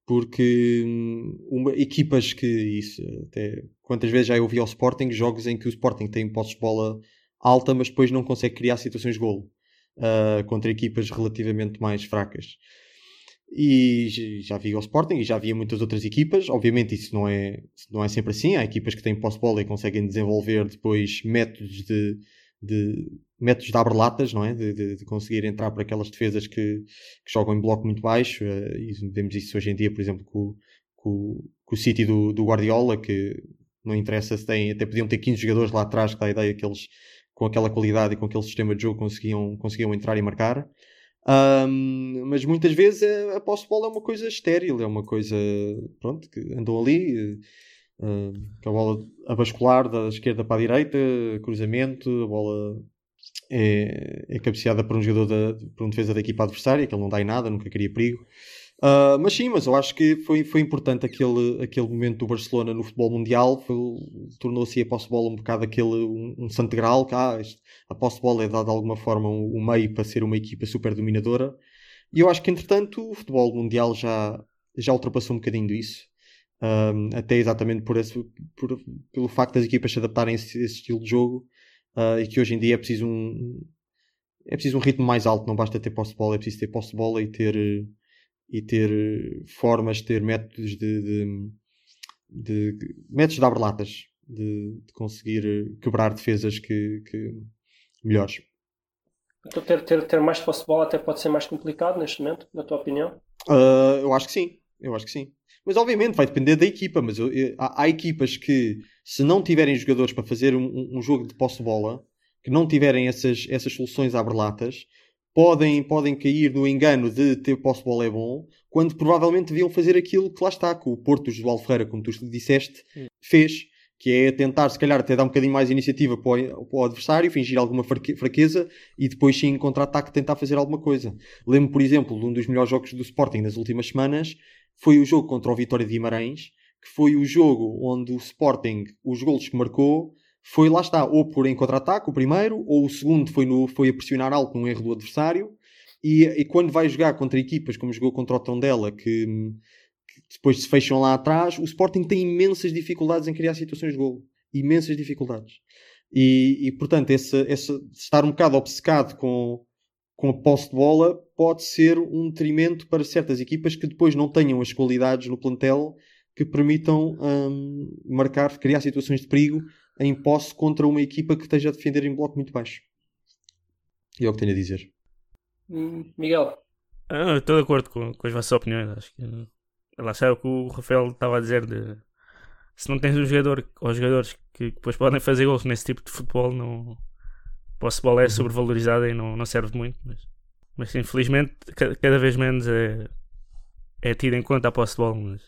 Porque 0.06 0.84
hum, 0.86 1.36
uma, 1.50 1.72
equipas 1.72 2.32
que 2.32 2.46
isso, 2.46 3.02
até 3.26 3.64
quantas 3.82 4.10
vezes 4.10 4.28
já 4.28 4.36
eu 4.36 4.48
vi 4.48 4.58
ao 4.58 4.64
Sporting 4.66 5.10
jogos 5.10 5.46
em 5.46 5.56
que 5.58 5.66
o 5.66 5.70
Sporting 5.70 6.06
tem 6.08 6.30
posse 6.30 6.54
de 6.54 6.60
bola 6.60 6.98
alta, 7.40 7.74
mas 7.74 7.88
depois 7.88 8.10
não 8.10 8.24
consegue 8.24 8.54
criar 8.54 8.76
situações 8.76 9.14
de 9.14 9.20
golo 9.20 9.50
uh, 9.96 10.44
contra 10.46 10.70
equipas 10.70 11.10
relativamente 11.10 11.80
mais 11.80 12.04
fracas. 12.04 12.56
E 13.50 14.40
já 14.42 14.58
vi 14.58 14.74
o 14.74 14.78
Sporting 14.80 15.16
e 15.16 15.24
já 15.24 15.36
havia 15.36 15.54
muitas 15.54 15.80
outras 15.80 16.04
equipas. 16.04 16.48
Obviamente 16.48 16.94
isso 16.94 17.14
não 17.14 17.26
é, 17.28 17.62
não 17.90 18.04
é 18.04 18.08
sempre 18.08 18.30
assim. 18.30 18.56
Há 18.56 18.64
equipas 18.64 18.94
que 18.94 19.02
têm 19.02 19.18
posse 19.18 19.36
de 19.36 19.40
bola 19.42 19.60
e 19.62 19.64
conseguem 19.64 20.06
desenvolver 20.06 20.66
depois 20.68 21.22
métodos 21.24 21.84
de, 21.84 22.18
de 22.62 23.06
métodos 23.40 23.70
de 23.70 23.76
abre-latas, 23.76 24.32
não 24.32 24.44
é? 24.44 24.54
De, 24.54 24.72
de- 24.74 24.96
de 24.96 25.04
conseguir 25.04 25.44
entrar 25.44 25.70
por 25.70 25.80
aquelas 25.82 26.10
defesas 26.10 26.46
que, 26.46 26.54
que 26.84 27.32
jogam 27.32 27.54
em 27.54 27.60
bloco 27.60 27.84
muito 27.84 28.02
baixo. 28.02 28.44
eh, 28.44 28.78
e 28.78 29.10
vemos 29.10 29.34
isso 29.34 29.56
hoje 29.56 29.70
em 29.70 29.76
dia, 29.76 29.92
por 29.92 30.00
exemplo, 30.00 30.24
com, 30.24 30.54
com, 30.96 31.44
com 31.64 31.74
o 31.74 31.78
City 31.78 32.04
do, 32.04 32.32
do 32.32 32.44
Guardiola, 32.44 33.00
que 33.00 33.34
não 33.84 33.94
interessa 33.94 34.36
se 34.36 34.44
tem, 34.46 34.70
até 34.72 34.84
podiam 34.86 35.08
ter 35.08 35.18
15 35.18 35.40
jogadores 35.40 35.72
lá 35.72 35.82
atrás, 35.82 36.14
que 36.14 36.20
dá 36.20 36.26
a 36.26 36.30
ideia 36.30 36.54
que 36.54 36.64
eles 36.64 36.88
com 37.34 37.46
aquela 37.46 37.70
qualidade 37.70 38.14
e 38.14 38.16
com 38.16 38.26
aquele 38.26 38.42
sistema 38.42 38.74
de 38.74 38.82
jogo 38.82 38.98
conseguiam, 38.98 39.56
conseguiam 39.58 39.94
entrar 39.94 40.16
e 40.18 40.22
marcar. 40.22 40.68
Ahm, 41.26 42.22
mas 42.26 42.44
muitas 42.44 42.72
vezes 42.72 43.02
a, 43.02 43.36
a 43.36 43.40
posse 43.40 43.64
de 43.64 43.68
bola 43.68 43.86
é 43.86 43.90
uma 43.90 44.00
coisa 44.00 44.26
estéril, 44.28 44.80
é 44.80 44.86
uma 44.86 45.04
coisa 45.04 45.36
pronto, 46.00 46.28
que 46.30 46.40
andam 46.54 46.80
ali, 46.80 47.38
ah, 48.00 48.32
com 48.62 48.70
a 48.70 48.72
bola 48.72 49.06
a 49.26 49.34
bascular 49.34 49.88
da 49.88 50.08
esquerda 50.08 50.44
para 50.44 50.56
a 50.56 50.60
direita, 50.60 50.98
cruzamento, 51.42 52.08
a 52.24 52.26
bola 52.26 52.82
é, 53.50 54.26
é 54.28 54.38
cabeceada 54.38 54.84
por 54.84 54.96
um 54.96 55.02
jogador 55.02 55.26
da, 55.26 55.66
por 55.76 55.86
um 55.86 55.90
defesa 55.90 56.14
da 56.14 56.20
equipa 56.20 56.44
adversária, 56.44 56.86
que 56.86 56.94
ele 56.94 57.02
não 57.02 57.08
dá 57.08 57.20
em 57.20 57.24
nada, 57.24 57.50
nunca 57.50 57.68
cria 57.70 57.92
perigo. 57.92 58.26
Ah, 58.80 59.16
mas 59.20 59.32
sim, 59.34 59.48
mas 59.48 59.66
eu 59.66 59.74
acho 59.74 59.94
que 59.94 60.16
foi, 60.24 60.44
foi 60.44 60.60
importante 60.60 61.04
aquele, 61.04 61.60
aquele 61.62 61.88
momento 61.88 62.18
do 62.18 62.26
Barcelona 62.26 62.72
no 62.72 62.82
futebol 62.84 63.10
mundial. 63.10 63.64
Tornou-se 64.38 64.80
a 64.80 64.86
posse 64.86 65.08
bola 65.08 65.30
um 65.30 65.36
bocado 65.36 65.64
aquele 65.64 65.86
um, 65.88 66.34
um 66.38 66.48
santo 66.48 66.76
grau, 66.76 67.06
ah, 67.12 67.38
a 67.88 67.94
posse 67.94 68.20
bola 68.20 68.44
é 68.44 68.48
dada 68.48 68.64
de 68.66 68.70
alguma 68.70 68.96
forma 68.96 69.28
o 69.28 69.56
um, 69.58 69.64
meio 69.64 69.92
para 69.94 70.04
ser 70.04 70.22
uma 70.22 70.36
equipa 70.36 70.64
super 70.66 70.94
dominadora. 70.94 71.54
E 72.12 72.20
eu 72.20 72.28
acho 72.30 72.42
que 72.42 72.50
entretanto 72.50 73.10
o 73.10 73.14
futebol 73.14 73.54
mundial 73.54 73.94
já, 73.94 74.42
já 74.76 74.92
ultrapassou 74.92 75.36
um 75.36 75.40
bocadinho 75.40 75.72
isso. 75.74 76.06
Um, 76.62 77.10
até 77.16 77.36
exatamente 77.36 77.82
por 77.84 77.96
esse, 77.96 78.14
por- 78.56 78.78
pelo 79.12 79.28
facto 79.28 79.54
das 79.54 79.64
equipas 79.64 79.92
se 79.92 79.98
adaptarem 80.00 80.34
a 80.34 80.36
esse, 80.36 80.58
esse 80.62 80.76
estilo 80.76 81.00
de 81.00 81.10
jogo 81.10 81.46
ah, 81.96 82.20
e 82.20 82.28
que 82.28 82.40
hoje 82.40 82.54
em 82.54 82.58
dia 82.60 82.74
é 82.74 82.78
preciso 82.78 83.06
um 83.06 83.60
é 84.46 84.56
preciso 84.56 84.78
um 84.78 84.80
ritmo 84.80 85.04
mais 85.06 85.26
alto, 85.26 85.46
não 85.46 85.56
basta 85.56 85.78
ter 85.80 85.90
posse 85.90 86.12
de 86.12 86.18
bola, 86.18 86.34
é 86.36 86.38
preciso 86.38 86.60
ter 86.60 86.68
posse 86.68 86.90
de 86.90 86.96
bola 86.96 87.22
e 87.22 87.28
ter 87.28 87.54
e 88.50 88.62
ter 88.62 88.90
eh, 88.90 89.44
formas, 89.46 90.00
ter 90.02 90.22
métodos 90.22 90.76
de, 90.76 91.02
de, 91.02 91.50
de- 92.30 92.96
métodos 93.08 93.36
de 93.36 93.44
abre-latas 93.44 94.04
de, 94.26 94.80
de 94.86 94.92
conseguir 94.92 95.44
eh, 95.46 95.76
quebrar 95.82 96.14
defesas 96.14 96.58
que, 96.58 97.02
que 97.06 97.34
melhores. 98.04 98.42
Então 99.46 99.62
ter, 99.62 99.84
ter, 99.84 100.06
ter 100.06 100.20
mais 100.20 100.40
posse 100.40 100.60
de 100.60 100.66
bola 100.66 100.84
até 100.84 100.98
pode 100.98 101.20
ser 101.20 101.28
mais 101.28 101.46
complicado 101.46 101.98
neste 101.98 102.22
momento, 102.22 102.46
na 102.52 102.62
tua 102.64 102.78
opinião? 102.78 103.20
Ah, 103.48 103.98
eu 104.02 104.12
acho 104.12 104.26
que 104.26 104.32
sim, 104.32 104.58
eu 104.80 104.94
acho 104.94 105.04
que 105.06 105.10
sim. 105.10 105.32
Mas 105.64 105.76
obviamente 105.76 106.14
vai 106.14 106.26
depender 106.26 106.56
da 106.56 106.66
equipa, 106.66 107.02
mas 107.02 107.18
eu- 107.18 107.32
eu- 107.32 107.54
há, 107.58 107.82
há 107.82 107.88
equipas 107.88 108.36
que 108.36 108.78
se 109.04 109.22
não 109.22 109.42
tiverem 109.42 109.74
jogadores 109.76 110.12
para 110.12 110.24
fazer 110.24 110.54
um, 110.54 110.64
um- 110.64 110.98
um 110.98 111.02
jogo 111.02 111.26
de 111.26 111.34
posse 111.34 111.58
de 111.58 111.62
bola, 111.62 112.02
que 112.42 112.50
não 112.50 112.66
tiverem 112.66 113.08
essas, 113.08 113.46
essas 113.50 113.72
soluções 113.74 114.14
abre-latas, 114.14 114.86
podem, 115.38 115.84
podem 115.84 116.16
cair 116.16 116.52
no 116.52 116.66
engano 116.66 117.08
de 117.08 117.36
ter 117.36 117.56
posse 117.58 117.84
bola 117.84 118.04
é 118.04 118.10
bom, 118.10 118.44
quando 118.68 118.96
provavelmente 118.96 119.50
deviam 119.50 119.70
fazer 119.70 119.96
aquilo 119.96 120.34
que 120.34 120.42
lá 120.42 120.48
está, 120.48 120.74
que 120.74 120.88
o 120.88 120.96
Porto 120.96 121.30
João 121.30 121.56
Ferreira, 121.56 121.86
como 121.86 122.02
tu 122.02 122.10
disseste, 122.28 122.82
fez, 123.22 123.66
que 124.00 124.10
é 124.10 124.32
tentar, 124.32 124.68
se 124.68 124.76
calhar, 124.76 124.98
até 124.98 125.14
dar 125.14 125.22
um 125.22 125.28
bocadinho 125.28 125.52
mais 125.52 125.70
iniciativa 125.70 126.16
para 126.16 126.58
o, 126.58 126.66
para 126.66 126.78
o 126.80 126.84
adversário, 126.84 127.30
fingir 127.30 127.56
alguma 127.56 127.84
fraque- 127.84 128.16
fraqueza 128.16 128.68
e 128.98 129.08
depois, 129.08 129.38
sim, 129.38 129.50
em 129.50 129.58
contra-ataque, 129.58 130.12
tentar 130.12 130.34
fazer 130.34 130.56
alguma 130.56 130.80
coisa. 130.80 131.14
Lembro, 131.46 131.70
por 131.70 131.82
exemplo, 131.82 132.18
de 132.18 132.26
um 132.26 132.32
dos 132.32 132.48
melhores 132.48 132.70
jogos 132.70 132.92
do 132.92 133.02
Sporting 133.02 133.42
nas 133.42 133.56
últimas 133.56 133.86
semanas, 133.86 134.34
foi 134.74 134.98
o 134.98 135.06
jogo 135.06 135.28
contra 135.28 135.52
o 135.52 135.54
Vitória 135.54 135.86
de 135.86 135.92
Guimarães, 135.92 136.50
que 136.82 136.88
foi 136.88 137.14
o 137.14 137.24
jogo 137.24 137.78
onde 137.80 138.12
o 138.12 138.16
Sporting, 138.16 138.86
os 139.04 139.22
golos 139.22 139.48
que 139.48 139.56
marcou, 139.56 140.16
foi 140.42 140.68
lá 140.68 140.80
está, 140.80 141.04
ou 141.04 141.28
por 141.28 141.46
em 141.46 141.54
contra-ataque, 141.54 142.08
o 142.08 142.12
primeiro, 142.12 142.64
ou 142.66 142.86
o 142.86 142.90
segundo 142.90 143.30
foi, 143.30 143.44
no, 143.44 143.66
foi 143.68 143.88
a 143.88 143.92
pressionar 143.92 144.32
alto 144.32 144.56
num 144.58 144.66
erro 144.66 144.82
do 144.82 144.92
adversário. 144.92 145.50
E, 146.02 146.24
e 146.24 146.44
quando 146.44 146.72
vai 146.72 146.88
jogar 146.88 147.14
contra 147.14 147.38
equipas 147.38 147.76
como 147.76 147.92
jogou 147.92 148.12
contra 148.12 148.36
o 148.36 148.40
Tondela, 148.40 148.90
que, 148.92 149.26
que 149.26 150.36
depois 150.36 150.62
se 150.62 150.68
fecham 150.68 151.00
lá 151.00 151.14
atrás, 151.14 151.58
o 151.58 151.64
Sporting 151.64 152.04
tem 152.04 152.22
imensas 152.22 152.72
dificuldades 152.72 153.28
em 153.28 153.34
criar 153.34 153.54
situações 153.54 153.92
de 153.92 153.98
golo. 153.98 154.22
Imensas 154.54 154.96
dificuldades. 154.96 155.54
E, 156.12 156.68
e 156.68 156.72
portanto, 156.72 157.10
esse, 157.10 157.36
esse 157.42 157.72
estar 157.92 158.24
um 158.24 158.30
bocado 158.30 158.56
obcecado 158.56 159.16
com, 159.16 159.62
com 160.16 160.30
a 160.30 160.40
posse 160.40 160.70
de 160.70 160.76
bola 160.76 161.18
pode 161.36 161.62
ser 161.64 161.98
um 161.98 162.30
detrimento 162.30 162.86
para 162.88 163.04
certas 163.04 163.40
equipas 163.40 163.76
que 163.76 163.86
depois 163.86 164.14
não 164.14 164.30
tenham 164.30 164.60
as 164.60 164.72
qualidades 164.72 165.28
no 165.28 165.36
plantel 165.36 165.94
que 166.34 166.44
permitam 166.44 167.16
hum, 167.20 167.90
marcar, 168.06 168.56
criar 168.58 168.80
situações 168.80 169.20
de 169.20 169.26
perigo 169.26 169.60
em 170.00 170.14
posse 170.14 170.54
contra 170.54 170.86
uma 170.86 171.02
equipa 171.02 171.36
que 171.36 171.42
esteja 171.44 171.68
a 171.70 171.72
defender 171.72 172.04
em 172.04 172.14
bloco 172.14 172.36
muito 172.36 172.52
baixo. 172.52 172.82
E 174.20 174.24
é 174.24 174.28
o 174.28 174.32
que 174.32 174.38
tenho 174.40 174.52
a 174.52 174.60
dizer. 174.62 174.80
Hum, 175.70 176.12
Miguel, 176.18 176.58
Ah, 177.08 177.36
estou 177.38 177.56
de 177.56 177.62
acordo 177.62 177.90
com, 177.90 178.12
com 178.14 178.26
as 178.26 178.32
vossas 178.32 178.52
opiniões. 178.52 178.90
Acho 178.96 179.14
que 179.14 179.22
lá 179.98 180.12
está 180.12 180.32
o 180.32 180.36
que 180.36 180.46
o 180.46 180.68
Rafael 180.68 181.08
estava 181.08 181.38
a 181.38 181.40
dizer 181.40 181.66
de 181.66 181.96
se 182.76 182.90
não 182.90 182.98
tens 183.00 183.16
um 183.16 183.26
jogador 183.26 183.68
ou 183.80 183.94
jogadores 183.94 184.38
que 184.54 184.72
depois 184.72 184.96
podem 184.96 185.20
fazer 185.20 185.46
gols 185.46 185.64
nesse 185.64 185.86
tipo 185.86 186.02
de 186.04 186.10
futebol, 186.12 186.52
não 186.52 186.92
a 186.92 187.80
posse 187.80 187.98
de 187.98 188.02
bola 188.04 188.22
é 188.24 188.28
sobrevalorizada 188.30 189.08
e 189.10 189.14
não, 189.14 189.36
não 189.36 189.46
serve 189.46 189.76
muito. 189.78 189.98
Mas, 190.04 190.28
mas 190.76 190.94
infelizmente 190.96 191.56
ca- 191.76 191.96
cada 191.96 192.18
vez 192.18 192.36
menos 192.36 192.68
é, 192.68 193.08
é 194.02 194.14
tido 194.14 194.34
em 194.36 194.42
conta 194.42 194.68
a 194.68 194.72
posse 194.72 194.94
de 194.94 194.98
bola. 194.98 195.16
Mas, 195.16 195.42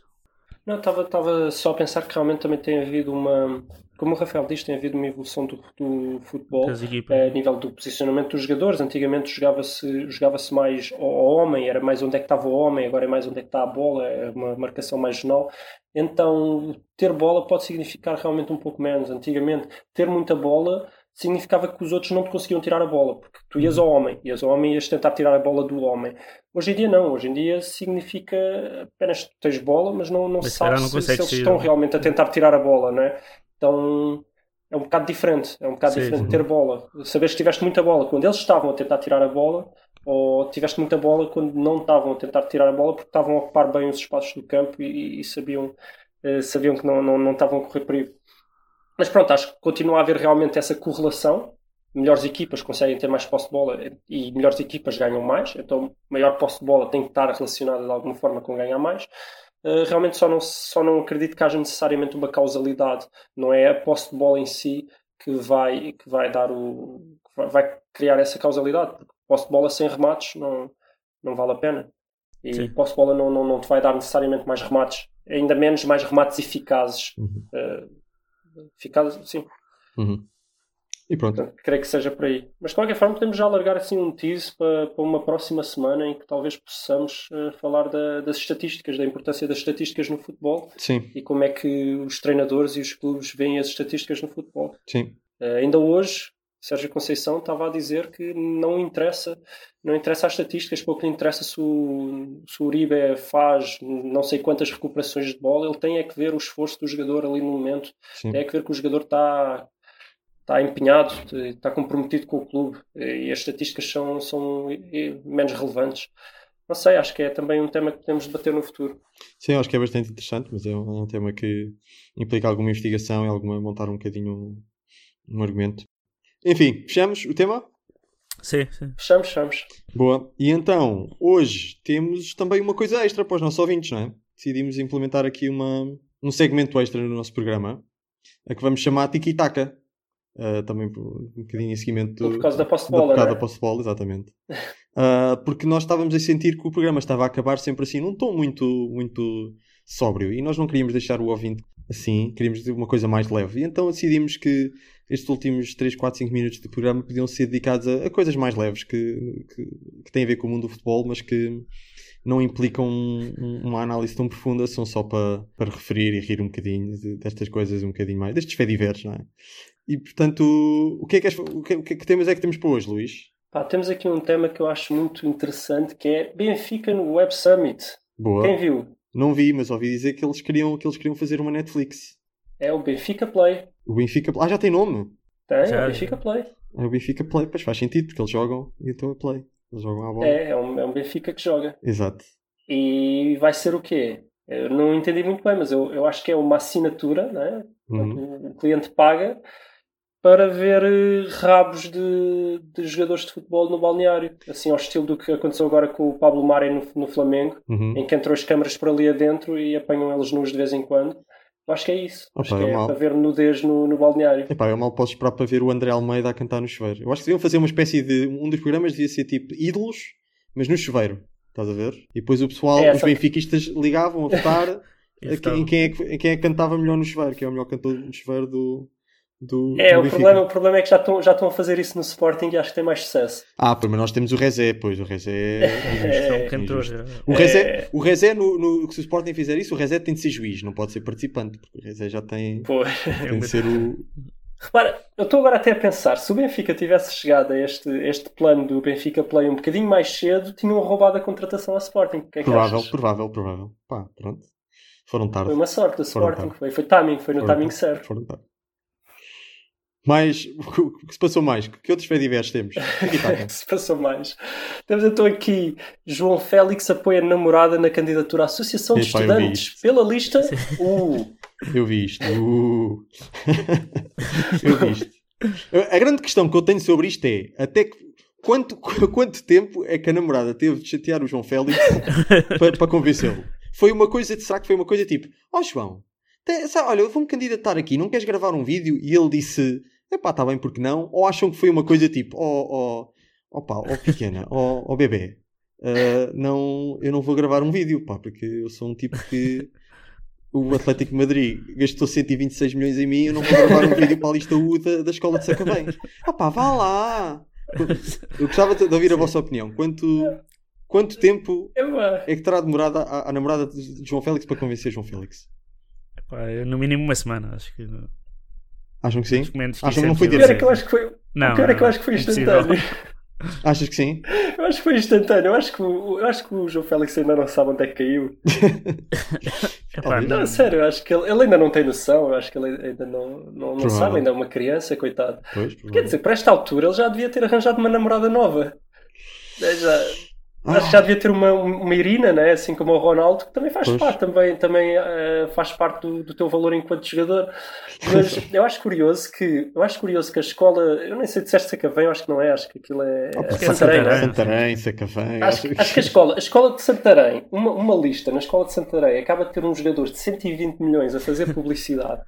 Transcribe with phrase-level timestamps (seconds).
[0.66, 3.64] Não, estava estava só a pensar que realmente também tem havido uma,
[4.00, 6.70] como o Rafael diz, tem havido uma evolução do, do futebol
[7.10, 8.80] eh, a nível do posicionamento dos jogadores.
[8.80, 13.04] Antigamente jogava-se jogava mais ao, homem, era mais onde é que estava o homem, agora
[13.04, 15.50] é mais onde é que está a bola, é uma marcação mais jornal.
[15.94, 19.10] Então, ter bola pode significar realmente um pouco menos.
[19.10, 23.38] Antigamente, ter muita bola significava que os outros não te conseguiam tirar a bola, porque
[23.50, 26.16] tu ias ao homem, ias ao homem e ias tentar tirar a bola do homem.
[26.54, 28.38] Hoje em dia não, hoje em dia significa
[28.82, 31.12] apenas que tens bola, mas não, não Mas se se sabe calhar não se, se
[31.12, 33.20] eles estão realmente a tentar tirar a bola, não é?
[33.60, 34.24] Então
[34.70, 36.28] é um bocado diferente, é um bocado Sim, diferente sim.
[36.30, 36.88] ter bola.
[37.04, 39.70] Saberes que tiveste muita bola quando eles estavam a tentar tirar a bola,
[40.04, 43.38] ou tiveste muita bola quando não estavam a tentar tirar a bola porque estavam a
[43.40, 45.74] ocupar bem os espaços do campo e, e sabiam,
[46.22, 48.14] eh, sabiam que não, não, não estavam a correr perigo.
[48.96, 51.54] Mas pronto, acho que continua a haver realmente essa correlação.
[51.92, 55.54] Melhores equipas conseguem ter mais posse de bola e melhores equipas ganham mais.
[55.56, 59.08] Então, maior posse de bola tem que estar relacionada de alguma forma com ganhar mais.
[59.64, 63.06] Uh, realmente só não, só não acredito que haja necessariamente uma causalidade.
[63.36, 64.86] Não é a posse de bola em si
[65.22, 67.18] que vai, que vai dar o.
[67.34, 68.92] vai criar essa causalidade.
[68.96, 70.70] Porque posse de bola sem remates não,
[71.22, 71.92] não vale a pena.
[72.42, 72.72] E Sim.
[72.72, 75.08] posse de bola não, não, não te vai dar necessariamente mais remates.
[75.28, 77.12] Ainda menos mais remates eficazes.
[77.18, 77.46] Uhum.
[77.52, 79.46] Uh, eficazes, sim.
[79.96, 80.26] Uhum.
[81.10, 81.36] E pronto.
[81.36, 82.48] Portanto, creio que seja por aí.
[82.60, 86.06] Mas de qualquer forma, podemos já alargar assim um tease para, para uma próxima semana
[86.06, 90.70] em que talvez possamos eh, falar da- das estatísticas, da importância das estatísticas no futebol
[90.76, 94.76] Sim, e como é que os treinadores e os clubes veem as estatísticas no futebol.
[94.88, 95.16] sim.
[95.40, 96.30] Eh, ainda hoje,
[96.60, 99.36] Sérgio Conceição estava a dizer que não interessa,
[99.82, 104.38] não interessa as estatísticas, pouco lhe interessa se o, se o Uribe faz não sei
[104.38, 107.50] quantas recuperações de bola, ele tem é que ver o esforço do jogador ali no
[107.50, 108.30] momento, sim.
[108.30, 109.66] tem é que ver que o jogador está
[110.40, 111.14] está empenhado,
[111.48, 116.08] está comprometido com o clube e as estatísticas são, são eh, menos relevantes.
[116.68, 119.00] não sei, acho que é também um tema que podemos debater no futuro.
[119.38, 121.72] Sim, acho que é bastante interessante, mas é um, é um tema que
[122.16, 124.62] implica alguma investigação e alguma montar um bocadinho um,
[125.28, 125.84] um argumento.
[126.44, 127.64] Enfim, fechamos o tema?
[128.42, 128.92] Sim, sim.
[128.96, 129.66] Fechamos, fechamos.
[129.94, 130.32] Boa.
[130.38, 134.14] E então, hoje temos também uma coisa extra para os nossos ouvintes, não é?
[134.34, 135.86] Decidimos implementar aqui uma,
[136.22, 137.84] um segmento extra no nosso programa,
[138.48, 139.76] a que vamos chamar Tiki Taka.
[140.36, 143.80] Uh, também por um bocadinho em seguimento Por causa da posse de da é?
[143.80, 144.32] exatamente.
[144.96, 148.14] Uh, porque nós estávamos a sentir que o programa estava a acabar sempre assim, num
[148.14, 149.54] tom muito, muito
[149.84, 150.32] sóbrio.
[150.32, 153.60] E nós não queríamos deixar o ouvinte assim, queríamos uma coisa mais leve.
[153.60, 154.70] E então decidimos que
[155.08, 158.54] estes últimos 3, 4, 5 minutos do programa podiam ser dedicados a, a coisas mais
[158.54, 159.64] leves que, que,
[160.04, 161.60] que têm a ver com o mundo do futebol, mas que
[162.24, 166.40] não implicam um- um- uma análise tão profunda, são só para, para referir e rir
[166.40, 169.20] um bocadinho de- destas coisas um bocadinho mais, destes fediveres, não é?
[169.88, 170.40] E portanto,
[171.00, 172.56] o que é que, és- o que, o que, é que temas é que temos
[172.56, 173.12] para hoje, Luís?
[173.50, 177.34] Pá, temos aqui um tema que eu acho muito interessante que é Benfica no Web
[177.34, 177.84] Summit.
[178.16, 178.44] Boa.
[178.44, 178.86] Quem viu?
[179.12, 182.16] Não vi, mas ouvi dizer que eles queriam, que eles queriam fazer uma Netflix.
[182.60, 183.64] É o Benfica Play.
[183.84, 184.32] O Benfica.
[184.38, 185.10] Ah, já tem nome!
[185.48, 185.58] Tem?
[185.58, 186.44] É Já, o Benfica Play.
[186.76, 189.44] É o Benfica Play, pois faz sentido, porque eles jogam e então é Play.
[189.72, 190.26] Jogam à bola.
[190.26, 191.76] É, é um, é um Benfica que joga.
[191.82, 192.24] Exato.
[192.68, 194.24] E vai ser o quê?
[194.48, 197.64] Eu não entendi muito bem, mas eu, eu acho que é uma assinatura, né?
[197.88, 198.50] Uhum.
[198.50, 199.40] O cliente paga
[200.22, 204.36] para ver eh, rabos de, de jogadores de futebol no balneário.
[204.48, 207.96] Assim, ao estilo do que aconteceu agora com o Pablo Mari no, no Flamengo, Uhum.
[207.96, 210.82] em que entrou as câmaras por ali adentro e apanham eles nus de vez em
[210.82, 211.16] quando.
[211.70, 212.26] Eu acho que é isso.
[212.34, 212.86] Opa, acho que é é mau.
[212.88, 214.46] para ver nudez no, no balneário.
[214.50, 217.04] Epá, eu mal posso esperar para ver o André Almeida a cantar no chuveiro.
[217.04, 218.26] Eu acho que deviam fazer uma espécie de.
[218.26, 219.96] Um dos programas devia ser tipo ídolos,
[220.54, 221.22] mas no chuveiro.
[221.50, 221.92] Estás a ver?
[222.14, 224.80] E depois o pessoal, É, os só que- benfiquistas ligavam a votar
[225.22, 225.58] E a- votavam.
[225.60, 227.52] em, quem é que, em quem é que cantava melhor no chuveiro, quem é o
[227.52, 228.88] melhor cantor no chuveiro do.
[229.40, 231.78] Do É, do o problema, o problema é que já estão, já estão a fazer
[231.78, 233.44] isso no Sporting e acho que tem mais sucesso.
[233.56, 235.00] Ah, mas nós temos o Rezé, pois.
[235.00, 235.30] O Rezé
[235.64, 236.40] é.
[236.44, 236.90] É, cantores.
[236.90, 237.22] injusto.
[237.26, 240.20] O Rezé, o Rezé no, no- se o Sporting fizer isso, o Rezé tem de
[240.20, 242.82] ser juiz, não pode ser participante, porque o Rezé já tem, Pô.
[243.28, 243.96] tem de ser o.
[244.62, 248.28] Repara, eu estou agora até a pensar, se o Benfica tivesse chegado a este, este
[248.28, 252.20] plano do Benfica Play um bocadinho mais cedo, tinham roubado a contratação ao Sporting.
[252.30, 252.90] Que é que Provável, achas?
[252.90, 253.70] provável, provável.
[253.88, 254.46] Pá, pronto.
[255.06, 255.46] Foram tarde.
[255.46, 257.74] Foi uma sorte do Sporting, foi, foi timing, foi no Foram timing tarde.
[257.80, 258.06] certo.
[258.06, 258.44] Foram tarde.
[260.06, 260.48] Mas,
[260.78, 261.68] o que se passou mais?
[261.68, 262.74] Que outros fediveres temos?
[263.02, 263.32] Aqui O está.
[263.46, 264.36] que se passou mais?
[264.86, 265.76] Temos então aqui
[266.06, 270.40] João Félix apoia a namorada na candidatura à Associação de Estudantes pela lista
[270.78, 271.26] U.
[271.74, 272.24] Eu vi isto.
[272.24, 273.04] Uh.
[274.62, 275.10] Eu vi isto.
[275.90, 277.96] A grande questão que eu tenho sobre isto é até que,
[278.42, 281.76] quanto, quanto tempo é que a namorada teve de chatear o João Félix
[282.58, 283.42] para, para convencê-lo?
[283.72, 286.09] Foi uma coisa, será que foi uma coisa tipo, ó João, te- sabe,
[286.86, 288.98] olha, eu vou-me candidatar aqui, não queres gravar um vídeo?
[289.02, 291.08] E ele disse, epá, está bem, porque não?
[291.12, 293.08] Ou acham que foi uma coisa tipo, ó,
[293.50, 295.38] ó, ó ó pequena, ó, ó bebê,
[295.82, 299.70] ah, não, eu não vou gravar um vídeo, pá, porque eu sou um tipo que
[300.52, 304.30] o Atlético Madrid gastou 126 milhões em mim, eu não vou gravar um vídeo para
[304.30, 305.86] a lista U da, da escola de Sacavém.
[306.26, 307.44] Ah pá, vá lá!
[308.38, 309.70] Eu gostava de ouvir a vossa opinião.
[309.70, 310.04] Quanto,
[310.88, 311.70] quanto tempo
[312.26, 315.48] é que terá demorado a, a namorada de João Félix para convencer João Félix?
[316.30, 317.86] Pá, no mínimo uma semana, acho que.
[319.02, 319.40] Acham que sim?
[319.40, 320.70] Acho que menos que Acham que não é foi o dia pior é que eu
[320.70, 322.60] acho que foi, Não, o pior é que eu não, acho que foi impossível.
[322.60, 322.82] instantâneo.
[323.64, 324.20] Achas que sim?
[324.58, 325.46] Eu acho que foi instantâneo.
[325.46, 327.86] Eu acho que o, eu acho que o João Félix ainda não sabe onde é
[327.86, 328.38] que caiu.
[329.96, 330.28] Epá, Talvez.
[330.28, 332.28] Não, sério, eu acho que ele, ele ainda não tem noção.
[332.28, 335.40] Eu acho que ele ainda não, não, não sabe, ainda é uma criança, coitado.
[335.54, 338.74] Pois, Quer dizer, para esta altura ele já devia ter arranjado uma namorada nova.
[339.62, 339.98] É, Já,
[340.62, 342.52] Acho que já devia ter uma, uma Irina, né?
[342.52, 343.98] assim como o Ronaldo, que também faz Pois.
[343.98, 347.48] parte, também, também eh, faz parte do, do teu valor enquanto jogador.
[348.12, 351.44] Mas eu acho curioso que eu acho curioso que a escola, eu nem sei se
[351.44, 354.20] disseste Sacavém, eu acho que não é, acho que aquilo é, Ah, é Santarém, é?
[354.20, 355.42] Santarém, Sacavém.
[355.42, 358.74] Acho, acho que a escola, a escola de Santarém, uma, uma lista na escola de
[358.74, 362.20] Santarém acaba de ter um jogador de 120 milhões a fazer publicidade.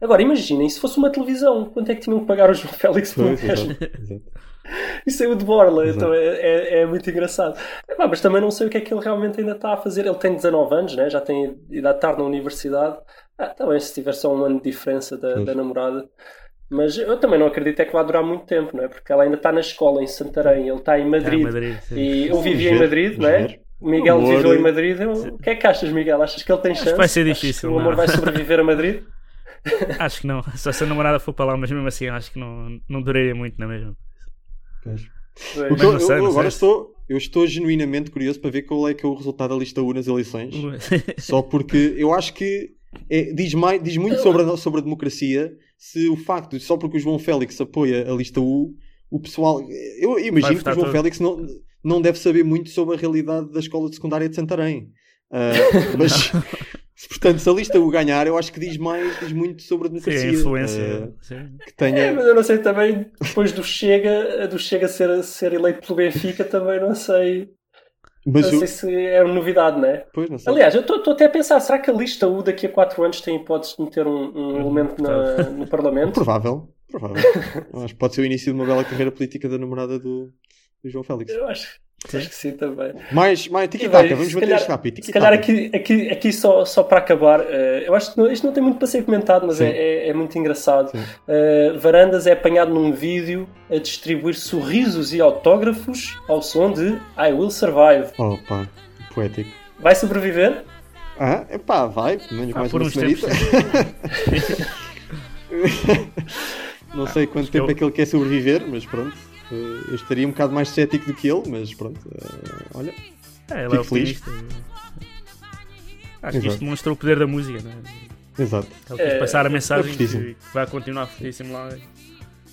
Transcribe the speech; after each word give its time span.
Agora 0.00 0.22
imaginem 0.22 0.68
se 0.68 0.78
fosse 0.78 0.96
uma 0.96 1.10
televisão, 1.10 1.64
quanto 1.64 1.90
é 1.90 1.94
que 1.96 2.02
tinham 2.02 2.20
que 2.20 2.26
pagar 2.26 2.50
o 2.50 2.54
João 2.54 2.72
Félix 2.72 3.12
por 3.14 3.26
exato, 3.26 3.70
exato. 4.00 4.22
Isso 5.06 5.22
é 5.24 5.26
o 5.28 5.34
de 5.34 5.44
Borla, 5.44 5.84
Exato. 5.86 5.96
então 5.98 6.14
é, 6.14 6.26
é, 6.26 6.80
é 6.80 6.86
muito 6.86 7.08
engraçado. 7.08 7.58
Epá, 7.88 8.06
mas 8.06 8.20
também 8.20 8.40
não 8.40 8.50
sei 8.50 8.66
o 8.66 8.70
que 8.70 8.76
é 8.76 8.80
que 8.80 8.92
ele 8.92 9.02
realmente 9.02 9.40
ainda 9.40 9.52
está 9.52 9.72
a 9.72 9.76
fazer. 9.76 10.06
Ele 10.06 10.14
tem 10.16 10.34
19 10.34 10.74
anos, 10.74 10.96
né? 10.96 11.08
já 11.10 11.20
tem 11.20 11.58
idade 11.70 12.00
tarde 12.00 12.18
na 12.20 12.24
universidade. 12.26 12.98
Ah, 13.38 13.46
também 13.48 13.80
se 13.80 13.94
tiver 13.94 14.12
só 14.12 14.34
um 14.34 14.44
ano 14.44 14.58
de 14.60 14.70
diferença 14.70 15.16
da, 15.16 15.34
da 15.36 15.54
namorada. 15.54 16.06
Mas 16.68 16.96
eu 16.98 17.16
também 17.18 17.38
não 17.38 17.46
acredito 17.46 17.80
é 17.80 17.84
que 17.84 17.92
vai 17.92 18.04
durar 18.04 18.22
muito 18.22 18.44
tempo, 18.44 18.76
não 18.76 18.84
é? 18.84 18.88
Porque 18.88 19.10
ela 19.10 19.24
ainda 19.24 19.34
está 19.36 19.50
na 19.50 19.60
escola 19.60 20.02
em 20.02 20.06
Santarém, 20.06 20.68
ele 20.68 20.78
está 20.78 20.98
em 20.98 21.08
Madrid. 21.08 21.40
É, 21.40 21.44
Madrid. 21.44 21.76
E 21.90 22.28
eu 22.28 22.40
vivia 22.40 22.70
em 22.70 22.78
Madrid, 22.78 23.18
não 23.18 23.28
é? 23.28 23.58
Miguel 23.80 24.18
Amor. 24.18 24.36
viveu 24.36 24.54
em 24.54 24.58
Madrid. 24.62 25.00
Eu- 25.00 25.12
O 25.34 25.38
que 25.38 25.50
é 25.50 25.54
que 25.56 25.66
achas, 25.66 25.90
Miguel? 25.90 26.22
Achas 26.22 26.42
que 26.42 26.52
ele 26.52 26.60
tem 26.60 26.72
Acho 26.72 26.80
chance? 26.82 26.92
que 26.92 26.98
vai 26.98 27.08
ser 27.08 27.24
difícil, 27.24 27.70
que 27.70 27.74
o 27.74 27.78
amor 27.78 27.90
não. 27.92 27.96
vai 27.96 28.08
sobreviver 28.08 28.60
a 28.60 28.62
Madrid? 28.64 29.02
Acho 29.98 30.20
que 30.20 30.26
não. 30.26 30.42
Só 30.54 30.70
se 30.70 30.84
a 30.84 30.86
namorada 30.86 31.18
for 31.18 31.32
para 31.32 31.46
lá, 31.46 31.56
mas 31.56 31.70
mesmo 31.70 31.86
assim 31.88 32.08
acho 32.08 32.30
que 32.32 32.38
não, 32.38 32.78
não 32.88 33.02
duraria 33.02 33.34
muito 33.34 33.58
na 33.58 33.66
mesma. 33.66 33.94
Pois. 33.96 34.09
Que 34.82 35.84
eu, 35.84 36.00
sei, 36.00 36.18
eu 36.18 36.26
agora 36.26 36.48
estou, 36.48 36.94
eu 37.08 37.16
estou 37.16 37.46
genuinamente 37.46 38.10
curioso 38.10 38.38
para 38.40 38.50
ver 38.50 38.62
qual 38.62 38.88
é 38.88 38.94
que 38.94 39.04
é 39.04 39.08
o 39.08 39.14
resultado 39.14 39.50
da 39.50 39.56
lista 39.56 39.80
U 39.82 39.92
nas 39.94 40.06
eleições. 40.06 40.54
Só 41.18 41.40
porque 41.42 41.94
eu 41.96 42.12
acho 42.12 42.34
que 42.34 42.70
é- 43.08 43.32
diz, 43.32 43.54
mais, 43.54 43.82
diz 43.82 43.96
muito 43.96 44.20
sobre 44.22 44.42
a, 44.42 44.56
sobre 44.56 44.80
a 44.80 44.82
democracia 44.84 45.52
se 45.78 46.08
o 46.08 46.16
facto, 46.16 46.58
de- 46.58 46.62
só 46.64 46.76
porque 46.76 46.98
o 46.98 47.00
João 47.00 47.18
Félix 47.18 47.60
apoia 47.60 48.10
a 48.10 48.14
lista 48.14 48.40
U, 48.40 48.74
o 49.10 49.18
pessoal. 49.18 49.60
Eu 49.98 50.18
imagino 50.18 50.62
que 50.62 50.68
o 50.68 50.74
João 50.74 50.84
todo. 50.84 50.92
Félix 50.92 51.18
não, 51.20 51.46
não 51.82 52.00
deve 52.02 52.18
saber 52.18 52.44
muito 52.44 52.68
sobre 52.70 52.96
a 52.96 52.98
realidade 52.98 53.50
da 53.50 53.60
escola 53.60 53.88
de 53.88 53.96
secundária 53.96 54.28
de 54.28 54.34
Santarém. 54.36 54.90
Uh, 55.30 55.96
mas, 55.98 56.32
portanto, 57.08 57.38
se 57.38 57.48
a 57.48 57.52
lista 57.52 57.80
o 57.80 57.90
ganhar, 57.90 58.26
eu 58.26 58.36
acho 58.36 58.52
que 58.52 58.60
diz 58.60 58.76
mais, 58.76 59.18
diz 59.20 59.32
muito 59.32 59.62
sobre 59.62 59.88
a 59.88 59.90
Sim, 59.90 59.94
democracia. 59.96 60.30
a 60.30 60.32
influência. 60.32 60.82
uh, 61.06 61.14
sim. 61.22 61.56
que 61.66 61.72
tenha. 61.74 61.98
É, 61.98 62.12
mas 62.12 62.24
eu 62.26 62.34
não 62.34 62.42
sei 62.42 62.58
também, 62.58 63.06
depois 63.20 63.52
do 63.52 63.62
Chega, 63.64 64.46
do 64.48 64.58
Chega 64.58 64.88
ser, 64.88 65.22
ser 65.22 65.52
eleito 65.52 65.80
pelo 65.86 65.96
Benfica, 65.96 66.44
também 66.44 66.80
não 66.80 66.94
sei, 66.94 67.50
mas 68.26 68.50
não 68.50 68.56
o- 68.56 68.58
sei 68.58 68.68
se 68.68 68.94
é 69.06 69.22
uma 69.22 69.34
novidade, 69.34 69.78
não 69.80 69.86
é? 69.88 70.06
Pois, 70.12 70.28
não 70.28 70.38
sei. 70.38 70.52
Aliás, 70.52 70.74
eu 70.74 70.82
estou 70.82 71.12
até 71.12 71.24
a 71.26 71.30
pensar, 71.30 71.58
será 71.60 71.78
que 71.78 71.90
a 71.90 71.94
lista 71.94 72.28
U 72.28 72.42
daqui 72.42 72.66
a 72.66 72.70
4 72.70 73.02
anos 73.02 73.20
tem 73.20 73.36
hipótese 73.36 73.76
de 73.76 73.82
meter 73.84 74.06
um, 74.06 74.32
um 74.36 74.60
elemento 74.60 75.02
na- 75.02 75.50
no 75.50 75.66
Parlamento? 75.66 76.12
Provável, 76.12 76.68
provável. 76.90 77.16
Acho 77.74 77.94
que 77.94 77.98
pode 77.98 78.14
ser 78.14 78.20
o 78.20 78.24
início 78.26 78.52
de 78.52 78.58
uma 78.58 78.66
bela 78.66 78.84
carreira 78.84 79.10
política 79.10 79.48
da 79.48 79.56
namorada 79.58 79.98
do, 79.98 80.30
do 80.84 80.90
João 80.90 81.02
Félix. 81.04 81.32
Eu 81.32 81.46
acho, 81.46 81.80
acho 82.04 82.28
que 82.28 82.34
sim 82.34 82.52
também. 82.52 82.92
Mais, 83.12 83.46
mais 83.48 83.68
bem, 83.68 83.88
vamos 83.88 84.08
bater 84.34 84.40
calhar- 84.40 84.58
isto 84.60 84.68
rápido. 84.68 85.04
Se 85.04 85.12
calhar 85.12 85.32
aqui, 85.32 85.70
aqui, 85.74 86.08
aqui 86.10 86.32
só, 86.32 86.64
só 86.64 86.82
para 86.82 86.98
acabar, 86.98 87.40
eh, 87.40 87.84
eu 87.86 87.94
acho 87.94 88.12
que 88.12 88.18
não- 88.18 88.30
isto 88.30 88.46
não 88.46 88.52
tem 88.52 88.62
muito 88.62 88.78
para 88.78 88.86
ser 88.86 89.04
comentado, 89.04 89.46
mas 89.46 89.56
Sim. 89.56 89.64
é, 89.66 89.70
é- 90.06 90.08
é 90.08 90.12
muito 90.14 90.36
engraçado. 90.38 90.90
Sim. 90.90 91.02
Eh, 91.28 91.72
Varandas 91.78 92.26
é 92.26 92.32
apanhado 92.32 92.72
num 92.72 92.92
vídeo 92.92 93.48
a 93.70 93.76
distribuir 93.76 94.34
sorrisos 94.34 95.12
e 95.12 95.20
autógrafos 95.20 96.18
ao 96.28 96.40
som 96.42 96.72
de 96.72 96.98
I 97.18 97.32
Will 97.32 97.50
Survive. 97.50 98.06
Oh, 98.18 98.36
pá, 98.48 98.66
poético. 99.14 99.50
Vai 99.78 99.94
sobreviver? 99.94 100.64
Ah, 101.18 101.44
epá, 101.50 101.84
vai, 101.86 102.16
pelo 102.16 102.40
menos 102.40 102.56
Ah, 102.56 102.60
mais 102.60 102.70
por 102.72 102.80
uma 102.80 102.90
semanita. 102.90 103.26
Não 106.94 107.06
sei 107.06 107.26
quanto 107.26 107.46
que 107.46 107.52
tempo 107.52 107.66
eu- 107.66 107.70
é 107.70 107.74
que 107.74 107.84
ele 107.84 107.92
quer 107.92 108.06
sobreviver, 108.06 108.62
mas 108.66 108.84
pronto. 108.86 109.16
Eh, 109.52 109.84
Eu 109.88 109.94
estaria 109.94 110.26
um 110.26 110.30
bocado 110.30 110.52
mais 110.52 110.68
cético 110.68 111.06
do 111.06 111.14
que 111.14 111.28
ele, 111.28 111.42
mas 111.48 111.72
pronto. 111.74 112.00
eh, 112.14 112.66
olha, 112.74 112.94
É, 113.50 113.64
ele 113.64 113.76
é 113.78 113.84
feliz. 113.84 114.18
optimista. 114.18 114.30
Acho 116.22 116.32
que 116.32 116.36
Exato. 116.38 116.46
isto 116.48 116.60
demonstra 116.60 116.92
o 116.92 116.96
poder 116.96 117.18
da 117.18 117.26
música, 117.26 117.60
não 117.62 117.70
é? 117.70 118.42
exato. 118.42 118.68
Ele 118.90 118.98
quis 119.02 119.12
É, 119.14 119.18
passar 119.18 119.46
a 119.46 119.48
é 119.48 119.52
mensagem 119.52 119.84
que, 119.92 119.98
fortíssimo. 120.06 120.22
que 120.34 120.54
vai 120.54 120.66
continuar 120.66 121.06
fortíssimo 121.06 121.52
lá. 121.52 121.70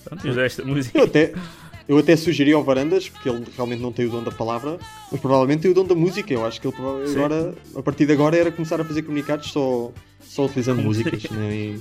Pronto, 0.06 0.26
e 0.28 0.40
esta 0.40 0.64
música. 0.64 0.98
Eu 0.98 1.04
até, 1.04 1.34
eu 1.88 1.98
até 1.98 2.16
sugeri 2.16 2.54
ao 2.54 2.64
Varandas, 2.64 3.10
porque 3.10 3.28
ele 3.28 3.46
realmente 3.56 3.82
não 3.82 3.92
tem 3.92 4.06
o 4.06 4.10
dom 4.10 4.24
da 4.24 4.32
palavra, 4.32 4.78
mas 5.12 5.20
provavelmente 5.20 5.62
tem 5.64 5.72
o 5.72 5.74
dom 5.74 5.84
da 5.86 5.96
música. 5.96 6.34
Eu 6.34 6.46
acho 6.46 6.62
que 6.62 6.68
ele 6.68 6.76
agora, 7.12 7.54
a 7.76 7.82
partir 7.84 8.06
de 8.06 8.14
agora, 8.14 8.38
era 8.38 8.52
começar 8.52 8.80
a 8.80 8.86
fazer 8.86 9.02
comunicados 9.02 9.52
só, 9.52 9.92
só 10.22 10.46
utilizando 10.46 10.82
músicas. 10.84 11.24
Nem... 11.30 11.78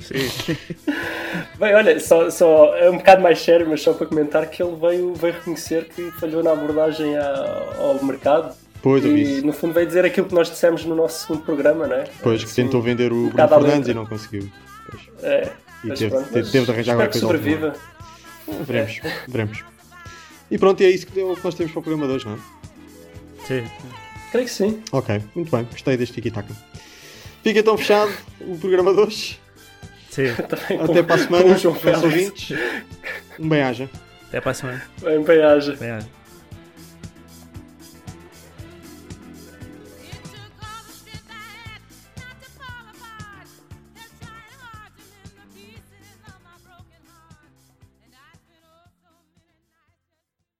Sim. 0.00 0.56
Bem, 1.58 1.74
olha, 1.74 2.00
só, 2.00 2.30
só 2.30 2.74
é 2.76 2.90
um 2.90 2.96
bocado 2.96 3.22
mais 3.22 3.38
sério, 3.40 3.68
mas 3.68 3.82
só 3.82 3.92
para 3.92 4.06
comentar 4.06 4.46
que 4.48 4.62
ele 4.62 4.74
veio, 4.76 5.14
veio 5.14 5.34
reconhecer 5.34 5.84
que 5.88 6.10
falhou 6.12 6.42
na 6.42 6.52
abordagem 6.52 7.16
a- 7.16 7.74
ao 7.78 8.02
mercado. 8.04 8.54
Pois, 8.82 9.04
E 9.04 9.42
no 9.42 9.52
fundo 9.52 9.74
veio 9.74 9.86
dizer 9.86 10.04
aquilo 10.06 10.26
que 10.26 10.34
nós 10.34 10.48
dissemos 10.48 10.84
no 10.86 10.94
nosso 10.96 11.26
segundo 11.26 11.42
programa, 11.44 11.86
não 11.86 11.96
é? 11.96 12.04
Pois, 12.22 12.42
que 12.42 12.50
Assim, 12.50 12.64
tentou 12.64 12.80
vender 12.80 13.12
o 13.12 13.28
Bruno 13.28 13.48
Fernandes 13.48 13.88
e 13.90 13.94
não 13.94 14.06
conseguiu. 14.06 14.50
Pois. 14.90 15.02
É, 15.22 15.52
E 15.84 15.88
mas 15.88 15.98
teve, 15.98 16.10
pronto, 16.10 16.24
teve, 16.28 16.40
mas 16.40 16.50
teve 16.50 16.64
de 16.64 16.70
arranjar 16.70 16.80
espero 16.80 16.90
alguma 17.02 17.06
que 17.06 17.20
coisa. 17.20 17.26
sobreviva. 17.26 17.66
última. 18.46 18.64
Veremos, 18.64 19.00
veremos. 19.28 19.64
E 20.50 20.58
pronto, 20.58 20.80
e 20.82 20.86
é 20.86 20.90
isso 20.90 21.06
é 21.08 21.12
que 21.12 21.20
nós 21.44 21.54
temos 21.54 21.72
para 21.72 21.80
o 21.80 21.82
programa 21.82 22.06
de 22.08 22.12
hoje, 22.14 22.26
não 22.26 22.34
é? 22.34 22.38
Sim. 23.46 23.64
Creio 24.32 24.46
que 24.46 24.52
sim. 24.52 24.82
Ok, 24.92 25.22
muito 25.34 25.50
bem, 25.54 25.64
gostei 25.70 25.96
deste 25.96 26.14
tiki-taka. 26.14 26.54
Fica 27.42 27.60
então 27.60 27.76
fechado 27.76 28.12
o 28.40 28.58
programa 28.58 28.92
de 28.92 29.00
hoje. 29.00 29.40
Sim. 30.10 30.34
Com- 30.76 30.84
Até 30.84 31.02
para 31.02 31.14
a 31.14 31.18
com 31.18 31.24
semana, 31.24 31.44
o 31.54 31.58
João 31.58 31.74
nossos 31.74 31.82
Félix. 31.82 32.02
ouvintes. 32.04 32.58
Um 33.38 33.48
bem-aja. 33.48 33.88
Até 34.28 34.40
para 34.40 34.50
a 34.50 34.54
semana. 34.54 34.82
Bem, 35.02 35.22
bem 35.22 35.42
haja. 35.42 35.72
Bem, 35.76 35.98